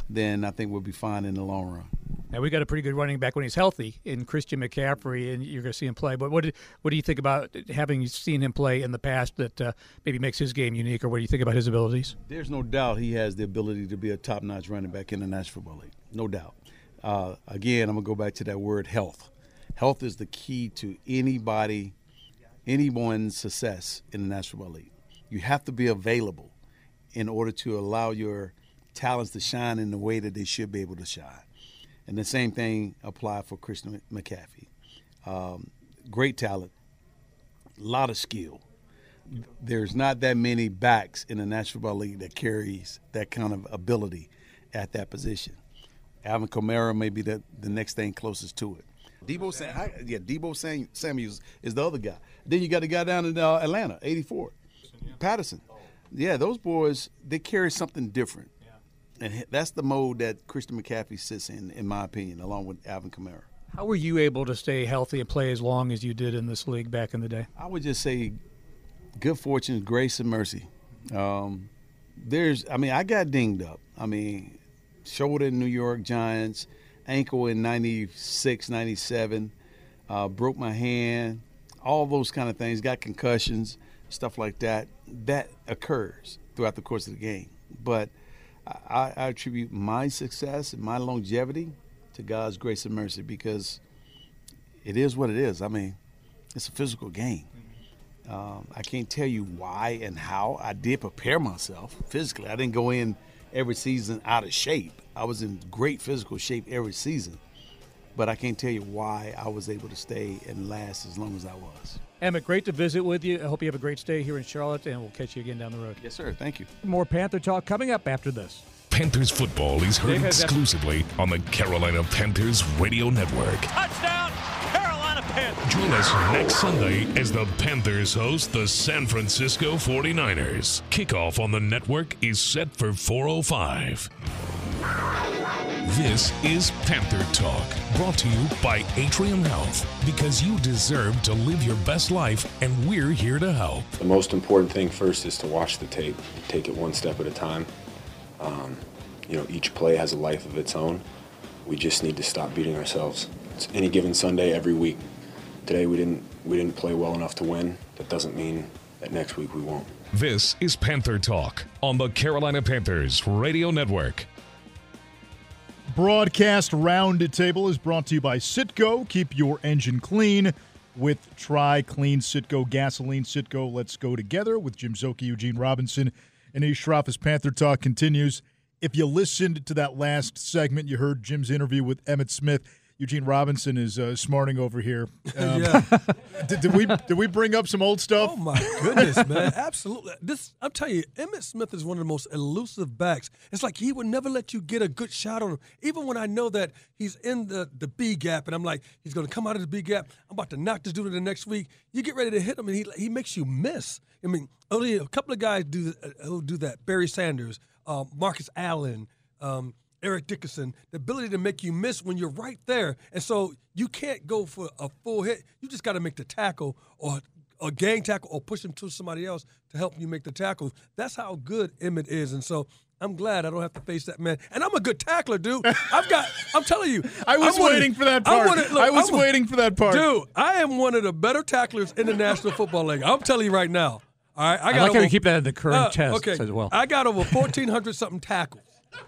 then 0.07 0.45
I 0.45 0.51
think 0.51 0.71
we'll 0.71 0.81
be 0.81 0.91
fine 0.91 1.25
in 1.25 1.33
the 1.33 1.41
long 1.41 1.65
run. 1.65 1.87
Now 2.31 2.39
we 2.39 2.49
got 2.49 2.61
a 2.61 2.65
pretty 2.65 2.81
good 2.81 2.93
running 2.93 3.19
back 3.19 3.35
when 3.35 3.43
he's 3.43 3.55
healthy 3.55 3.99
in 4.05 4.23
Christian 4.23 4.61
McCaffrey, 4.61 5.33
and 5.33 5.43
you're 5.43 5.61
going 5.61 5.73
to 5.73 5.77
see 5.77 5.85
him 5.85 5.95
play. 5.95 6.15
But 6.15 6.31
what 6.31 6.45
do, 6.45 6.51
what 6.81 6.91
do 6.91 6.95
you 6.95 7.01
think 7.01 7.19
about 7.19 7.53
having 7.69 8.07
seen 8.07 8.41
him 8.41 8.53
play 8.53 8.83
in 8.83 8.93
the 8.93 8.99
past 8.99 9.35
that 9.35 9.59
uh, 9.59 9.73
maybe 10.05 10.17
makes 10.17 10.37
his 10.37 10.53
game 10.53 10.73
unique, 10.73 11.03
or 11.03 11.09
what 11.09 11.17
do 11.17 11.23
you 11.23 11.27
think 11.27 11.41
about 11.41 11.55
his 11.55 11.67
abilities? 11.67 12.15
There's 12.29 12.49
no 12.49 12.63
doubt 12.63 12.99
he 12.99 13.11
has 13.15 13.35
the 13.35 13.43
ability 13.43 13.87
to 13.87 13.97
be 13.97 14.11
a 14.11 14.17
top-notch 14.17 14.69
running 14.69 14.91
back 14.91 15.11
in 15.11 15.19
the 15.19 15.27
National 15.27 15.55
Football 15.55 15.79
League. 15.79 15.91
No 16.13 16.29
doubt. 16.29 16.55
Uh, 17.03 17.35
again, 17.49 17.89
I'm 17.89 17.95
gonna 17.95 18.05
go 18.05 18.15
back 18.15 18.33
to 18.35 18.45
that 18.45 18.61
word 18.61 18.87
health. 18.87 19.29
Health 19.75 20.01
is 20.01 20.15
the 20.15 20.27
key 20.27 20.69
to 20.69 20.95
anybody, 21.05 21.95
anyone's 22.65 23.35
success 23.35 24.03
in 24.13 24.21
the 24.21 24.33
National 24.33 24.63
Football 24.63 24.75
League. 24.75 24.91
You 25.29 25.39
have 25.39 25.65
to 25.65 25.73
be 25.73 25.87
available 25.87 26.51
in 27.13 27.27
order 27.27 27.51
to 27.51 27.77
allow 27.77 28.11
your 28.11 28.53
talents 28.93 29.31
to 29.31 29.41
shine 29.41 29.79
in 29.79 29.91
the 29.91 29.97
way 29.97 30.19
that 30.19 30.33
they 30.33 30.45
should 30.45 30.71
be 30.71 30.79
able 30.79 30.95
to 30.95 31.05
shine. 31.05 31.43
And 32.11 32.17
the 32.17 32.25
same 32.25 32.51
thing 32.51 32.95
applied 33.05 33.45
for 33.45 33.55
Christian 33.55 34.01
McCaffrey. 34.11 34.67
Um, 35.25 35.71
great 36.09 36.35
talent, 36.35 36.73
a 37.79 37.81
lot 37.81 38.09
of 38.09 38.17
skill. 38.17 38.59
There's 39.61 39.95
not 39.95 40.19
that 40.19 40.35
many 40.35 40.67
backs 40.67 41.25
in 41.29 41.37
the 41.37 41.45
National 41.45 41.79
Football 41.83 41.99
League 41.99 42.19
that 42.19 42.35
carries 42.35 42.99
that 43.13 43.31
kind 43.31 43.53
of 43.53 43.65
ability 43.71 44.27
at 44.73 44.91
that 44.91 45.09
position. 45.09 45.53
Alvin 46.25 46.49
Kamara 46.49 46.93
may 46.93 47.07
be 47.07 47.21
the, 47.21 47.41
the 47.61 47.69
next 47.69 47.93
thing 47.93 48.11
closest 48.11 48.57
to 48.57 48.75
it. 48.75 48.83
Deebo 49.25 49.53
Sam, 49.53 49.73
yeah, 50.05 50.17
Deebo 50.17 50.53
Sam, 50.53 50.89
Samuels 50.91 51.39
is 51.63 51.75
the 51.75 51.87
other 51.87 51.97
guy. 51.97 52.17
Then 52.45 52.61
you 52.61 52.67
got 52.67 52.81
the 52.81 52.87
guy 52.87 53.05
down 53.05 53.23
in 53.23 53.37
uh, 53.37 53.59
Atlanta, 53.63 53.99
84, 54.01 54.51
Patterson. 55.17 55.61
Yeah, 56.13 56.35
those 56.35 56.57
boys 56.57 57.09
they 57.25 57.39
carry 57.39 57.71
something 57.71 58.09
different 58.09 58.51
and 59.21 59.45
that's 59.51 59.71
the 59.71 59.83
mode 59.83 60.19
that 60.19 60.47
Christian 60.47 60.81
McCaffrey 60.81 61.19
sits 61.19 61.49
in, 61.49 61.69
in 61.71 61.87
my 61.87 62.03
opinion, 62.03 62.41
along 62.41 62.65
with 62.65 62.85
Alvin 62.87 63.11
Kamara. 63.11 63.43
How 63.75 63.85
were 63.85 63.95
you 63.95 64.17
able 64.17 64.45
to 64.45 64.55
stay 64.55 64.83
healthy 64.83 65.19
and 65.19 65.29
play 65.29 65.51
as 65.51 65.61
long 65.61 65.91
as 65.91 66.03
you 66.03 66.13
did 66.13 66.33
in 66.33 66.47
this 66.47 66.67
league 66.67 66.89
back 66.89 67.13
in 67.13 67.21
the 67.21 67.29
day? 67.29 67.45
I 67.57 67.67
would 67.67 67.83
just 67.83 68.01
say, 68.01 68.33
good 69.19 69.39
fortune, 69.39 69.81
grace, 69.81 70.19
and 70.19 70.27
mercy. 70.27 70.65
Um, 71.13 71.69
there's, 72.17 72.65
I 72.69 72.77
mean, 72.77 72.91
I 72.91 73.03
got 73.03 73.31
dinged 73.31 73.63
up. 73.63 73.79
I 73.97 74.07
mean, 74.07 74.57
shoulder 75.05 75.45
in 75.45 75.59
New 75.59 75.67
York 75.67 76.01
Giants, 76.01 76.65
ankle 77.07 77.45
in 77.45 77.61
96, 77.61 78.69
97, 78.69 79.51
uh, 80.09 80.27
broke 80.27 80.57
my 80.57 80.71
hand, 80.71 81.41
all 81.85 82.05
those 82.07 82.31
kind 82.31 82.49
of 82.49 82.57
things, 82.57 82.81
got 82.81 82.99
concussions, 82.99 83.77
stuff 84.09 84.39
like 84.39 84.59
that. 84.59 84.87
That 85.25 85.47
occurs 85.67 86.39
throughout 86.55 86.75
the 86.75 86.81
course 86.81 87.05
of 87.07 87.13
the 87.13 87.19
game. 87.19 87.51
But– 87.83 88.09
I, 88.67 89.13
attribute 89.17 89.71
my 89.71 90.07
success 90.07 90.73
and 90.73 90.81
my 90.81 90.97
longevity 90.97 91.71
to 92.13 92.21
God's 92.21 92.57
grace 92.57 92.85
and 92.85 92.93
mercy 92.93 93.21
because 93.21 93.79
it 94.85 94.97
is 94.97 95.15
what 95.15 95.29
it 95.29 95.37
is. 95.37 95.61
I 95.61 95.67
mean, 95.67 95.95
it's 96.55 96.67
a 96.67 96.71
physical 96.71 97.09
game. 97.09 97.45
Um, 98.29 98.67
I 98.75 98.81
can't 98.81 99.09
tell 99.09 99.25
you 99.25 99.43
why 99.43 99.99
and 100.01 100.17
how. 100.17 100.59
I 100.61 100.73
did 100.73 101.01
prepare 101.01 101.39
myself 101.39 101.95
physically. 102.07 102.47
I 102.47 102.55
didn't 102.55 102.73
go 102.73 102.91
in 102.91 103.15
every 103.53 103.75
season 103.75 104.21
out 104.25 104.43
of 104.43 104.53
shape. 104.53 105.01
I 105.15 105.25
was 105.25 105.41
in 105.41 105.59
great 105.69 106.01
physical 106.01 106.37
shape 106.37 106.65
every 106.69 106.93
season, 106.93 107.37
but 108.15 108.29
I 108.29 108.35
can't 108.35 108.57
tell 108.57 108.71
you 108.71 108.81
why 108.81 109.33
I 109.37 109.49
was 109.49 109.69
able 109.69 109.89
to 109.89 109.95
stay 109.95 110.39
and 110.47 110.69
last 110.69 111.05
as 111.05 111.17
long 111.17 111.35
as 111.35 111.45
I 111.45 111.55
was. 111.55 111.99
Emmitt, 112.21 112.43
great 112.43 112.65
to 112.65 112.71
visit 112.71 113.01
with 113.01 113.23
you. 113.23 113.39
I 113.41 113.47
hope 113.47 113.63
you 113.63 113.67
have 113.67 113.75
a 113.75 113.79
great 113.79 113.97
stay 113.97 114.21
here 114.21 114.37
in 114.37 114.43
Charlotte, 114.43 114.85
and 114.85 115.01
we'll 115.01 115.09
catch 115.09 115.35
you 115.35 115.41
again 115.41 115.57
down 115.57 115.71
the 115.71 115.79
road. 115.79 115.95
Yes, 116.03 116.13
sir. 116.13 116.33
Thank 116.33 116.59
you. 116.59 116.67
More 116.83 117.03
Panther 117.03 117.39
talk 117.39 117.65
coming 117.65 117.89
up 117.89 118.07
after 118.07 118.29
this. 118.29 118.61
Panthers 118.91 119.31
football 119.31 119.81
is 119.83 119.97
heard 119.97 120.21
exclusively 120.23 121.03
on 121.17 121.29
the 121.29 121.39
Carolina 121.39 122.03
Panthers 122.03 122.63
Radio 122.77 123.09
Network. 123.09 123.59
Touchdown, 123.61 124.31
Carolina 124.71 125.21
Panthers. 125.23 125.73
Join 125.73 125.91
us 125.93 126.13
next 126.33 126.55
Sunday 126.55 127.07
as 127.19 127.31
the 127.31 127.45
Panthers 127.57 128.13
host 128.13 128.51
the 128.51 128.67
San 128.67 129.07
Francisco 129.07 129.73
49ers. 129.75 130.83
Kickoff 130.91 131.39
on 131.43 131.51
the 131.51 131.59
network 131.59 132.15
is 132.21 132.39
set 132.39 132.71
for 132.75 132.93
405. 132.93 134.09
This 135.95 136.31
is 136.45 136.71
Panther 136.85 137.21
Talk, 137.33 137.65
brought 137.97 138.17
to 138.19 138.29
you 138.29 138.47
by 138.63 138.85
Atrium 138.95 139.43
Health, 139.43 139.85
because 140.05 140.41
you 140.41 140.57
deserve 140.59 141.21
to 141.23 141.33
live 141.33 141.61
your 141.63 141.75
best 141.77 142.11
life, 142.11 142.49
and 142.63 142.87
we're 142.87 143.11
here 143.11 143.39
to 143.39 143.51
help. 143.51 143.83
The 143.99 144.05
most 144.05 144.31
important 144.31 144.71
thing 144.71 144.87
first 144.87 145.25
is 145.25 145.37
to 145.39 145.47
watch 145.47 145.79
the 145.79 145.87
tape, 145.87 146.15
take 146.47 146.69
it 146.69 146.75
one 146.77 146.93
step 146.93 147.19
at 147.19 147.27
a 147.27 147.31
time. 147.31 147.65
Um, 148.39 148.77
you 149.27 149.35
know, 149.35 149.45
each 149.49 149.75
play 149.75 149.97
has 149.97 150.13
a 150.13 150.17
life 150.17 150.45
of 150.45 150.57
its 150.57 150.77
own. 150.77 151.01
We 151.65 151.75
just 151.75 152.03
need 152.03 152.15
to 152.15 152.23
stop 152.23 152.55
beating 152.55 152.77
ourselves. 152.77 153.27
It's 153.55 153.67
any 153.73 153.89
given 153.89 154.13
Sunday, 154.13 154.53
every 154.53 154.73
week. 154.73 154.97
Today 155.65 155.87
we 155.87 155.97
didn't 155.97 156.23
we 156.45 156.55
didn't 156.55 156.77
play 156.77 156.93
well 156.93 157.15
enough 157.15 157.35
to 157.35 157.43
win. 157.43 157.77
That 157.97 158.07
doesn't 158.07 158.33
mean 158.33 158.71
that 159.01 159.11
next 159.11 159.35
week 159.35 159.53
we 159.53 159.61
won't. 159.61 159.85
This 160.13 160.55
is 160.61 160.75
Panther 160.75 161.19
Talk 161.19 161.65
on 161.81 161.97
the 161.97 162.07
Carolina 162.09 162.61
Panthers 162.61 163.27
Radio 163.27 163.71
Network. 163.71 164.25
Broadcast 165.95 166.71
Roundtable 166.71 167.69
is 167.69 167.77
brought 167.77 168.05
to 168.07 168.15
you 168.15 168.21
by 168.21 168.37
Citgo. 168.37 169.07
Keep 169.09 169.37
your 169.37 169.59
engine 169.61 169.99
clean 169.99 170.53
with 170.95 171.17
TriCLEAN 171.35 172.19
Citgo 172.19 172.69
Gasoline. 172.69 173.23
Citgo, 173.23 173.71
let's 173.71 173.97
go 173.97 174.15
together 174.15 174.57
with 174.57 174.77
Jim 174.77 174.93
Szoke, 174.93 175.21
Eugene 175.21 175.57
Robinson, 175.57 176.13
and 176.53 176.63
Ish 176.63 176.85
Shroff 176.85 177.09
as 177.09 177.17
Panther 177.17 177.51
Talk 177.51 177.81
continues. 177.81 178.41
If 178.81 178.95
you 178.95 179.05
listened 179.05 179.65
to 179.65 179.73
that 179.73 179.97
last 179.97 180.37
segment, 180.37 180.87
you 180.87 180.97
heard 180.97 181.23
Jim's 181.23 181.51
interview 181.51 181.83
with 181.83 182.03
Emmitt 182.05 182.29
Smith. 182.29 182.61
Eugene 183.01 183.23
Robinson 183.25 183.77
is 183.77 183.97
uh, 183.97 184.15
smarting 184.15 184.59
over 184.59 184.79
here. 184.79 185.07
Um, 185.37 185.63
yeah. 185.63 185.81
did, 186.47 186.59
did, 186.59 186.75
we 186.75 186.85
did 186.85 187.13
we 187.17 187.25
bring 187.25 187.55
up 187.55 187.65
some 187.65 187.81
old 187.81 188.01
stuff? 188.01 188.31
Oh 188.33 188.35
my 188.35 188.59
goodness, 188.81 189.15
man! 189.27 189.53
Absolutely. 189.55 190.13
This 190.21 190.53
I'm 190.61 190.71
telling 190.71 190.97
you, 190.97 191.03
Emmitt 191.15 191.43
Smith 191.43 191.73
is 191.73 191.85
one 191.85 191.97
of 191.97 191.99
the 191.99 192.07
most 192.07 192.27
elusive 192.33 192.97
backs. 192.97 193.29
It's 193.51 193.63
like 193.63 193.77
he 193.77 193.93
would 193.93 194.07
never 194.07 194.29
let 194.29 194.53
you 194.53 194.61
get 194.61 194.81
a 194.81 194.89
good 194.89 195.11
shot 195.11 195.41
on 195.41 195.51
him, 195.51 195.59
even 195.81 196.05
when 196.05 196.17
I 196.17 196.25
know 196.25 196.49
that 196.49 196.73
he's 196.99 197.15
in 197.15 197.47
the 197.47 197.69
the 197.75 197.87
B 197.87 198.15
gap, 198.15 198.47
and 198.47 198.53
I'm 198.53 198.63
like, 198.63 198.81
he's 199.03 199.13
going 199.13 199.25
to 199.25 199.33
come 199.33 199.47
out 199.47 199.55
of 199.55 199.61
the 199.61 199.67
B 199.67 199.81
gap. 199.81 200.09
I'm 200.29 200.33
about 200.33 200.49
to 200.49 200.57
knock 200.57 200.83
this 200.83 200.91
dude 200.91 201.07
in 201.07 201.13
the 201.13 201.21
next 201.21 201.47
week. 201.47 201.69
You 201.93 202.03
get 202.03 202.15
ready 202.15 202.31
to 202.31 202.41
hit 202.41 202.59
him, 202.59 202.67
and 202.67 202.75
he 202.75 202.85
he 202.97 203.07
makes 203.07 203.37
you 203.37 203.45
miss. 203.45 204.01
I 204.23 204.27
mean, 204.27 204.49
only 204.69 204.97
a 204.97 205.07
couple 205.07 205.31
of 205.33 205.39
guys 205.39 205.63
do 205.63 205.93
uh, 206.03 206.25
who 206.25 206.41
do 206.41 206.57
that. 206.57 206.85
Barry 206.85 207.07
Sanders, 207.07 207.57
uh, 207.87 208.03
Marcus 208.13 208.49
Allen. 208.55 209.07
Um, 209.39 209.73
Eric 210.03 210.27
Dickerson, 210.27 210.73
the 210.91 210.97
ability 210.97 211.29
to 211.29 211.37
make 211.37 211.63
you 211.63 211.71
miss 211.71 212.03
when 212.03 212.17
you're 212.17 212.29
right 212.29 212.59
there. 212.65 212.97
And 213.11 213.21
so 213.21 213.53
you 213.73 213.87
can't 213.87 214.25
go 214.25 214.45
for 214.45 214.69
a 214.79 214.89
full 215.03 215.21
hit. 215.21 215.43
You 215.59 215.67
just 215.67 215.83
got 215.83 215.93
to 215.93 215.99
make 215.99 216.15
the 216.15 216.23
tackle 216.23 216.75
or 216.97 217.19
a 217.61 217.71
gang 217.71 218.01
tackle 218.01 218.29
or 218.31 218.41
push 218.41 218.65
him 218.65 218.73
to 218.73 218.89
somebody 218.89 219.25
else 219.25 219.45
to 219.69 219.77
help 219.77 219.93
you 219.97 220.07
make 220.07 220.23
the 220.23 220.31
tackle. 220.31 220.71
That's 220.95 221.15
how 221.15 221.35
good 221.35 221.77
Emmitt 221.79 222.07
is. 222.07 222.33
And 222.33 222.43
so 222.43 222.67
I'm 222.99 223.15
glad 223.15 223.45
I 223.45 223.51
don't 223.51 223.61
have 223.61 223.73
to 223.73 223.81
face 223.81 224.05
that 224.05 224.19
man. 224.19 224.37
And 224.51 224.63
I'm 224.63 224.73
a 224.73 224.79
good 224.79 224.99
tackler, 224.99 225.37
dude. 225.37 225.65
I've 225.93 226.09
got, 226.09 226.27
I'm 226.55 226.63
telling 226.63 226.91
you. 226.91 227.03
I 227.27 227.37
was 227.37 227.57
I'm 227.57 227.65
waiting 227.65 227.91
of, 227.91 227.97
for 227.97 228.05
that 228.05 228.25
part. 228.25 228.57
Of, 228.57 228.71
look, 228.71 228.81
I 228.81 228.89
was 228.89 229.09
I'm 229.09 229.17
waiting 229.17 229.45
for 229.45 229.57
that 229.57 229.77
part. 229.77 229.93
Dude, 229.93 230.23
I 230.35 230.61
am 230.61 230.77
one 230.77 230.95
of 230.95 231.03
the 231.03 231.13
better 231.13 231.43
tacklers 231.43 231.93
in 231.93 232.07
the 232.07 232.15
National 232.15 232.53
Football 232.53 232.85
League. 232.85 233.03
I'm 233.03 233.19
telling 233.19 233.45
you 233.45 233.51
right 233.51 233.69
now. 233.69 234.01
All 234.35 234.49
right. 234.49 234.59
I, 234.59 234.71
got 234.71 234.79
I 234.79 234.81
like 234.81 234.89
over, 234.89 234.99
how 234.99 235.03
you 235.03 235.09
keep 235.09 235.23
that 235.23 235.37
in 235.37 235.43
the 235.43 235.53
current 235.53 235.77
uh, 235.77 235.89
test 235.89 236.15
okay, 236.15 236.31
as 236.31 236.51
well. 236.51 236.69
I 236.71 236.87
got 236.87 237.05
over 237.05 237.19
1,400 237.19 237.95
something 237.95 238.19
tackles. 238.19 238.63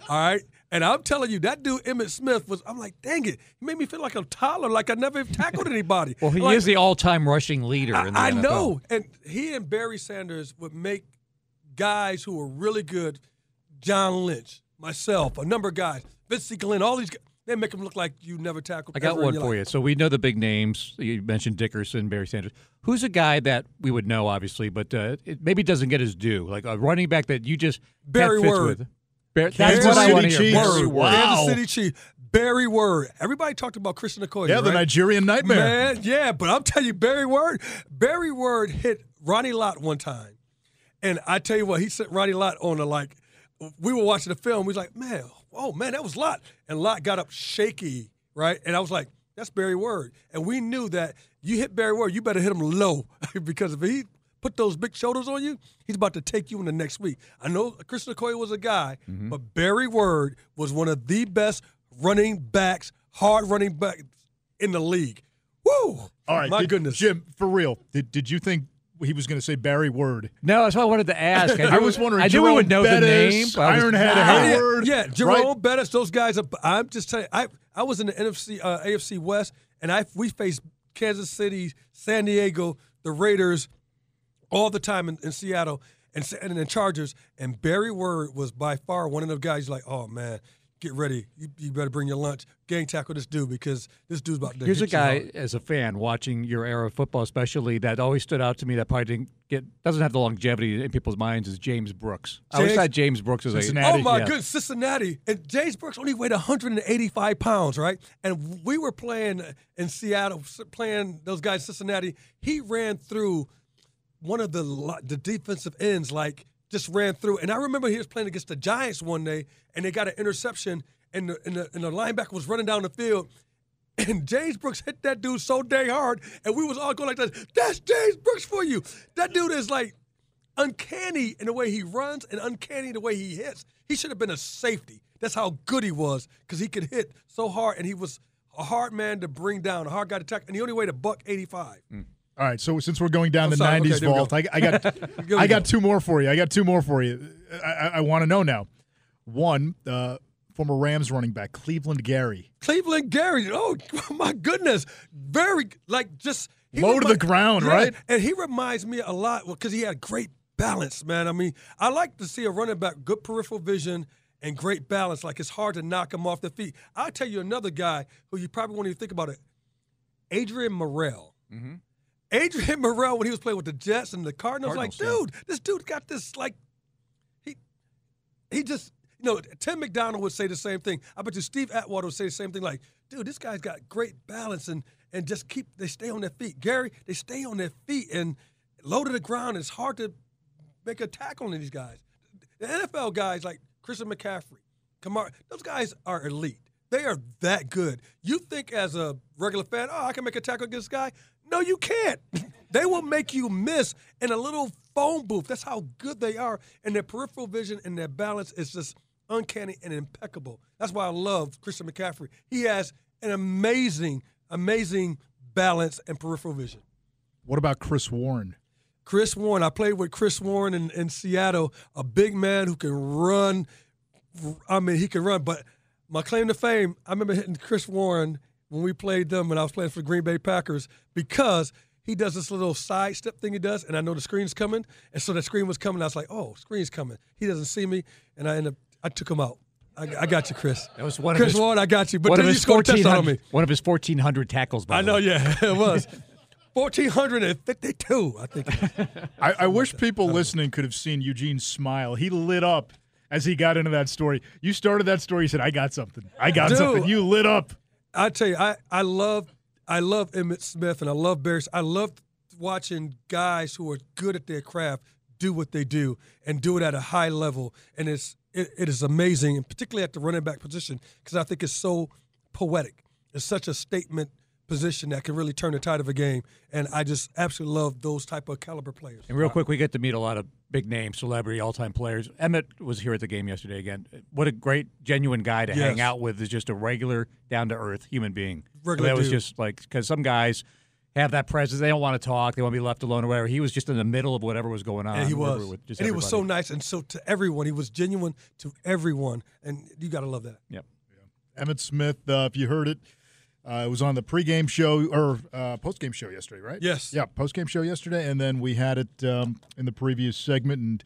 All 0.07 0.17
right 0.17 0.43
And 0.73 0.83
I'm 0.83 1.03
telling 1.03 1.29
you, 1.29 1.37
that 1.41 1.61
dude 1.61 1.83
Emmitt 1.83 2.09
Smith 2.09 2.47
was. 2.47 2.63
I'm 2.65 2.79
like, 2.79 2.95
dang 3.03 3.25
it, 3.25 3.37
he 3.59 3.65
made 3.65 3.77
me 3.77 3.85
feel 3.85 4.01
like 4.01 4.15
a 4.15 4.23
toddler, 4.23 4.69
like 4.71 4.89
I 4.89 4.95
never 4.95 5.23
tackled 5.23 5.67
anybody. 5.67 6.15
Well, 6.21 6.31
he 6.31 6.41
Like, 6.41 6.57
is 6.57 6.65
the 6.65 6.75
all-time 6.77 7.29
rushing 7.29 7.61
leader. 7.63 7.95
in 7.95 8.13
the 8.15 8.19
I, 8.19 8.27
I 8.27 8.31
NFL. 8.31 8.41
know, 8.41 8.81
and 8.89 9.05
he 9.25 9.53
and 9.53 9.69
Barry 9.69 9.97
Sanders 9.99 10.53
would 10.57 10.73
make 10.73 11.05
guys 11.75 12.23
who 12.23 12.35
were 12.37 12.47
really 12.47 12.83
good. 12.83 13.19
John 13.81 14.25
Lynch, 14.25 14.61
myself, 14.79 15.37
a 15.37 15.45
number 15.45 15.67
of 15.69 15.75
guys, 15.75 16.03
Vince 16.29 16.51
Glenn, 16.55 16.81
all 16.81 16.97
these 16.97 17.09
guys. 17.09 17.19
They 17.45 17.57
make 17.57 17.71
them 17.71 17.83
look 17.83 17.97
like 17.97 18.13
you 18.21 18.37
never 18.37 18.61
tackled. 18.61 18.95
I 18.95 18.99
got 19.01 19.17
one 19.17 19.33
for 19.33 19.41
life. 19.49 19.53
you. 19.57 19.65
So 19.65 19.81
we 19.81 19.95
know 19.95 20.07
the 20.07 20.17
big 20.17 20.37
names. 20.37 20.95
You 20.97 21.21
mentioned 21.21 21.57
Dickerson, 21.57 22.07
Barry 22.07 22.25
Sanders. 22.25 22.53
Who's 22.83 23.03
a 23.03 23.09
guy 23.09 23.41
that 23.41 23.65
we 23.81 23.91
would 23.91 24.07
know, 24.07 24.27
obviously, 24.27 24.69
but 24.69 24.93
uh, 24.93 25.17
it 25.25 25.43
maybe 25.43 25.61
doesn't 25.61 25.89
get 25.89 25.99
his 25.99 26.15
due, 26.15 26.47
like 26.47 26.65
a 26.65 26.77
running 26.77 27.09
back 27.09 27.25
that 27.25 27.43
you 27.43 27.57
just 27.57 27.81
Barry 28.07 28.39
Word. 28.39 28.79
With. 28.79 28.87
Bar- 29.33 29.49
that's 29.51 29.57
Kansas 29.57 29.85
what 29.85 29.97
I 29.97 30.01
City 30.03 30.13
want 30.13 30.23
to 30.23 30.29
hear. 30.29 30.37
Chiefs. 30.39 30.57
Barry 30.57 30.87
Word. 30.87 30.95
Word. 30.95 31.11
Kansas 31.11 31.45
City 31.45 31.65
Chiefs. 31.65 32.01
Barry 32.31 32.67
Word. 32.67 33.09
Everybody 33.19 33.53
talked 33.53 33.75
about 33.75 33.95
Christian 33.95 34.25
Okoye. 34.25 34.49
Yeah, 34.49 34.61
the 34.61 34.69
right? 34.69 34.73
Nigerian 34.75 35.25
nightmare. 35.25 35.57
Man, 35.57 35.99
yeah, 36.01 36.31
but 36.31 36.49
I'm 36.49 36.63
telling 36.63 36.87
you, 36.87 36.93
Barry 36.93 37.25
Word, 37.25 37.61
Barry 37.89 38.31
Word 38.31 38.71
hit 38.71 39.01
Ronnie 39.23 39.53
Lott 39.53 39.79
one 39.79 39.97
time, 39.99 40.37
and 41.01 41.19
I 41.27 41.39
tell 41.39 41.57
you 41.57 41.65
what, 41.65 41.79
he 41.79 41.89
sent 41.89 42.11
Ronnie 42.11 42.33
Lott 42.33 42.57
on 42.59 42.79
a 42.79 42.85
like. 42.85 43.15
We 43.79 43.93
were 43.93 44.03
watching 44.03 44.33
the 44.33 44.39
film. 44.39 44.65
We 44.65 44.71
was 44.71 44.77
like, 44.77 44.95
man, 44.95 45.23
oh 45.53 45.73
man, 45.73 45.93
that 45.93 46.03
was 46.03 46.17
Lott, 46.17 46.41
and 46.67 46.79
Lott 46.79 47.03
got 47.03 47.19
up 47.19 47.29
shaky, 47.29 48.09
right? 48.35 48.59
And 48.65 48.75
I 48.75 48.79
was 48.79 48.91
like, 48.91 49.09
that's 49.35 49.49
Barry 49.51 49.75
Word, 49.75 50.11
and 50.33 50.45
we 50.45 50.59
knew 50.59 50.89
that 50.89 51.13
you 51.43 51.57
hit 51.57 51.75
Barry 51.75 51.93
Word, 51.93 52.15
you 52.15 52.21
better 52.21 52.39
hit 52.39 52.51
him 52.51 52.59
low 52.61 53.05
because 53.43 53.73
if 53.73 53.81
he 53.81 54.03
put 54.43 54.57
those 54.57 54.75
big 54.75 54.95
shoulders 54.95 55.27
on 55.27 55.41
you, 55.43 55.57
he's 55.87 55.95
about 55.95 56.13
to 56.13 56.21
take 56.21 56.51
you 56.51 56.59
in 56.59 56.65
the 56.65 56.71
next 56.71 56.99
week. 56.99 57.17
I 57.41 57.47
know 57.47 57.71
Chris 57.87 58.05
Okoye 58.05 58.37
was 58.37 58.51
a 58.51 58.57
guy, 58.57 58.97
but 59.07 59.53
Barry 59.53 59.87
Word 59.87 60.35
was 60.55 60.71
one 60.73 60.87
of 60.89 61.07
the 61.07 61.25
best 61.25 61.63
running 62.01 62.37
backs, 62.39 62.91
hard 63.11 63.49
running 63.49 63.73
back 63.73 64.03
in 64.59 64.71
the 64.71 64.79
league. 64.81 65.23
Woo! 65.65 66.09
All 66.27 66.37
right, 66.37 66.49
my 66.49 66.59
did- 66.61 66.69
goodness, 66.69 66.97
Jim, 66.97 67.25
for 67.37 67.47
real, 67.47 67.79
did, 67.93 68.11
did 68.11 68.29
you 68.29 68.37
think 68.39 68.65
he 69.03 69.13
was 69.13 69.27
going 69.27 69.37
to 69.37 69.41
say 69.41 69.55
Barry 69.55 69.89
Word? 69.89 70.29
No, 70.41 70.63
that's 70.63 70.75
what 70.75 70.81
I 70.83 70.85
wanted 70.85 71.07
to 71.07 71.19
ask. 71.19 71.59
I, 71.59 71.63
I 71.75 71.79
knew- 71.79 71.85
was 71.85 71.97
wondering, 71.97 72.23
I 72.23 72.27
knew 72.27 72.43
we 72.43 72.51
would 72.53 72.69
know 72.69 72.83
Jerome 72.83 73.01
the 73.01 73.07
name. 73.07 73.47
but 73.55 73.61
I 73.61 73.75
was- 73.75 73.83
Ironhead 73.85 74.15
Nah. 74.15 74.25
Heyward. 74.39 74.85
Yeah, 74.85 75.01
right? 75.01 75.13
Jerome 75.13 75.59
Bettis, 75.59 75.89
those 75.89 76.11
guys. 76.11 76.37
Are, 76.37 76.43
I'm 76.61 76.89
just 76.89 77.09
telling 77.09 77.23
you, 77.25 77.29
I 77.31 77.47
I 77.75 77.83
was 77.83 77.99
in 77.99 78.07
the 78.07 78.13
NFC 78.13 78.59
uh, 78.61 78.79
AFC 78.83 79.17
West, 79.19 79.53
and 79.81 79.91
I 79.91 80.05
we 80.15 80.29
faced 80.29 80.61
Kansas 80.93 81.29
City, 81.29 81.73
San 81.91 82.25
Diego, 82.25 82.77
the 83.03 83.11
Raiders, 83.11 83.67
all 84.53 84.69
the 84.69 84.79
time 84.79 85.09
in, 85.09 85.17
in 85.23 85.31
Seattle, 85.31 85.81
and 86.13 86.27
and 86.41 86.57
the 86.57 86.65
Chargers. 86.65 87.15
And 87.37 87.61
Barry 87.61 87.91
Word 87.91 88.35
was 88.35 88.51
by 88.51 88.75
far 88.77 89.07
one 89.07 89.23
of 89.23 89.29
the 89.29 89.37
guys. 89.37 89.69
Like, 89.69 89.83
oh 89.87 90.07
man, 90.07 90.39
get 90.83 90.93
ready, 90.93 91.25
you, 91.37 91.47
you 91.57 91.71
better 91.71 91.89
bring 91.89 92.09
your 92.09 92.17
lunch, 92.17 92.45
gang 92.67 92.85
tackle 92.85 93.15
this 93.15 93.25
dude 93.25 93.49
because 93.49 93.87
this 94.09 94.21
dude's 94.21 94.37
about 94.37 94.59
to. 94.59 94.65
Here's 94.65 94.81
a 94.81 94.87
guy 94.87 95.31
as 95.33 95.53
a 95.53 95.59
fan 95.59 95.97
watching 95.97 96.43
your 96.43 96.65
era 96.65 96.87
of 96.87 96.93
football, 96.93 97.21
especially 97.21 97.77
that 97.79 97.99
always 98.01 98.21
stood 98.21 98.41
out 98.41 98.57
to 98.57 98.65
me. 98.65 98.75
That 98.75 98.89
probably 98.89 99.05
didn't 99.05 99.29
get 99.49 99.63
doesn't 99.83 100.01
have 100.01 100.11
the 100.11 100.19
longevity 100.19 100.83
in 100.83 100.91
people's 100.91 101.15
minds 101.15 101.47
is 101.47 101.57
James 101.57 101.93
Brooks. 101.93 102.41
I 102.51 102.57
always 102.57 102.71
James- 102.71 102.79
thought 102.81 102.89
James 102.91 103.21
Brooks 103.21 103.45
was 103.45 103.55
a 103.55 103.61
Cincinnati. 103.61 103.99
Oh 103.99 104.03
my 104.03 104.17
yeah. 104.19 104.25
goodness, 104.25 104.47
Cincinnati. 104.47 105.19
And 105.25 105.47
James 105.47 105.77
Brooks 105.77 105.97
only 105.97 106.13
weighed 106.13 106.31
185 106.31 107.39
pounds, 107.39 107.77
right? 107.77 107.97
And 108.23 108.63
we 108.63 108.77
were 108.77 108.91
playing 108.91 109.41
in 109.77 109.87
Seattle, 109.87 110.43
playing 110.71 111.21
those 111.23 111.39
guys 111.39 111.61
in 111.61 111.73
Cincinnati. 111.73 112.15
He 112.41 112.59
ran 112.59 112.97
through 112.97 113.47
one 114.23 114.39
of 114.39 114.51
the 114.51 114.63
the 115.03 115.17
defensive 115.17 115.75
ends, 115.79 116.11
like 116.11 116.45
just 116.69 116.89
ran 116.89 117.13
through. 117.13 117.37
And 117.37 117.51
I 117.51 117.57
remember 117.57 117.87
he 117.87 117.97
was 117.97 118.07
playing 118.07 118.27
against 118.27 118.47
the 118.47 118.55
Giants 118.55 119.01
one 119.01 119.23
day, 119.23 119.45
and 119.75 119.85
they 119.85 119.91
got 119.91 120.07
an 120.07 120.15
interception, 120.17 120.83
and 121.13 121.29
the, 121.29 121.37
and 121.45 121.55
the, 121.55 121.69
and 121.73 121.83
the 121.83 121.91
linebacker 121.91 122.33
was 122.33 122.47
running 122.47 122.65
down 122.65 122.83
the 122.83 122.89
field. 122.89 123.29
And 123.95 124.25
James 124.25 124.57
Brooks 124.57 124.81
hit 124.83 125.03
that 125.03 125.21
dude 125.21 125.39
so 125.39 125.61
dang 125.61 125.89
hard, 125.89 126.19
and 126.43 126.55
we 126.55 126.65
was 126.65 126.79
all 126.79 126.95
going 126.95 127.09
like 127.09 127.17
that. 127.17 127.31
That's 127.53 127.79
James 127.79 128.15
Brooks 128.15 128.43
for 128.43 128.63
you. 128.63 128.81
That 129.13 129.35
dude 129.35 129.51
is 129.51 129.69
like 129.69 129.93
uncanny 130.57 131.35
in 131.39 131.45
the 131.45 131.53
way 131.53 131.69
he 131.69 131.83
runs 131.83 132.25
and 132.25 132.39
uncanny 132.41 132.91
the 132.91 132.99
way 132.99 133.15
he 133.15 133.35
hits. 133.35 133.65
He 133.87 133.95
should 133.95 134.09
have 134.09 134.17
been 134.17 134.31
a 134.31 134.37
safety. 134.37 135.03
That's 135.19 135.35
how 135.35 135.59
good 135.65 135.83
he 135.83 135.91
was 135.91 136.27
because 136.39 136.57
he 136.59 136.67
could 136.67 136.85
hit 136.85 137.11
so 137.27 137.49
hard, 137.49 137.77
and 137.77 137.85
he 137.85 137.93
was 137.93 138.19
a 138.57 138.63
hard 138.63 138.93
man 138.93 139.19
to 139.19 139.27
bring 139.27 139.61
down, 139.61 139.85
a 139.85 139.91
hard 139.91 140.09
guy 140.09 140.17
to 140.17 140.23
tackle, 140.23 140.47
and 140.47 140.55
he 140.55 140.61
only 140.63 140.73
weighed 140.73 140.89
a 140.89 140.93
buck 140.93 141.21
eighty-five. 141.27 141.81
Mm. 141.93 142.05
All 142.37 142.47
right, 142.47 142.59
so 142.59 142.79
since 142.79 142.99
we're 142.99 143.09
going 143.09 143.31
down 143.31 143.45
I'm 143.45 143.49
the 143.51 143.57
sorry, 143.57 143.81
'90s 143.81 143.99
there 143.99 144.09
we 144.09 144.15
vault, 144.15 144.29
go. 144.31 144.37
I, 144.37 144.43
I 144.53 144.59
got 144.59 144.85
I 145.37 145.47
got 145.47 145.63
go. 145.63 145.67
two 145.67 145.81
more 145.81 145.99
for 145.99 146.21
you. 146.21 146.29
I 146.29 146.35
got 146.35 146.49
two 146.49 146.63
more 146.63 146.81
for 146.81 147.03
you. 147.03 147.29
I, 147.63 147.91
I, 147.95 148.01
want 148.01 148.23
to 148.23 148.25
know 148.25 148.41
now. 148.41 148.67
One, 149.25 149.75
uh, 149.85 150.17
former 150.53 150.75
Rams 150.75 151.11
running 151.11 151.31
back 151.31 151.51
Cleveland 151.51 152.03
Gary, 152.03 152.51
Cleveland 152.59 153.11
Gary, 153.11 153.49
oh 153.51 153.77
my 154.11 154.33
goodness, 154.33 154.85
very 155.13 155.69
like 155.87 156.17
just 156.17 156.49
Low 156.81 156.99
to 156.99 157.07
the 157.07 157.17
ground, 157.17 157.65
right? 157.65 157.93
And 158.07 158.21
he 158.21 158.33
reminds 158.33 158.85
me 158.85 158.99
a 158.99 159.11
lot 159.11 159.45
because 159.45 159.71
he 159.71 159.81
had 159.81 160.01
great 160.01 160.29
balance, 160.57 161.05
man. 161.05 161.27
I 161.27 161.31
mean, 161.31 161.53
I 161.79 161.89
like 161.89 162.17
to 162.17 162.25
see 162.25 162.45
a 162.45 162.49
running 162.49 162.79
back 162.79 162.95
good 163.03 163.23
peripheral 163.23 163.59
vision 163.59 164.07
and 164.41 164.57
great 164.57 164.89
balance. 164.89 165.23
Like 165.23 165.39
it's 165.39 165.49
hard 165.49 165.75
to 165.75 165.83
knock 165.83 166.13
him 166.13 166.25
off 166.25 166.41
the 166.41 166.49
feet. 166.49 166.75
I'll 166.95 167.11
tell 167.11 167.27
you 167.27 167.41
another 167.41 167.69
guy 167.69 168.05
who 168.31 168.37
you 168.37 168.47
probably 168.49 168.75
won't 168.75 168.87
even 168.87 168.97
think 168.97 169.11
about 169.11 169.29
it, 169.29 169.37
Adrian 170.31 170.73
Murrell. 170.73 171.35
Mm-hmm. 171.53 171.75
Adrian 172.33 172.81
Murrell 172.81 173.17
when 173.17 173.27
he 173.27 173.31
was 173.31 173.39
playing 173.39 173.57
with 173.57 173.65
the 173.65 173.73
Jets 173.73 174.13
and 174.13 174.25
the 174.25 174.33
Cardinals, 174.33 174.73
Cardinals, 174.73 174.99
like, 174.99 175.07
yeah. 175.07 175.17
dude, 175.19 175.47
this 175.47 175.59
dude 175.59 175.85
got 175.85 176.07
this 176.07 176.35
like 176.35 176.55
he 177.45 177.55
he 178.51 178.63
just 178.63 178.91
you 179.19 179.33
know 179.33 179.39
Tim 179.59 179.79
McDonald 179.79 180.21
would 180.23 180.33
say 180.33 180.47
the 180.47 180.55
same 180.55 180.81
thing. 180.81 180.99
I 181.15 181.21
bet 181.21 181.35
you 181.35 181.41
Steve 181.41 181.71
Atwater 181.71 182.07
would 182.07 182.15
say 182.15 182.25
the 182.25 182.31
same 182.31 182.51
thing. 182.51 182.63
Like, 182.63 182.81
dude, 183.09 183.27
this 183.27 183.37
guy's 183.37 183.61
got 183.61 183.87
great 183.87 184.15
balance 184.27 184.67
and 184.67 184.83
and 185.13 185.27
just 185.27 185.47
keep 185.47 185.67
they 185.77 185.87
stay 185.87 186.09
on 186.09 186.21
their 186.21 186.31
feet. 186.31 186.59
Gary, 186.59 186.91
they 187.05 187.13
stay 187.13 187.45
on 187.45 187.57
their 187.57 187.71
feet 187.87 188.07
and 188.11 188.35
low 188.83 189.03
to 189.03 189.11
the 189.11 189.19
ground. 189.19 189.55
It's 189.55 189.69
hard 189.69 189.97
to 189.97 190.11
make 190.85 191.01
a 191.01 191.07
tackle 191.07 191.47
on 191.47 191.53
these 191.53 191.69
guys. 191.69 191.99
The 192.59 192.67
NFL 192.67 193.13
guys 193.13 193.43
like 193.43 193.59
Christian 193.83 194.09
McCaffrey, 194.09 194.61
Kamar, 195.01 195.31
those 195.49 195.61
guys 195.61 195.93
are 196.05 196.25
elite. 196.25 196.57
They 196.89 197.05
are 197.05 197.17
that 197.41 197.69
good. 197.69 198.01
You 198.21 198.37
think 198.37 198.71
as 198.71 198.95
a 198.95 199.17
regular 199.37 199.65
fan, 199.65 199.89
oh, 199.91 200.05
I 200.05 200.13
can 200.13 200.23
make 200.23 200.35
a 200.35 200.41
tackle 200.41 200.65
against 200.65 200.91
this 200.91 200.99
guy? 200.99 201.11
No, 201.49 201.59
you 201.59 201.77
can't. 201.77 202.19
they 202.71 202.85
will 202.85 203.01
make 203.01 203.33
you 203.33 203.49
miss 203.49 203.93
in 204.21 204.31
a 204.31 204.37
little 204.37 204.71
phone 204.95 205.25
booth. 205.25 205.47
That's 205.47 205.63
how 205.63 205.85
good 205.97 206.19
they 206.19 206.37
are. 206.37 206.59
And 206.83 206.95
their 206.95 207.03
peripheral 207.03 207.47
vision 207.47 207.79
and 207.85 207.97
their 207.97 208.07
balance 208.07 208.51
is 208.53 208.71
just 208.71 208.97
uncanny 209.29 209.75
and 209.83 209.93
impeccable. 209.93 210.59
That's 210.79 210.91
why 210.91 211.05
I 211.05 211.09
love 211.09 211.59
Christian 211.61 211.89
McCaffrey. 211.89 212.29
He 212.47 212.63
has 212.63 212.93
an 213.21 213.31
amazing, 213.31 214.23
amazing 214.49 215.17
balance 215.53 215.99
and 216.07 216.19
peripheral 216.19 216.53
vision. 216.53 216.81
What 217.45 217.59
about 217.59 217.79
Chris 217.79 218.11
Warren? 218.11 218.55
Chris 219.05 219.35
Warren. 219.35 219.63
I 219.63 219.69
played 219.69 219.93
with 219.93 220.11
Chris 220.11 220.39
Warren 220.39 220.73
in, 220.73 220.89
in 220.91 221.09
Seattle, 221.09 221.73
a 221.95 222.03
big 222.03 222.35
man 222.35 222.67
who 222.67 222.75
can 222.75 222.93
run. 222.93 223.67
I 224.69 224.79
mean, 224.79 224.97
he 224.97 225.07
can 225.07 225.23
run. 225.23 225.43
But 225.43 225.63
my 226.09 226.21
claim 226.21 226.47
to 226.47 226.53
fame, 226.53 226.95
I 227.05 227.11
remember 227.11 227.33
hitting 227.33 227.55
Chris 227.55 227.87
Warren 227.87 228.39
when 228.73 228.81
we 228.83 228.91
played 228.91 229.29
them 229.29 229.49
when 229.49 229.57
I 229.59 229.63
was 229.63 229.71
playing 229.71 229.91
for 229.91 229.99
the 229.99 230.03
Green 230.03 230.23
Bay 230.23 230.39
Packers 230.39 230.87
because 231.13 231.71
he 232.01 232.15
does 232.15 232.33
this 232.33 232.49
little 232.49 232.73
sidestep 232.73 233.39
thing 233.39 233.53
he 233.53 233.59
does, 233.59 233.83
and 233.83 233.95
I 233.95 234.01
know 234.01 234.13
the 234.15 234.19
screen's 234.21 234.53
coming, 234.53 234.83
and 235.13 235.21
so 235.21 235.31
the 235.31 235.43
screen 235.43 235.67
was 235.67 235.77
coming. 235.77 236.01
I 236.01 236.05
was 236.05 236.15
like, 236.15 236.25
"Oh, 236.29 236.55
screen's 236.57 236.89
coming." 236.89 237.17
He 237.37 237.45
doesn't 237.45 237.65
see 237.65 237.85
me, 237.85 238.03
and 238.35 238.49
I 238.49 238.55
end 238.57 238.67
up 238.67 238.75
I 239.03 239.09
took 239.09 239.29
him 239.29 239.39
out. 239.39 239.59
I, 239.95 240.07
I 240.21 240.25
got 240.25 240.49
you, 240.49 240.55
Chris. 240.55 240.87
That 240.97 241.05
was 241.05 241.19
one 241.19 241.35
Chris 241.35 241.49
of 241.49 241.51
his, 241.53 241.59
Warren. 241.61 241.77
I 241.77 241.85
got 241.85 242.11
you. 242.13 242.19
But 242.19 242.31
one 242.31 242.39
then 242.39 242.47
you 242.47 242.53
his 242.53 242.61
scored 242.63 242.89
a 242.89 242.93
touchdown 242.93 243.11
on 243.11 243.25
1400 243.25 243.39
me. 243.43 243.47
one 243.51 243.63
of 243.63 243.69
his 243.69 243.79
fourteen 243.79 244.17
hundred 244.17 244.49
tackles. 244.49 244.87
By 244.87 244.97
I 244.97 245.01
the 245.03 245.05
know. 245.05 245.13
way. 245.15 245.21
Yeah, 245.21 245.55
it 245.61 245.77
was. 245.77 246.07
1452, 246.73 248.35
I 248.39 248.45
think. 248.47 248.67
I, 249.39 249.53
I 249.59 249.67
wish 249.67 249.95
people 249.95 250.27
listening 250.27 250.71
could 250.71 250.83
have 250.83 250.95
seen 250.95 251.21
Eugene's 251.21 251.63
smile. 251.65 252.15
He 252.15 252.31
lit 252.31 252.63
up 252.63 252.93
as 253.29 253.45
he 253.45 253.55
got 253.55 253.77
into 253.77 253.91
that 253.91 254.09
story. 254.09 254.41
You 254.61 254.73
started 254.73 255.03
that 255.05 255.21
story. 255.21 255.43
You 255.43 255.47
said, 255.49 255.61
"I 255.61 255.69
got 255.71 255.93
something. 255.93 256.23
I 256.39 256.51
got 256.51 256.69
Dude. 256.69 256.77
something." 256.79 257.05
You 257.05 257.23
lit 257.23 257.45
up. 257.45 257.73
I 258.13 258.29
tell 258.29 258.47
you, 258.47 258.55
I, 258.57 258.75
I 258.91 259.01
love 259.01 259.53
I 259.87 259.99
love 259.99 260.31
Emmitt 260.31 260.61
Smith 260.61 261.01
and 261.01 261.09
I 261.09 261.13
love 261.13 261.43
Barry. 261.43 261.61
I 261.73 261.81
love 261.81 262.11
watching 262.57 263.15
guys 263.27 263.75
who 263.75 263.91
are 263.91 263.97
good 264.15 264.35
at 264.35 264.47
their 264.47 264.61
craft 264.61 265.03
do 265.39 265.51
what 265.51 265.71
they 265.71 265.83
do 265.83 266.17
and 266.45 266.61
do 266.61 266.77
it 266.77 266.83
at 266.83 266.95
a 266.95 266.99
high 266.99 267.29
level. 267.29 267.73
And 267.97 268.07
it's 268.07 268.37
it, 268.53 268.69
it 268.77 268.89
is 268.89 269.01
amazing, 269.01 269.57
and 269.57 269.67
particularly 269.67 270.03
at 270.03 270.13
the 270.13 270.19
running 270.19 270.41
back 270.43 270.59
position, 270.59 270.99
because 271.23 271.35
I 271.35 271.43
think 271.43 271.63
it's 271.63 271.73
so 271.73 272.09
poetic. 272.53 273.03
It's 273.33 273.43
such 273.43 273.67
a 273.67 273.73
statement 273.73 274.29
position 274.67 275.09
that 275.09 275.23
can 275.23 275.35
really 275.35 275.53
turn 275.53 275.73
the 275.73 275.79
tide 275.79 275.99
of 275.99 276.07
a 276.07 276.13
game. 276.13 276.43
And 276.71 276.87
I 276.93 277.03
just 277.03 277.31
absolutely 277.35 277.79
love 277.79 278.01
those 278.01 278.25
type 278.25 278.47
of 278.47 278.59
caliber 278.59 278.91
players. 278.91 279.25
And 279.27 279.37
real 279.37 279.49
quick, 279.49 279.67
we 279.67 279.77
get 279.77 279.91
to 279.93 279.99
meet 279.99 280.13
a 280.13 280.19
lot 280.19 280.37
of 280.37 280.45
big 280.73 280.85
name, 280.85 281.13
celebrity, 281.13 281.61
all-time 281.61 281.93
players. 281.93 282.27
Emmitt 282.41 282.81
was 282.81 282.99
here 282.99 283.13
at 283.13 283.21
the 283.21 283.27
game 283.27 283.47
yesterday 283.47 283.79
again. 283.79 284.07
What 284.33 284.49
a 284.49 284.51
great, 284.51 284.87
genuine 285.03 285.43
guy 285.43 285.65
to 285.65 285.73
hang 285.73 286.01
out 286.01 286.19
with. 286.19 286.41
Is 286.41 286.49
just 286.49 286.67
a 286.67 286.73
regular, 286.73 287.29
down-to-earth 287.49 288.07
human 288.09 288.33
being. 288.33 288.63
Regular 288.83 289.09
that 289.09 289.17
was 289.17 289.29
just 289.29 289.57
like 289.57 289.81
because 289.81 290.07
some 290.07 290.23
guys, 290.23 290.65
have 291.15 291.31
that 291.31 291.47
presence. 291.47 291.79
They 291.79 291.89
don't 291.89 292.01
want 292.01 292.19
to 292.19 292.25
talk. 292.25 292.55
They 292.55 292.61
want 292.61 292.73
to 292.73 292.77
be 292.79 292.83
left 292.83 293.03
alone 293.03 293.23
or 293.23 293.27
whatever. 293.27 293.47
He 293.47 293.59
was 293.59 293.71
just 293.71 293.89
in 293.89 293.97
the 293.97 294.03
middle 294.03 294.35
of 294.35 294.43
whatever 294.43 294.69
was 294.69 294.83
going 294.83 295.05
on. 295.05 295.19
And 295.19 295.27
he 295.27 295.33
was, 295.33 295.65
with 295.65 295.85
just 295.85 295.99
and 295.99 296.05
he 296.05 296.11
was 296.11 296.27
so 296.27 296.43
nice, 296.43 296.69
and 296.69 296.81
so 296.81 297.01
to 297.01 297.21
everyone, 297.29 297.65
he 297.65 297.71
was 297.71 297.89
genuine 297.89 298.33
to 298.59 298.73
everyone, 298.83 299.43
and 299.63 299.89
you 299.99 300.09
got 300.09 300.21
to 300.21 300.27
love 300.27 300.43
that. 300.43 300.57
Yep. 300.69 300.85
Emmitt 301.57 301.79
Smith, 301.79 302.17
uh, 302.27 302.49
if 302.51 302.57
you 302.57 302.67
heard 302.67 302.87
it, 302.87 302.97
uh, 303.65 303.83
it 303.85 303.89
was 303.89 304.01
on 304.01 304.15
the 304.15 304.23
pregame 304.23 304.67
show 304.69 305.05
or 305.07 305.39
uh, 305.53 305.77
postgame 305.77 306.13
show 306.13 306.29
yesterday, 306.29 306.61
right? 306.61 306.79
Yes. 306.81 307.13
Yeah, 307.13 307.25
postgame 307.25 307.67
show 307.69 307.81
yesterday, 307.81 308.29
and 308.29 308.39
then 308.39 308.59
we 308.59 308.75
had 308.75 308.97
it 308.97 309.23
um, 309.23 309.59
in 309.77 309.85
the 309.85 309.91
previous 309.91 310.35
segment, 310.35 310.81
and 310.81 311.03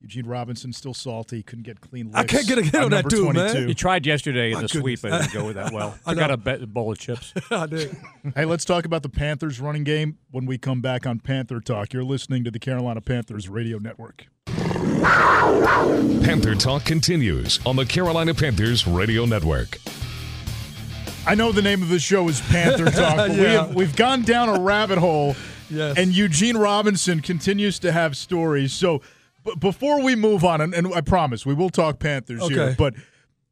Eugene 0.00 0.26
Robinson 0.26 0.72
still 0.72 0.94
salty, 0.94 1.42
couldn't 1.42 1.64
get 1.64 1.80
clean. 1.80 2.10
I 2.14 2.22
can't 2.24 2.46
get 2.46 2.56
a 2.56 2.62
hit 2.62 2.74
on 2.76 2.90
that 2.90 3.04
number 3.04 3.08
dude, 3.10 3.34
man. 3.34 3.50
22. 3.50 3.66
He 3.66 3.74
tried 3.74 4.06
yesterday 4.06 4.52
in 4.52 4.60
the 4.60 4.68
sweep, 4.68 5.02
but 5.02 5.12
it 5.12 5.18
didn't 5.22 5.32
go 5.34 5.44
with 5.46 5.56
that 5.56 5.72
well. 5.72 5.98
I 6.06 6.14
Took 6.14 6.22
out 6.22 6.28
know. 6.28 6.34
a 6.34 6.36
bet- 6.36 6.72
bowl 6.72 6.92
of 6.92 6.98
chips. 6.98 7.34
I 7.50 7.66
did. 7.66 7.96
Hey, 8.36 8.44
let's 8.44 8.64
talk 8.64 8.84
about 8.84 9.02
the 9.02 9.08
Panthers 9.08 9.60
running 9.60 9.82
game 9.84 10.18
when 10.30 10.46
we 10.46 10.56
come 10.56 10.80
back 10.80 11.04
on 11.04 11.18
Panther 11.18 11.60
Talk. 11.60 11.92
You're 11.92 12.04
listening 12.04 12.44
to 12.44 12.50
the 12.52 12.60
Carolina 12.60 13.00
Panthers 13.00 13.48
Radio 13.48 13.78
Network. 13.78 14.26
Panther 16.22 16.54
Talk 16.54 16.84
continues 16.84 17.58
on 17.66 17.76
the 17.76 17.84
Carolina 17.84 18.34
Panthers 18.34 18.86
Radio 18.86 19.24
Network. 19.24 19.78
I 21.28 21.34
know 21.34 21.52
the 21.52 21.62
name 21.62 21.82
of 21.82 21.88
the 21.90 21.98
show 21.98 22.28
is 22.28 22.40
Panther 22.40 22.86
Talk, 22.90 23.16
but 23.16 23.30
we 23.30 23.36
have, 23.38 23.74
we've 23.74 23.94
gone 23.96 24.22
down 24.22 24.48
a 24.48 24.60
rabbit 24.60 24.98
hole, 24.98 25.36
Yes. 25.70 25.98
and 25.98 26.14
Eugene 26.14 26.56
Robinson 26.56 27.20
continues 27.20 27.78
to 27.80 27.92
have 27.92 28.16
stories. 28.16 28.72
So 28.72 29.02
b- 29.44 29.52
before 29.58 30.02
we 30.02 30.16
move 30.16 30.44
on, 30.44 30.60
and, 30.62 30.72
and 30.74 30.92
I 30.94 31.02
promise 31.02 31.44
we 31.44 31.52
will 31.54 31.68
talk 31.70 31.98
Panthers 31.98 32.48
here, 32.48 32.74
but 32.78 32.94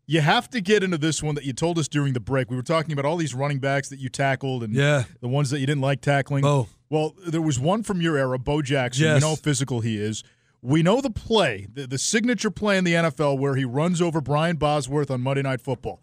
you 0.06 0.20
have 0.22 0.48
to 0.50 0.60
get 0.62 0.82
into 0.82 0.96
this 0.96 1.22
one 1.22 1.34
that 1.34 1.44
you 1.44 1.52
told 1.52 1.78
us 1.78 1.88
during 1.88 2.14
the 2.14 2.20
break. 2.20 2.48
We 2.48 2.56
were 2.56 2.62
talking 2.62 2.92
about 2.92 3.04
all 3.04 3.16
these 3.18 3.34
running 3.34 3.58
backs 3.58 3.88
that 3.90 3.98
you 3.98 4.08
tackled 4.08 4.62
and 4.62 4.72
Yeah. 4.72 5.04
the 5.20 5.28
ones 5.28 5.50
that 5.50 5.58
you 5.60 5.66
didn't 5.66 5.82
like 5.82 6.00
tackling. 6.00 6.42
Bo. 6.42 6.68
Well, 6.88 7.14
there 7.26 7.42
was 7.42 7.58
one 7.58 7.82
from 7.82 8.00
your 8.00 8.16
era, 8.16 8.38
Bo 8.38 8.62
Jackson. 8.62 9.04
You 9.14 9.20
know 9.20 9.30
how 9.30 9.34
physical 9.34 9.80
he 9.80 9.98
is. 9.98 10.22
We 10.62 10.82
know 10.82 11.00
the 11.02 11.10
play, 11.10 11.66
the, 11.72 11.86
the 11.86 11.98
signature 11.98 12.50
play 12.50 12.78
in 12.78 12.84
the 12.84 12.94
NFL 12.94 13.38
where 13.38 13.56
he 13.56 13.64
runs 13.64 14.00
over 14.00 14.20
Brian 14.20 14.56
Bosworth 14.56 15.10
on 15.10 15.20
Monday 15.20 15.42
Night 15.42 15.60
Football. 15.60 16.00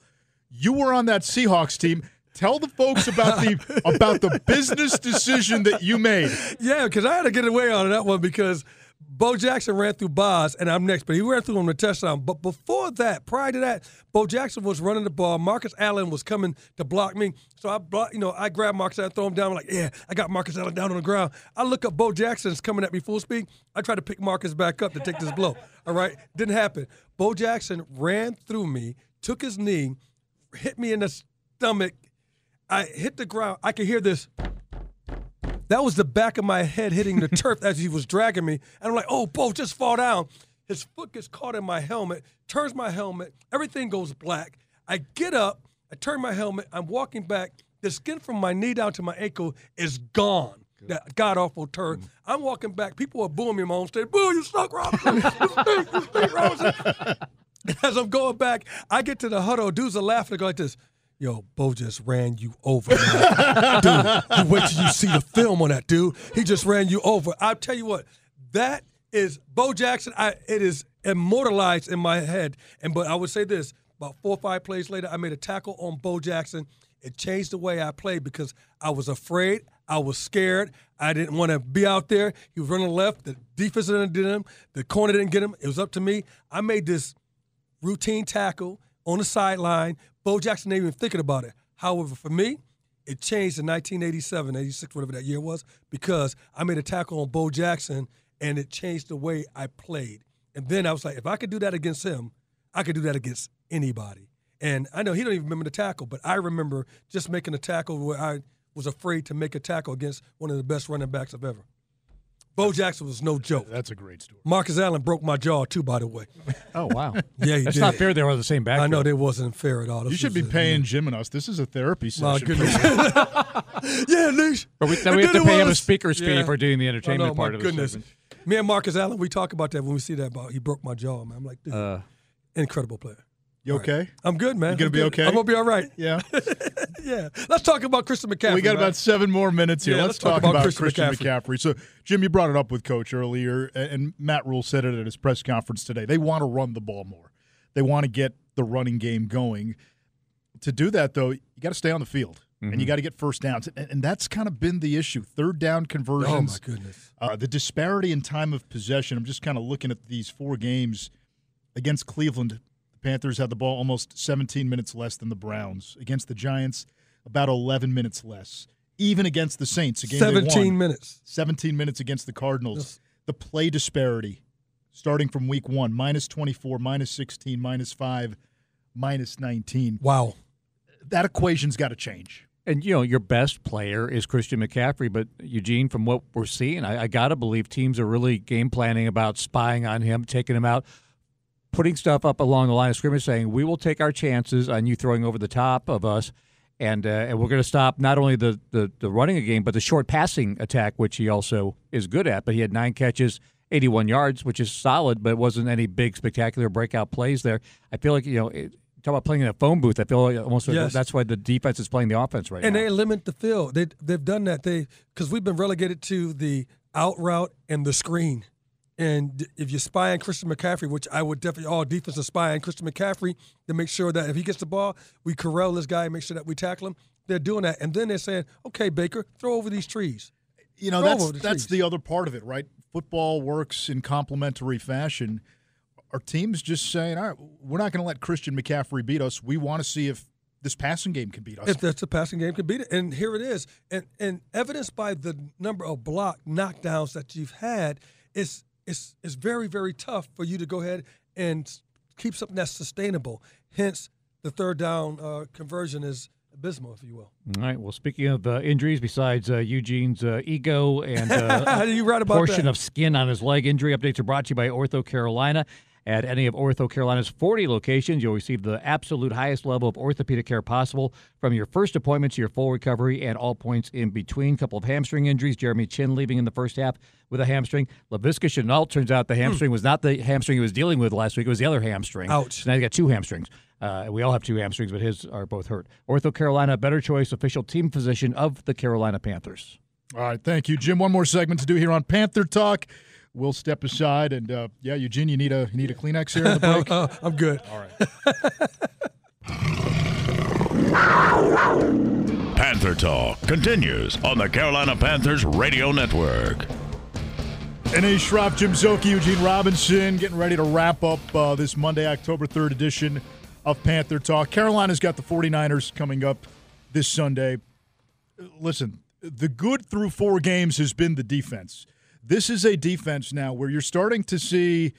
You 0.56 0.74
were 0.74 0.94
on 0.94 1.08
that 1.08 1.22
Seahawks 1.22 1.78
team. 1.78 2.04
Tell 2.36 2.60
the 2.60 2.68
folks 2.68 3.08
about 3.08 3.42
the 3.42 3.82
about 3.96 4.22
the 4.22 4.40
business 4.46 5.00
decision 5.00 5.64
that 5.64 5.82
you 5.82 5.98
made. 5.98 6.32
Yeah, 6.60 6.84
because 6.86 7.06
I 7.06 7.16
had 7.16 7.24
to 7.24 7.32
get 7.32 7.46
away 7.46 7.72
on 7.72 7.90
that 7.90 8.06
one 8.06 8.22
because 8.22 8.64
Bo 9.02 9.36
Jackson 9.36 9.76
ran 9.76 9.94
through 9.94 10.10
Boz, 10.10 10.56
and 10.56 10.70
I'm 10.70 10.86
next, 10.86 11.04
but 11.04 11.16
he 11.16 11.22
ran 11.22 11.42
through 11.42 11.58
him 11.58 11.66
the 11.66 11.74
touchdown. 11.74 12.22
But 12.22 12.42
before 12.42 12.92
that, 12.92 13.26
prior 13.26 13.52
to 13.52 13.60
that, 13.60 13.88
Bo 14.12 14.26
Jackson 14.26 14.64
was 14.64 14.80
running 14.80 15.04
the 15.04 15.10
ball. 15.10 15.38
Marcus 15.40 15.74
Allen 15.78 16.10
was 16.10 16.24
coming 16.24 16.56
to 16.78 16.84
block 16.84 17.16
me, 17.16 17.34
so 17.60 17.70
I 17.70 17.78
block, 17.78 18.14
you 18.14 18.20
know, 18.20 18.32
I 18.32 18.50
grab 18.50 18.76
Marcus 18.76 19.00
Allen, 19.00 19.12
throw 19.12 19.28
him 19.28 19.34
down. 19.34 19.50
I'm 19.52 19.56
like, 19.56 19.72
yeah, 19.72 19.90
I 20.10 20.14
got 20.14 20.30
Marcus 20.30 20.58
Allen 20.58 20.74
down 20.74 20.92
on 20.92 20.98
the 20.98 21.04
ground. 21.04 21.32
I 21.56 21.64
look 21.64 21.86
up, 21.86 21.96
Bo 21.96 22.12
Jackson's 22.12 22.62
coming 22.62 22.84
at 22.84 22.94
me 22.94 23.00
full 23.00 23.20
speed. 23.20 23.48
I 23.76 23.82
try 23.82 23.96
to 23.96 24.02
pick 24.02 24.20
Marcus 24.20 24.54
back 24.54 24.82
up 24.82 24.94
to 24.94 25.00
take 25.00 25.20
this 25.20 25.32
blow. 25.32 25.56
All 25.86 25.94
right, 25.94 26.16
didn't 26.36 26.56
happen. 26.56 26.88
Bo 27.18 27.34
Jackson 27.34 27.86
ran 27.92 28.34
through 28.36 28.68
me, 28.68 28.96
took 29.22 29.42
his 29.42 29.60
knee, 29.60 29.96
hit 30.56 30.78
me 30.78 30.92
in 30.92 31.00
the 31.00 31.24
stomach. 31.58 31.94
I 32.70 32.84
hit 32.84 33.18
the 33.18 33.26
ground. 33.26 33.60
I 33.64 33.72
could 33.72 33.86
hear 33.86 34.02
this. 34.02 34.28
That 35.68 35.84
was 35.84 35.96
the 35.96 36.06
back 36.06 36.38
of 36.38 36.46
my 36.46 36.64
head 36.64 36.92
hitting 36.92 37.20
the 37.20 37.28
turf 37.36 37.64
as 37.64 37.78
he 37.80 37.88
was 37.88 38.06
dragging 38.06 38.46
me. 38.46 38.54
And 38.82 38.90
I'm 38.90 38.96
like, 38.96 39.06
oh, 39.10 39.26
Bo, 39.26 39.52
just 39.52 39.76
fall 39.76 39.96
down. 39.96 40.28
His 40.68 40.84
foot 40.96 41.12
gets 41.12 41.28
caught 41.28 41.56
in 41.56 41.64
my 41.64 41.80
helmet, 41.82 42.24
turns 42.48 42.74
my 42.74 42.90
helmet, 42.90 43.34
everything 43.52 43.90
goes 43.90 44.14
black. 44.14 44.58
I 44.88 45.00
get 45.16 45.34
up, 45.34 45.68
I 45.92 45.96
turn 45.96 46.22
my 46.22 46.34
helmet, 46.34 46.68
I'm 46.72 46.88
walking 46.88 47.28
back. 47.28 47.52
The 47.82 47.92
skin 47.92 48.20
from 48.20 48.38
my 48.38 48.54
knee 48.54 48.74
down 48.74 48.94
to 48.94 49.02
my 49.02 49.14
ankle 49.16 49.56
is 49.78 49.98
gone. 49.98 50.64
That 50.88 51.16
god 51.16 51.38
awful 51.38 51.68
turn. 51.68 52.00
Mm. 52.00 52.10
I'm 52.26 52.42
walking 52.42 52.72
back. 52.72 52.96
People 52.96 53.22
are 53.22 53.30
booing 53.30 53.56
me 53.56 53.64
in 53.64 53.70
my 53.70 53.76
own 53.76 53.88
state. 53.88 54.12
Boo, 54.12 54.20
you 54.20 54.44
suck, 54.44 54.74
Robinson. 54.74 55.16
You 55.16 55.22
stink, 55.22 55.94
you 55.94 56.02
stink, 56.02 56.34
Robinson. 56.34 56.74
And 57.68 57.78
as 57.84 57.98
I'm 57.98 58.10
going 58.10 58.38
back, 58.38 58.66
I 58.90 59.02
get 59.02 59.20
to 59.20 59.30
the 59.30 59.42
huddle. 59.42 59.72
Dudes 59.72 59.96
are 59.96 60.04
laughing. 60.04 60.36
They 60.36 60.40
go 60.40 60.46
like 60.46 60.58
this. 60.58 60.78
Yo, 61.20 61.46
Bo 61.56 61.74
just 61.74 62.02
ran 62.06 62.38
you 62.38 62.54
over, 62.64 62.90
dude. 62.96 63.04
You 64.38 64.46
wait 64.52 64.68
till 64.68 64.84
you 64.84 64.90
see 64.90 65.08
the 65.08 65.24
film 65.34 65.62
on 65.62 65.70
that, 65.70 65.88
dude. 65.88 66.16
He 66.36 66.44
just 66.44 66.66
ran 66.66 66.90
you 66.90 67.00
over. 67.02 67.32
I'll 67.40 67.56
tell 67.56 67.76
you 67.76 67.86
what, 67.86 68.06
that 68.52 68.84
is 69.14 69.40
Bo 69.48 69.72
Jackson. 69.74 70.12
I 70.18 70.34
it 70.50 70.62
is 70.62 70.84
immortalized 71.06 71.90
in 71.90 72.00
my 72.00 72.20
head. 72.20 72.58
And 72.82 72.94
but 72.94 73.08
I 73.08 73.16
would 73.16 73.30
say 73.30 73.46
this: 73.46 73.74
about 73.98 74.18
four 74.22 74.32
or 74.32 74.38
five 74.38 74.66
plays 74.66 74.90
later, 74.90 75.08
I 75.10 75.16
made 75.18 75.32
a 75.32 75.38
tackle 75.38 75.76
on 75.80 75.98
Bo 75.98 76.20
Jackson. 76.20 76.68
It 77.02 77.16
changed 77.16 77.52
the 77.52 77.58
way 77.58 77.82
I 77.82 77.92
played 77.92 78.24
because 78.24 78.54
I 78.82 78.90
was 78.90 79.08
afraid. 79.08 79.62
I 79.88 80.00
was 80.00 80.18
scared. 80.18 80.72
I 81.00 81.14
didn't 81.14 81.38
want 81.38 81.52
to 81.52 81.60
be 81.60 81.86
out 81.86 82.08
there. 82.08 82.34
He 82.54 82.62
was 82.62 82.70
running 82.70 82.90
left. 82.90 83.26
The 83.26 83.36
defense 83.56 83.88
didn't 83.88 84.14
get 84.14 84.26
him. 84.26 84.46
The 84.74 84.84
corner 84.84 85.14
didn't 85.14 85.32
get 85.32 85.44
him. 85.44 85.56
It 85.60 85.68
was 85.68 85.78
up 85.80 85.92
to 85.92 86.02
me. 86.02 86.24
I 86.52 86.62
made 86.62 86.86
this 86.86 87.14
routine 87.84 88.26
tackle 88.26 88.80
on 89.06 89.20
the 89.20 89.26
sideline. 89.26 89.98
Bo 90.24 90.40
Jackson 90.40 90.72
ain't 90.72 90.82
even 90.82 90.94
thinking 90.94 91.20
about 91.20 91.44
it. 91.44 91.54
However, 91.76 92.16
for 92.16 92.30
me, 92.30 92.58
it 93.06 93.20
changed 93.20 93.60
in 93.60 93.66
1987, 93.66 94.56
86, 94.56 94.96
whatever 94.96 95.12
that 95.12 95.26
year 95.26 95.42
was, 95.42 95.66
because 95.90 96.36
I 96.56 96.64
made 96.64 96.78
a 96.78 96.84
tackle 96.84 97.22
on 97.22 97.30
Bo 97.30 97.50
Jackson 97.50 98.08
and 98.40 98.58
it 98.58 98.70
changed 98.70 99.10
the 99.10 99.18
way 99.18 99.46
I 99.56 99.68
played. 99.68 100.24
And 100.56 100.70
then 100.70 100.86
I 100.86 100.94
was 100.94 101.04
like, 101.04 101.18
if 101.18 101.28
I 101.28 101.36
could 101.36 101.50
do 101.50 101.60
that 101.60 101.74
against 101.74 102.04
him, 102.04 102.32
I 102.74 102.84
could 102.84 102.96
do 102.96 103.02
that 103.02 103.16
against 103.16 103.52
anybody. 103.70 104.30
And 104.62 104.88
I 104.94 105.04
know 105.04 105.12
he 105.12 105.24
don't 105.24 105.34
even 105.34 105.44
remember 105.44 105.66
the 105.66 105.72
tackle, 105.72 106.08
but 106.08 106.22
I 106.24 106.36
remember 106.36 106.88
just 107.10 107.30
making 107.30 107.54
a 107.54 107.58
tackle 107.58 108.04
where 108.06 108.20
I 108.20 108.40
was 108.74 108.88
afraid 108.88 109.26
to 109.26 109.34
make 109.34 109.56
a 109.56 109.60
tackle 109.60 109.94
against 109.94 110.24
one 110.38 110.50
of 110.50 110.58
the 110.58 110.64
best 110.64 110.88
running 110.88 111.10
backs 111.10 111.34
I've 111.34 111.44
ever. 111.44 111.66
Bo 112.56 112.72
Jackson 112.72 113.08
was 113.08 113.22
no 113.24 113.40
joke. 113.40 113.68
That's 113.70 113.90
a 113.90 113.96
great 113.96 114.22
story. 114.22 114.40
Marcus 114.46 114.78
Allen 114.78 115.02
broke 115.02 115.24
my 115.24 115.38
jaw 115.38 115.66
too, 115.66 115.82
by 115.84 116.00
the 116.00 116.08
way. 116.08 116.26
Oh 116.76 116.88
wow. 116.92 117.14
Yeah, 117.38 117.58
he 117.58 117.64
That's 117.64 117.76
did. 117.76 117.82
not 117.82 117.96
fair. 117.96 118.14
They 118.16 118.24
were 118.24 118.32
on 118.32 118.38
the 118.38 118.44
same 118.44 118.64
back. 118.64 118.80
I 118.80 118.88
know 118.88 119.04
they 119.04 119.14
wasn't 119.14 119.56
fair 119.56 119.84
at 119.84 119.90
all. 119.90 120.10
You 120.10 120.16
should 120.18 120.34
be 120.34 120.40
a- 120.42 120.44
paying 120.46 120.82
Jim 120.84 121.06
and 121.08 121.16
us. 121.16 121.30
This 121.30 121.48
is 121.48 121.60
a 121.60 121.68
therapy 121.68 122.08
My 122.20 122.40
session. 122.40 122.48
goodness. 122.48 122.74
yeah, 124.08 124.32
Nish. 124.32 124.68
But 124.80 124.90
we, 124.90 124.96
then 124.96 125.16
we 125.16 125.22
have 125.24 125.34
to 125.34 125.40
then 125.40 125.48
it 125.48 125.52
pay 125.52 125.60
him 125.62 125.68
a 125.68 125.70
was- 125.70 125.80
speaker's 125.80 126.20
fee 126.20 126.42
for 126.44 126.58
doing 126.58 126.80
the 126.80 126.86
I 126.86 126.90
entertainment 126.90 127.30
know, 127.30 127.36
part 127.36 127.52
my 127.54 127.58
of 127.58 127.62
goodness. 127.64 127.94
the 127.94 128.00
segment. 128.02 128.48
Me 128.48 128.56
and 128.58 128.68
Marcus 128.68 128.96
Allen, 128.96 129.18
we 129.20 129.30
talk 129.30 129.54
about 129.54 129.70
that 129.72 129.84
when 129.84 129.94
we 129.94 130.00
see 130.00 130.16
that 130.16 130.28
about 130.28 130.52
he 130.52 130.58
broke 130.60 130.84
my 130.84 130.96
jaw, 130.96 131.24
man. 131.26 131.38
I'm 131.38 131.44
like, 131.46 131.62
dude, 131.64 131.74
Uh, 131.76 132.00
incredible 132.56 132.98
player. 132.98 133.24
You 133.66 133.76
okay? 133.76 134.10
I'm 134.26 134.38
good, 134.38 134.58
man. 134.58 134.72
You 134.74 134.78
gonna 134.78 134.88
I'm 134.88 134.92
be 134.92 134.98
good. 135.00 135.06
okay? 135.08 135.26
I'm 135.26 135.34
gonna 135.34 135.46
be 135.46 135.54
all 135.56 135.64
right. 135.64 135.90
Yeah. 135.96 136.20
yeah. 137.04 137.30
Let's 137.48 137.62
talk 137.64 137.84
about 137.84 138.06
Christian 138.06 138.30
McCaffrey. 138.30 138.56
we 138.56 138.62
got 138.62 138.76
about 138.76 138.96
seven 138.96 139.32
more 139.32 139.52
minutes 139.52 139.86
here. 139.86 139.96
Yeah, 139.96 140.02
let's, 140.04 140.16
let's 140.16 140.20
talk 140.20 140.32
talk, 140.34 140.40
about 140.40 140.50
about, 140.52 140.64
Christian 140.76 140.84
Christian, 141.08 141.28
McCaffrey. 141.28 141.44
McCaffrey. 141.56 141.60
So, 141.62 141.74
Jim, 142.04 142.24
you 142.24 142.30
brought 142.30 142.50
it 142.50 142.58
up 142.58 142.72
with 142.74 142.84
Coach 142.84 143.14
earlier, 143.14 143.68
and 143.74 144.14
Matt 144.20 144.46
Rhule 144.46 144.64
said 144.64 144.84
it 144.84 144.94
at 144.94 145.06
his 145.06 145.16
press 145.16 145.42
conference 145.44 145.86
today. 145.86 146.04
They 146.06 146.18
want 146.18 146.42
to 146.42 146.46
run 146.46 146.74
the 146.74 146.82
ball 146.82 147.06
more. 147.06 147.32
They 147.74 147.82
want 147.82 148.04
to 148.04 148.10
get 148.10 148.34
the 148.56 148.66
running 148.66 148.98
game 148.98 149.28
going. 149.28 149.76
To 150.62 150.72
do 150.74 150.90
that, 150.92 151.14
though, 151.14 151.30
you 151.32 151.40
got 151.62 151.70
to 151.70 151.76
stay 151.76 151.92
on 151.92 152.00
the 152.02 152.06
field. 152.06 152.42
And 152.62 152.80
you 152.80 152.86
Mhm. 152.86 152.88
got 152.88 152.96
to 152.96 153.02
get 153.02 153.14
first 153.16 153.42
downs, 153.42 153.68
and, 153.76 153.92
and 153.92 154.02
that's 154.02 154.30
kind 154.30 154.48
of 154.48 154.58
been 154.58 154.80
the 154.80 154.96
issue. 154.96 155.22
Third 155.22 155.60
down 155.60 155.86
conversions. 155.86 156.32
Oh 156.34 156.42
my 156.42 156.58
goodness. 156.62 157.12
Uh, 157.20 157.36
the 157.36 157.48
disparity 157.48 158.10
in 158.14 158.22
time 158.22 158.54
of 158.54 158.70
possession. 158.70 159.18
I'm 159.18 159.26
just 159.26 159.42
kind 159.42 159.58
of 159.58 159.66
looking 159.66 159.92
at 159.92 160.06
these 160.08 160.30
four 160.30 160.56
games 160.56 161.10
against 161.76 162.06
Cleveland. 162.06 162.60
The 163.04 163.10
Panthers 163.10 163.38
had 163.38 163.50
the 163.50 163.56
ball 163.58 163.78
almost 163.78 164.18
17 164.18 164.70
minutes 164.70 164.96
less 164.96 165.18
than 165.18 165.28
the 165.28 165.36
Browns. 165.36 165.98
Against 166.00 166.30
the 166.30 166.34
Giants, 166.34 166.86
about 167.26 167.50
11 167.50 167.94
minutes 167.94 168.24
less. 168.24 168.68
Even 168.98 169.26
against 169.26 169.60
the 169.60 169.66
Saints, 169.66 170.04
a 170.04 170.08
game 170.08 170.22
they 170.22 170.26
17 170.26 170.68
won, 170.68 170.78
minutes. 170.78 171.20
17 171.26 171.76
minutes 171.76 172.00
against 172.00 172.26
the 172.28 172.32
Cardinals. 172.32 173.02
The 173.26 173.34
play 173.34 173.70
disparity, 173.70 174.42
starting 174.94 175.28
from 175.28 175.50
week 175.50 175.68
one, 175.68 175.92
minus 175.92 176.30
24, 176.30 176.80
minus 176.80 177.12
16, 177.12 177.60
minus 177.60 177.92
five, 177.92 178.38
minus 178.96 179.38
19. 179.38 180.00
Wow. 180.02 180.36
That 181.06 181.26
equation's 181.26 181.76
got 181.76 181.90
to 181.90 181.98
change. 181.98 182.48
And 182.66 182.86
you 182.86 182.94
know, 182.94 183.02
your 183.02 183.20
best 183.20 183.66
player 183.66 184.10
is 184.10 184.26
Christian 184.26 184.62
McCaffrey, 184.62 185.12
but 185.12 185.28
Eugene, 185.42 185.90
from 185.90 186.06
what 186.06 186.22
we're 186.34 186.46
seeing, 186.46 186.86
I, 186.86 187.04
I 187.04 187.08
gotta 187.08 187.36
believe 187.36 187.68
teams 187.68 188.00
are 188.00 188.06
really 188.06 188.38
game 188.40 188.70
planning 188.70 189.08
about 189.08 189.38
spying 189.38 189.86
on 189.86 190.02
him, 190.02 190.24
taking 190.24 190.56
him 190.56 190.64
out, 190.64 190.86
putting 191.74 191.96
stuff 191.98 192.24
up 192.24 192.40
along 192.40 192.68
the 192.68 192.74
line 192.74 192.90
of 192.92 192.96
scrimmage, 192.96 193.26
saying 193.26 193.52
we 193.52 193.64
will 193.66 193.78
take 193.78 194.00
our 194.00 194.12
chances 194.14 194.70
on 194.70 194.86
you 194.86 194.96
throwing 194.96 195.26
over 195.26 195.38
the 195.38 195.48
top 195.50 195.90
of 195.90 196.06
us, 196.06 196.32
and 196.80 197.06
uh, 197.06 197.10
and 197.10 197.40
we're 197.40 197.50
going 197.50 197.60
to 197.62 197.68
stop 197.68 198.00
not 198.00 198.18
only 198.18 198.38
the, 198.38 198.60
the 198.72 198.92
the 199.00 199.12
running 199.12 199.44
game, 199.46 199.64
but 199.64 199.74
the 199.74 199.82
short 199.82 200.08
passing 200.08 200.56
attack, 200.62 200.94
which 200.96 201.18
he 201.18 201.28
also 201.28 201.76
is 201.92 202.08
good 202.08 202.28
at. 202.28 202.46
But 202.46 202.54
he 202.56 202.62
had 202.62 202.72
nine 202.72 202.94
catches. 202.94 203.42
81 203.72 204.08
yards, 204.08 204.46
which 204.46 204.60
is 204.60 204.72
solid, 204.72 205.24
but 205.24 205.32
it 205.32 205.38
wasn't 205.40 205.68
any 205.68 205.88
big 205.88 206.16
spectacular 206.16 206.70
breakout 206.70 207.10
plays 207.10 207.42
there. 207.42 207.60
I 207.92 207.98
feel 207.98 208.14
like 208.14 208.24
you 208.24 208.36
know, 208.36 208.50
it, 208.50 208.76
talk 209.02 209.14
about 209.14 209.26
playing 209.26 209.42
in 209.42 209.48
a 209.48 209.54
phone 209.54 209.82
booth. 209.82 210.00
I 210.00 210.04
feel 210.04 210.24
like 210.24 210.38
almost 210.38 210.68
Yes. 210.68 210.94
that's 210.94 211.12
why 211.12 211.24
the 211.24 211.36
defense 211.36 211.80
is 211.80 211.88
playing 211.88 212.08
the 212.08 212.20
offense 212.20 212.52
right 212.52 212.64
and 212.64 212.74
now. 212.74 212.80
And 212.80 212.88
they 212.88 212.92
limit 212.92 213.26
the 213.26 213.32
field. 213.32 213.74
They 213.74 213.88
they've 214.02 214.24
done 214.24 214.44
that. 214.44 214.62
They 214.62 214.88
because 215.14 215.32
we've 215.32 215.44
been 215.44 215.56
relegated 215.56 216.04
to 216.04 216.34
the 216.34 216.68
out 216.94 217.16
route 217.18 217.52
and 217.68 217.84
the 217.84 217.94
screen. 217.94 218.46
And 218.98 219.48
if 219.58 219.72
you 219.72 219.80
spy 219.80 220.12
on 220.12 220.20
Christian 220.20 220.50
McCaffrey, 220.50 220.88
which 220.90 221.08
I 221.12 221.24
would 221.24 221.40
definitely 221.40 221.72
all 221.72 221.84
defenses 221.84 222.28
spy 222.28 222.54
on 222.54 222.60
Christian 222.60 222.88
McCaffrey 222.88 223.36
to 223.68 223.74
make 223.74 223.90
sure 223.90 224.12
that 224.12 224.30
if 224.30 224.36
he 224.36 224.44
gets 224.44 224.60
the 224.60 224.68
ball, 224.68 224.96
we 225.24 225.34
corral 225.34 225.72
this 225.74 225.88
guy 225.88 226.04
and 226.06 226.14
make 226.14 226.22
sure 226.24 226.36
that 226.36 226.46
we 226.46 226.54
tackle 226.56 226.88
him. 226.88 226.96
they're 227.26 227.40
doing 227.40 227.64
that, 227.64 227.78
and 227.80 227.94
then 227.94 228.10
they're 228.10 228.18
saying, 228.18 228.44
"Okay, 228.66 228.90
Baker, 228.90 229.26
throw 229.40 229.54
over 229.56 229.70
these 229.70 229.88
trees." 229.88 230.32
You 230.76 230.92
know, 230.92 231.00
Throw 231.00 231.10
that's 231.10 231.26
the 231.28 231.40
that's 231.40 231.66
trees. 231.66 231.68
the 231.68 231.82
other 231.82 231.98
part 231.98 232.28
of 232.28 232.36
it, 232.36 232.44
right? 232.44 232.68
Football 232.92 233.42
works 233.42 233.88
in 233.90 234.02
complementary 234.02 234.78
fashion. 234.78 235.40
Our 236.12 236.20
teams 236.20 236.62
just 236.62 236.92
saying, 236.92 237.18
"All 237.18 237.30
right, 237.30 237.38
we're 237.62 237.78
not 237.78 237.94
going 237.94 238.04
to 238.04 238.08
let 238.08 238.20
Christian 238.20 238.56
McCaffrey 238.56 239.06
beat 239.06 239.22
us. 239.22 239.42
We 239.42 239.56
want 239.56 239.82
to 239.82 239.90
see 239.90 240.10
if 240.10 240.26
this 240.62 240.76
passing 240.76 241.14
game 241.14 241.32
can 241.32 241.44
beat 241.44 241.58
us." 241.60 241.70
If 241.70 241.78
that's 241.80 242.02
the 242.02 242.08
passing 242.08 242.40
game 242.40 242.54
can 242.54 242.66
beat 242.68 242.82
it, 242.82 242.92
and 242.92 243.14
here 243.14 243.34
it 243.36 243.42
is, 243.42 243.68
and 243.90 244.06
and 244.20 244.42
evidenced 244.54 244.96
by 244.96 245.14
the 245.14 245.38
number 245.58 245.86
of 245.86 246.04
block 246.04 246.40
knockdowns 246.46 247.14
that 247.14 247.36
you've 247.38 247.52
had, 247.52 248.02
it's 248.34 248.66
it's 248.86 249.16
it's 249.24 249.36
very 249.36 249.68
very 249.68 249.94
tough 249.94 250.28
for 250.36 250.44
you 250.44 250.58
to 250.58 250.66
go 250.66 250.82
ahead 250.82 251.04
and 251.36 251.80
keep 252.18 252.36
something 252.36 252.56
that's 252.56 252.72
sustainable. 252.72 253.42
Hence, 253.76 254.10
the 254.44 254.52
third 254.52 254.78
down 254.78 255.20
uh, 255.22 255.46
conversion 255.54 256.04
is 256.04 256.30
abysmal, 256.54 256.94
if 256.94 257.04
you 257.04 257.16
will. 257.16 257.32
All 257.58 257.64
right. 257.64 257.80
Well, 257.80 257.92
speaking 257.92 258.28
of 258.28 258.46
uh, 258.46 258.62
injuries, 258.62 259.00
besides 259.00 259.50
uh, 259.50 259.58
Eugene's 259.58 260.24
uh, 260.24 260.42
ego 260.46 261.02
and 261.02 261.32
uh, 261.32 261.84
You 261.88 262.04
right 262.06 262.22
about 262.22 262.36
portion 262.38 262.66
that. 262.66 262.70
of 262.72 262.78
skin 262.78 263.16
on 263.16 263.28
his 263.28 263.42
leg, 263.42 263.66
injury 263.66 263.96
updates 263.98 264.20
are 264.20 264.24
brought 264.24 264.46
to 264.46 264.50
you 264.52 264.56
by 264.56 264.70
OrthoCarolina. 264.70 265.66
At 266.06 266.26
any 266.26 266.48
of 266.48 266.54
OrthoCarolina's 266.54 267.30
40 267.30 267.68
locations, 267.68 268.22
you'll 268.22 268.34
receive 268.34 268.64
the 268.64 268.86
absolute 268.86 269.32
highest 269.32 269.66
level 269.66 269.88
of 269.88 269.98
orthopedic 269.98 270.46
care 270.46 270.62
possible 270.62 271.14
from 271.40 271.54
your 271.54 271.66
first 271.66 271.96
appointment 271.96 272.34
to 272.34 272.42
your 272.42 272.50
full 272.50 272.72
recovery 272.72 273.26
and 273.26 273.38
all 273.38 273.56
points 273.56 273.90
in 273.94 274.10
between. 274.10 274.58
Couple 274.58 274.78
of 274.78 274.84
hamstring 274.84 275.28
injuries. 275.28 275.56
Jeremy 275.56 275.86
Chinn 275.86 276.14
leaving 276.14 276.38
in 276.38 276.44
the 276.44 276.52
first 276.52 276.76
half 276.76 276.98
with 277.30 277.40
a 277.40 277.46
hamstring. 277.46 277.88
Laviska 278.12 278.50
Shenault 278.50 278.90
turns 278.90 279.12
out 279.12 279.28
the 279.30 279.36
hamstring 279.36 279.72
was 279.72 279.84
not 279.84 280.02
the 280.02 280.18
hamstring 280.22 280.58
he 280.58 280.62
was 280.62 280.74
dealing 280.74 281.00
with 281.00 281.14
last 281.14 281.38
week. 281.38 281.46
It 281.46 281.50
was 281.50 281.60
the 281.60 281.66
other 281.66 281.80
hamstring. 281.82 282.30
Ouch. 282.30 282.64
So 282.64 282.70
now 282.70 282.76
he's 282.76 282.82
got 282.82 282.92
two 282.92 283.08
hamstrings. 283.08 283.48
Uh, 283.80 284.08
we 284.10 284.22
all 284.22 284.34
have 284.34 284.44
two 284.44 284.56
hamstrings, 284.56 284.92
but 284.92 285.02
his 285.02 285.26
are 285.26 285.46
both 285.46 285.68
hurt. 285.68 285.88
OrthoCarolina, 286.10 286.80
better 286.80 287.02
choice, 287.02 287.32
official 287.32 287.64
team 287.64 287.90
physician 287.90 288.34
of 288.34 288.64
the 288.66 288.74
Carolina 288.74 289.20
Panthers. 289.20 289.80
All 290.16 290.22
right, 290.22 290.42
thank 290.42 290.70
you, 290.70 290.78
Jim. 290.78 291.00
One 291.00 291.12
more 291.12 291.26
segment 291.26 291.60
to 291.62 291.66
do 291.66 291.76
here 291.76 291.92
on 291.92 292.04
Panther 292.04 292.44
Talk. 292.44 292.86
We'll 293.36 293.54
step 293.54 293.84
aside, 293.84 294.32
and 294.32 294.52
uh, 294.52 294.68
yeah, 294.82 294.94
Eugene, 294.94 295.28
you 295.28 295.38
need 295.38 295.52
a 295.52 295.68
you 295.72 295.78
need 295.78 295.90
a 295.90 295.96
Kleenex 295.96 296.36
here 296.36 296.46
in 296.46 296.54
the 296.54 296.60
break. 296.60 296.92
Uh, 296.92 297.08
I'm 297.24 297.36
good. 297.36 297.62
All 297.72 297.80
right. 297.80 297.90
Panther 302.56 302.94
Talk 302.94 303.42
continues 303.42 304.24
on 304.24 304.38
the 304.38 304.48
Carolina 304.48 304.96
Panthers 304.96 305.44
Radio 305.46 305.92
Network. 305.92 306.68
Anish 307.86 308.30
Shroff, 308.30 308.56
Jim 308.56 308.74
Szoke, 308.74 309.06
Eugene 309.06 309.44
Robinson 309.44 310.18
getting 310.18 310.38
ready 310.38 310.56
to 310.56 310.64
wrap 310.64 311.04
up 311.04 311.20
uh, 311.36 311.56
this 311.56 311.76
Monday, 311.76 312.08
October 312.08 312.46
3rd 312.46 312.72
edition 312.72 313.22
of 313.66 313.82
Panther 313.84 314.20
Talk. 314.20 314.50
Carolina's 314.50 315.00
got 315.00 315.16
the 315.16 315.22
49ers 315.22 315.94
coming 315.94 316.24
up 316.24 316.48
this 316.92 317.08
Sunday. 317.08 317.58
Listen, 318.60 319.00
the 319.22 319.48
good 319.48 319.86
through 319.86 320.10
four 320.10 320.40
games 320.40 320.78
has 320.78 320.94
been 320.94 321.16
the 321.16 321.24
defense. 321.24 321.86
This 322.26 322.50
is 322.50 322.64
a 322.66 322.78
defense 322.78 323.34
now 323.34 323.54
where 323.54 323.70
you're 323.70 323.82
starting 323.82 324.24
to 324.26 324.40
see 324.40 324.94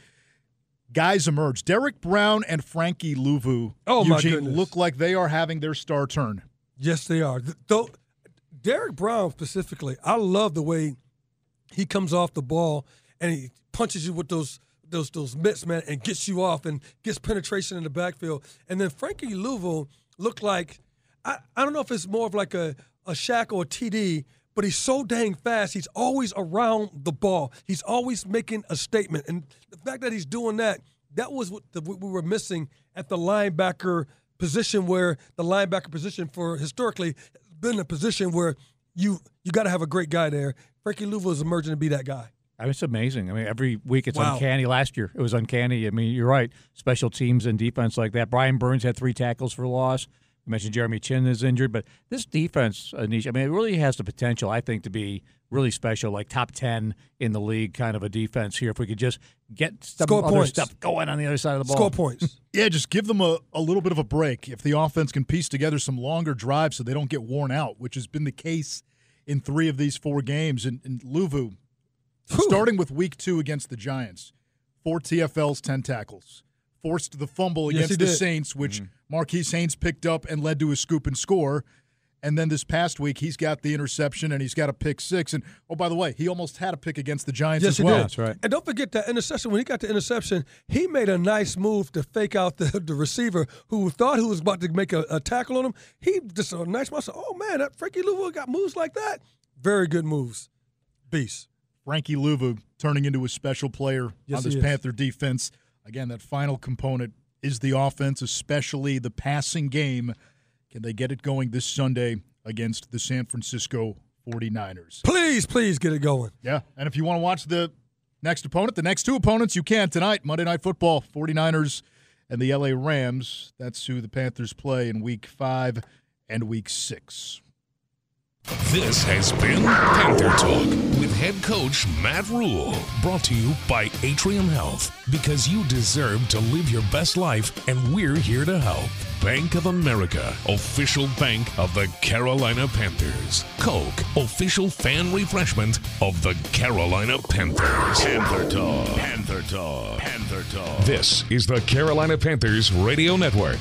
guys 0.92 1.26
emerge. 1.26 1.64
Derrick 1.64 2.00
Brown 2.00 2.44
and 2.46 2.62
Frankie 2.64 3.14
Luvu, 3.14 3.74
Oh, 3.86 4.04
Eugene, 4.04 4.50
look 4.54 4.76
like 4.76 4.98
they 4.98 5.14
are 5.14 5.28
having 5.28 5.60
their 5.60 5.74
star 5.74 6.06
turn. 6.06 6.42
Yes, 6.78 7.06
they 7.06 7.22
are. 7.22 7.40
Though 7.66 7.88
Derrick 8.60 8.94
Brown 8.94 9.30
specifically, 9.30 9.96
I 10.04 10.16
love 10.16 10.54
the 10.54 10.62
way 10.62 10.96
he 11.72 11.86
comes 11.86 12.12
off 12.12 12.34
the 12.34 12.42
ball 12.42 12.86
and 13.20 13.32
he 13.32 13.50
punches 13.72 14.06
you 14.06 14.12
with 14.12 14.28
those 14.28 14.60
those 14.88 15.10
those 15.10 15.34
mitts, 15.34 15.66
man, 15.66 15.82
and 15.88 16.02
gets 16.02 16.28
you 16.28 16.42
off 16.42 16.66
and 16.66 16.80
gets 17.02 17.18
penetration 17.18 17.76
in 17.76 17.84
the 17.84 17.90
backfield. 17.90 18.44
And 18.68 18.80
then 18.80 18.90
Frankie 18.90 19.32
Luvu 19.34 19.88
looked 20.18 20.42
like 20.42 20.78
I, 21.24 21.38
I 21.56 21.64
don't 21.64 21.72
know 21.72 21.80
if 21.80 21.90
it's 21.90 22.06
more 22.06 22.26
of 22.26 22.34
like 22.34 22.54
a 22.54 22.76
a 23.06 23.12
Shaq 23.12 23.52
or 23.52 23.62
a 23.62 23.66
TD, 23.66 24.24
but 24.54 24.64
he's 24.64 24.76
so 24.76 25.04
dang 25.04 25.34
fast. 25.34 25.74
He's 25.74 25.88
always 25.94 26.32
around 26.36 26.90
the 26.94 27.12
ball. 27.12 27.52
He's 27.66 27.82
always 27.82 28.26
making 28.26 28.64
a 28.70 28.76
statement, 28.76 29.24
and 29.28 29.44
the 29.70 29.76
fact 29.78 30.02
that 30.02 30.12
he's 30.12 30.26
doing 30.26 30.56
that, 30.58 30.80
that 31.14 31.32
was 31.32 31.50
what, 31.50 31.62
the, 31.72 31.80
what 31.80 32.00
we 32.00 32.08
were 32.10 32.22
missing 32.22 32.68
at 32.94 33.08
the 33.08 33.16
linebacker 33.16 34.04
position, 34.38 34.86
where 34.86 35.16
the 35.36 35.44
linebacker 35.44 35.90
position 35.90 36.28
for 36.32 36.56
historically 36.56 37.14
been 37.60 37.78
a 37.78 37.84
position 37.84 38.30
where 38.32 38.56
you 38.94 39.18
you 39.42 39.50
got 39.52 39.62
to 39.64 39.70
have 39.70 39.82
a 39.82 39.86
great 39.86 40.10
guy 40.10 40.30
there. 40.30 40.54
Frankie 40.82 41.06
Luvu 41.06 41.32
is 41.32 41.40
emerging 41.40 41.70
to 41.72 41.76
be 41.76 41.88
that 41.88 42.04
guy. 42.04 42.28
I 42.58 42.64
mean, 42.64 42.70
it's 42.70 42.82
amazing. 42.82 43.30
I 43.30 43.34
mean, 43.34 43.46
every 43.46 43.80
week 43.84 44.06
it's 44.06 44.16
Wow. 44.18 44.34
uncanny. 44.34 44.64
Last 44.66 44.96
year 44.96 45.10
it 45.14 45.20
was 45.20 45.34
uncanny. 45.34 45.86
I 45.86 45.90
mean, 45.90 46.12
you're 46.14 46.28
right. 46.28 46.52
Special 46.74 47.10
teams 47.10 47.46
and 47.46 47.58
defense 47.58 47.96
like 47.98 48.12
that. 48.12 48.30
Brian 48.30 48.58
Burns 48.58 48.84
had 48.84 48.96
three 48.96 49.12
tackles 49.14 49.52
for 49.52 49.66
loss. 49.66 50.06
You 50.46 50.50
mentioned 50.50 50.74
Jeremy 50.74 50.98
Chinn 50.98 51.26
is 51.26 51.42
injured, 51.42 51.72
but 51.72 51.84
this 52.10 52.26
defense, 52.26 52.92
Anish, 52.96 53.26
I 53.26 53.30
mean, 53.30 53.44
it 53.44 53.50
really 53.50 53.76
has 53.76 53.96
the 53.96 54.04
potential, 54.04 54.50
I 54.50 54.60
think, 54.60 54.82
to 54.82 54.90
be 54.90 55.22
really 55.50 55.70
special, 55.70 56.12
like 56.12 56.28
top 56.28 56.52
10 56.52 56.94
in 57.18 57.32
the 57.32 57.40
league 57.40 57.72
kind 57.72 57.96
of 57.96 58.02
a 58.02 58.10
defense 58.10 58.58
here. 58.58 58.70
If 58.70 58.78
we 58.78 58.86
could 58.86 58.98
just 58.98 59.18
get 59.54 59.82
some 59.84 60.06
Score 60.06 60.24
other 60.24 60.36
points. 60.36 60.50
stuff 60.50 60.78
going 60.80 61.08
on 61.08 61.16
the 61.16 61.26
other 61.26 61.38
side 61.38 61.54
of 61.54 61.60
the 61.60 61.64
ball. 61.64 61.76
Score 61.76 61.90
points. 61.90 62.40
Yeah, 62.54 62.68
just 62.68 62.88
give 62.88 63.08
them 63.08 63.20
a, 63.20 63.38
a 63.52 63.60
little 63.60 63.82
bit 63.82 63.90
of 63.90 63.98
a 63.98 64.04
break. 64.04 64.48
If 64.48 64.62
the 64.62 64.78
offense 64.78 65.10
can 65.10 65.24
piece 65.24 65.48
together 65.48 65.80
some 65.80 65.98
longer 65.98 66.34
drives 66.34 66.76
so 66.76 66.84
they 66.84 66.94
don't 66.94 67.10
get 67.10 67.24
worn 67.24 67.50
out, 67.50 67.80
which 67.80 67.96
has 67.96 68.06
been 68.06 68.22
the 68.22 68.30
case 68.30 68.84
in 69.26 69.40
three 69.40 69.68
of 69.68 69.76
these 69.76 69.96
four 69.96 70.22
games. 70.22 70.64
And, 70.64 70.80
and 70.84 71.00
Luvu, 71.02 71.56
starting 72.26 72.76
with 72.76 72.92
week 72.92 73.16
two 73.16 73.40
against 73.40 73.70
the 73.70 73.76
Giants, 73.76 74.32
four 74.84 75.00
TFLs, 75.00 75.60
10 75.60 75.82
tackles. 75.82 76.44
Forced 76.80 77.18
the 77.18 77.26
fumble 77.26 77.72
Yes, 77.72 77.86
against 77.86 77.90
he 77.90 77.96
the 77.96 78.10
did. 78.12 78.18
Saints, 78.18 78.54
which 78.54 78.76
mm-hmm. 78.76 78.93
Marquis 79.14 79.44
Haynes 79.52 79.76
picked 79.76 80.06
up 80.06 80.24
and 80.26 80.42
led 80.42 80.58
to 80.58 80.72
a 80.72 80.76
scoop 80.76 81.06
and 81.06 81.16
score. 81.16 81.64
And 82.20 82.36
then 82.36 82.48
this 82.48 82.64
past 82.64 82.98
week, 82.98 83.18
he's 83.18 83.36
got 83.36 83.62
the 83.62 83.72
interception 83.74 84.32
and 84.32 84.40
he's 84.42 84.54
got 84.54 84.68
a 84.68 84.72
pick 84.72 85.00
six. 85.00 85.34
And 85.34 85.44
oh, 85.70 85.76
by 85.76 85.88
the 85.88 85.94
way, 85.94 86.14
he 86.18 86.26
almost 86.26 86.56
had 86.56 86.74
a 86.74 86.76
pick 86.76 86.98
against 86.98 87.26
the 87.26 87.32
Giants 87.32 87.62
Yes, 87.62 87.72
as 87.74 87.76
he 87.76 87.84
well. 87.84 88.08
did. 88.08 88.38
And 88.42 88.50
don't 88.50 88.64
forget 88.64 88.90
that 88.92 89.08
interception. 89.08 89.52
When 89.52 89.60
he 89.60 89.64
got 89.64 89.78
the 89.80 89.88
interception, 89.88 90.44
he 90.66 90.86
made 90.88 91.08
a 91.08 91.16
nice 91.18 91.56
move 91.56 91.92
to 91.92 92.02
fake 92.02 92.34
out 92.34 92.56
the, 92.56 92.80
the 92.80 92.94
receiver 92.94 93.46
who 93.68 93.88
thought 93.90 94.18
he 94.18 94.24
was 94.24 94.40
about 94.40 94.60
to 94.62 94.68
make 94.72 94.92
a, 94.92 95.04
a 95.10 95.20
tackle 95.20 95.58
on 95.58 95.66
him. 95.66 95.74
He 96.00 96.18
just 96.32 96.52
a 96.52 96.64
nice 96.68 96.90
muscle. 96.90 97.14
Oh 97.14 97.34
man, 97.34 97.58
that 97.58 97.76
Frankie 97.76 98.02
Luvu 98.02 98.32
got 98.32 98.48
moves 98.48 98.74
like 98.74 98.94
that. 98.94 99.18
Very 99.60 99.86
good 99.86 100.04
moves. 100.06 100.48
Beast. 101.10 101.46
Frankie 101.84 102.16
Luvu 102.16 102.58
turning 102.78 103.04
into 103.04 103.24
a 103.24 103.28
special 103.28 103.68
player 103.70 104.12
Yes, 104.26 104.44
on 104.44 104.50
this. 104.50 104.60
Panther 104.60 104.90
defense. 104.92 105.52
Again, 105.86 106.08
that 106.08 106.22
final 106.22 106.56
component 106.56 107.12
is 107.44 107.58
the 107.58 107.78
offense, 107.78 108.22
especially 108.22 108.98
the 108.98 109.10
passing 109.10 109.68
game. 109.68 110.14
Can 110.70 110.80
they 110.80 110.94
get 110.94 111.12
it 111.12 111.20
going 111.20 111.50
this 111.50 111.66
Sunday 111.66 112.16
against 112.44 112.90
the 112.90 112.98
San 112.98 113.26
Francisco 113.26 113.96
49ers? 114.26 115.04
Please, 115.04 115.44
please 115.44 115.78
get 115.78 115.92
it 115.92 115.98
going. 115.98 116.30
Yeah. 116.42 116.60
And 116.76 116.86
if 116.86 116.96
you 116.96 117.04
want 117.04 117.18
to 117.18 117.22
watch 117.22 117.44
the 117.44 117.70
next 118.22 118.46
opponent, 118.46 118.76
the 118.76 118.82
next 118.82 119.02
two 119.02 119.14
opponents, 119.14 119.54
you 119.54 119.62
can 119.62 119.90
tonight, 119.90 120.24
Monday 120.24 120.44
Night 120.44 120.62
Football, 120.62 121.04
49ers 121.14 121.82
and 122.30 122.40
the 122.40 122.54
LA 122.54 122.70
Rams. 122.74 123.52
That's 123.58 123.86
who 123.86 124.00
the 124.00 124.08
Panthers 124.08 124.54
play 124.54 124.88
in 124.88 125.02
week 125.02 125.26
five 125.26 125.84
and 126.30 126.44
week 126.44 126.70
six. 126.70 127.42
This 128.74 129.04
has 129.04 129.32
been 129.32 129.62
Panther 129.62 130.30
Talk 130.30 130.68
with 130.98 131.14
head 131.16 131.40
coach 131.42 131.86
Matt 132.02 132.28
Rhule. 132.28 132.74
Brought 133.00 133.22
to 133.24 133.34
you 133.34 133.54
by 133.68 133.88
Atrium 134.02 134.48
Health 134.48 134.92
because 135.10 135.48
you 135.48 135.62
deserve 135.64 136.28
to 136.30 136.40
live 136.40 136.68
your 136.68 136.82
best 136.90 137.16
life 137.16 137.68
and 137.68 137.94
we're 137.94 138.16
here 138.16 138.44
to 138.44 138.58
help. 138.58 138.90
Bank 139.22 139.54
of 139.54 139.66
America, 139.66 140.36
official 140.48 141.08
bank 141.18 141.56
of 141.56 141.72
the 141.72 141.86
Carolina 142.02 142.66
Panthers. 142.66 143.44
Coke, 143.58 144.00
official 144.16 144.68
fan 144.68 145.12
refreshment 145.14 145.78
of 146.02 146.20
the 146.22 146.34
Carolina 146.52 147.16
Panthers. 147.30 148.00
Panther 148.04 148.50
Talk. 148.50 148.88
Panther 148.88 149.42
Talk. 149.42 149.98
Panther 150.00 150.42
Talk. 150.54 150.84
This 150.84 151.24
is 151.30 151.46
the 151.46 151.60
Carolina 151.60 152.18
Panthers 152.18 152.72
Radio 152.72 153.16
Network. 153.16 153.60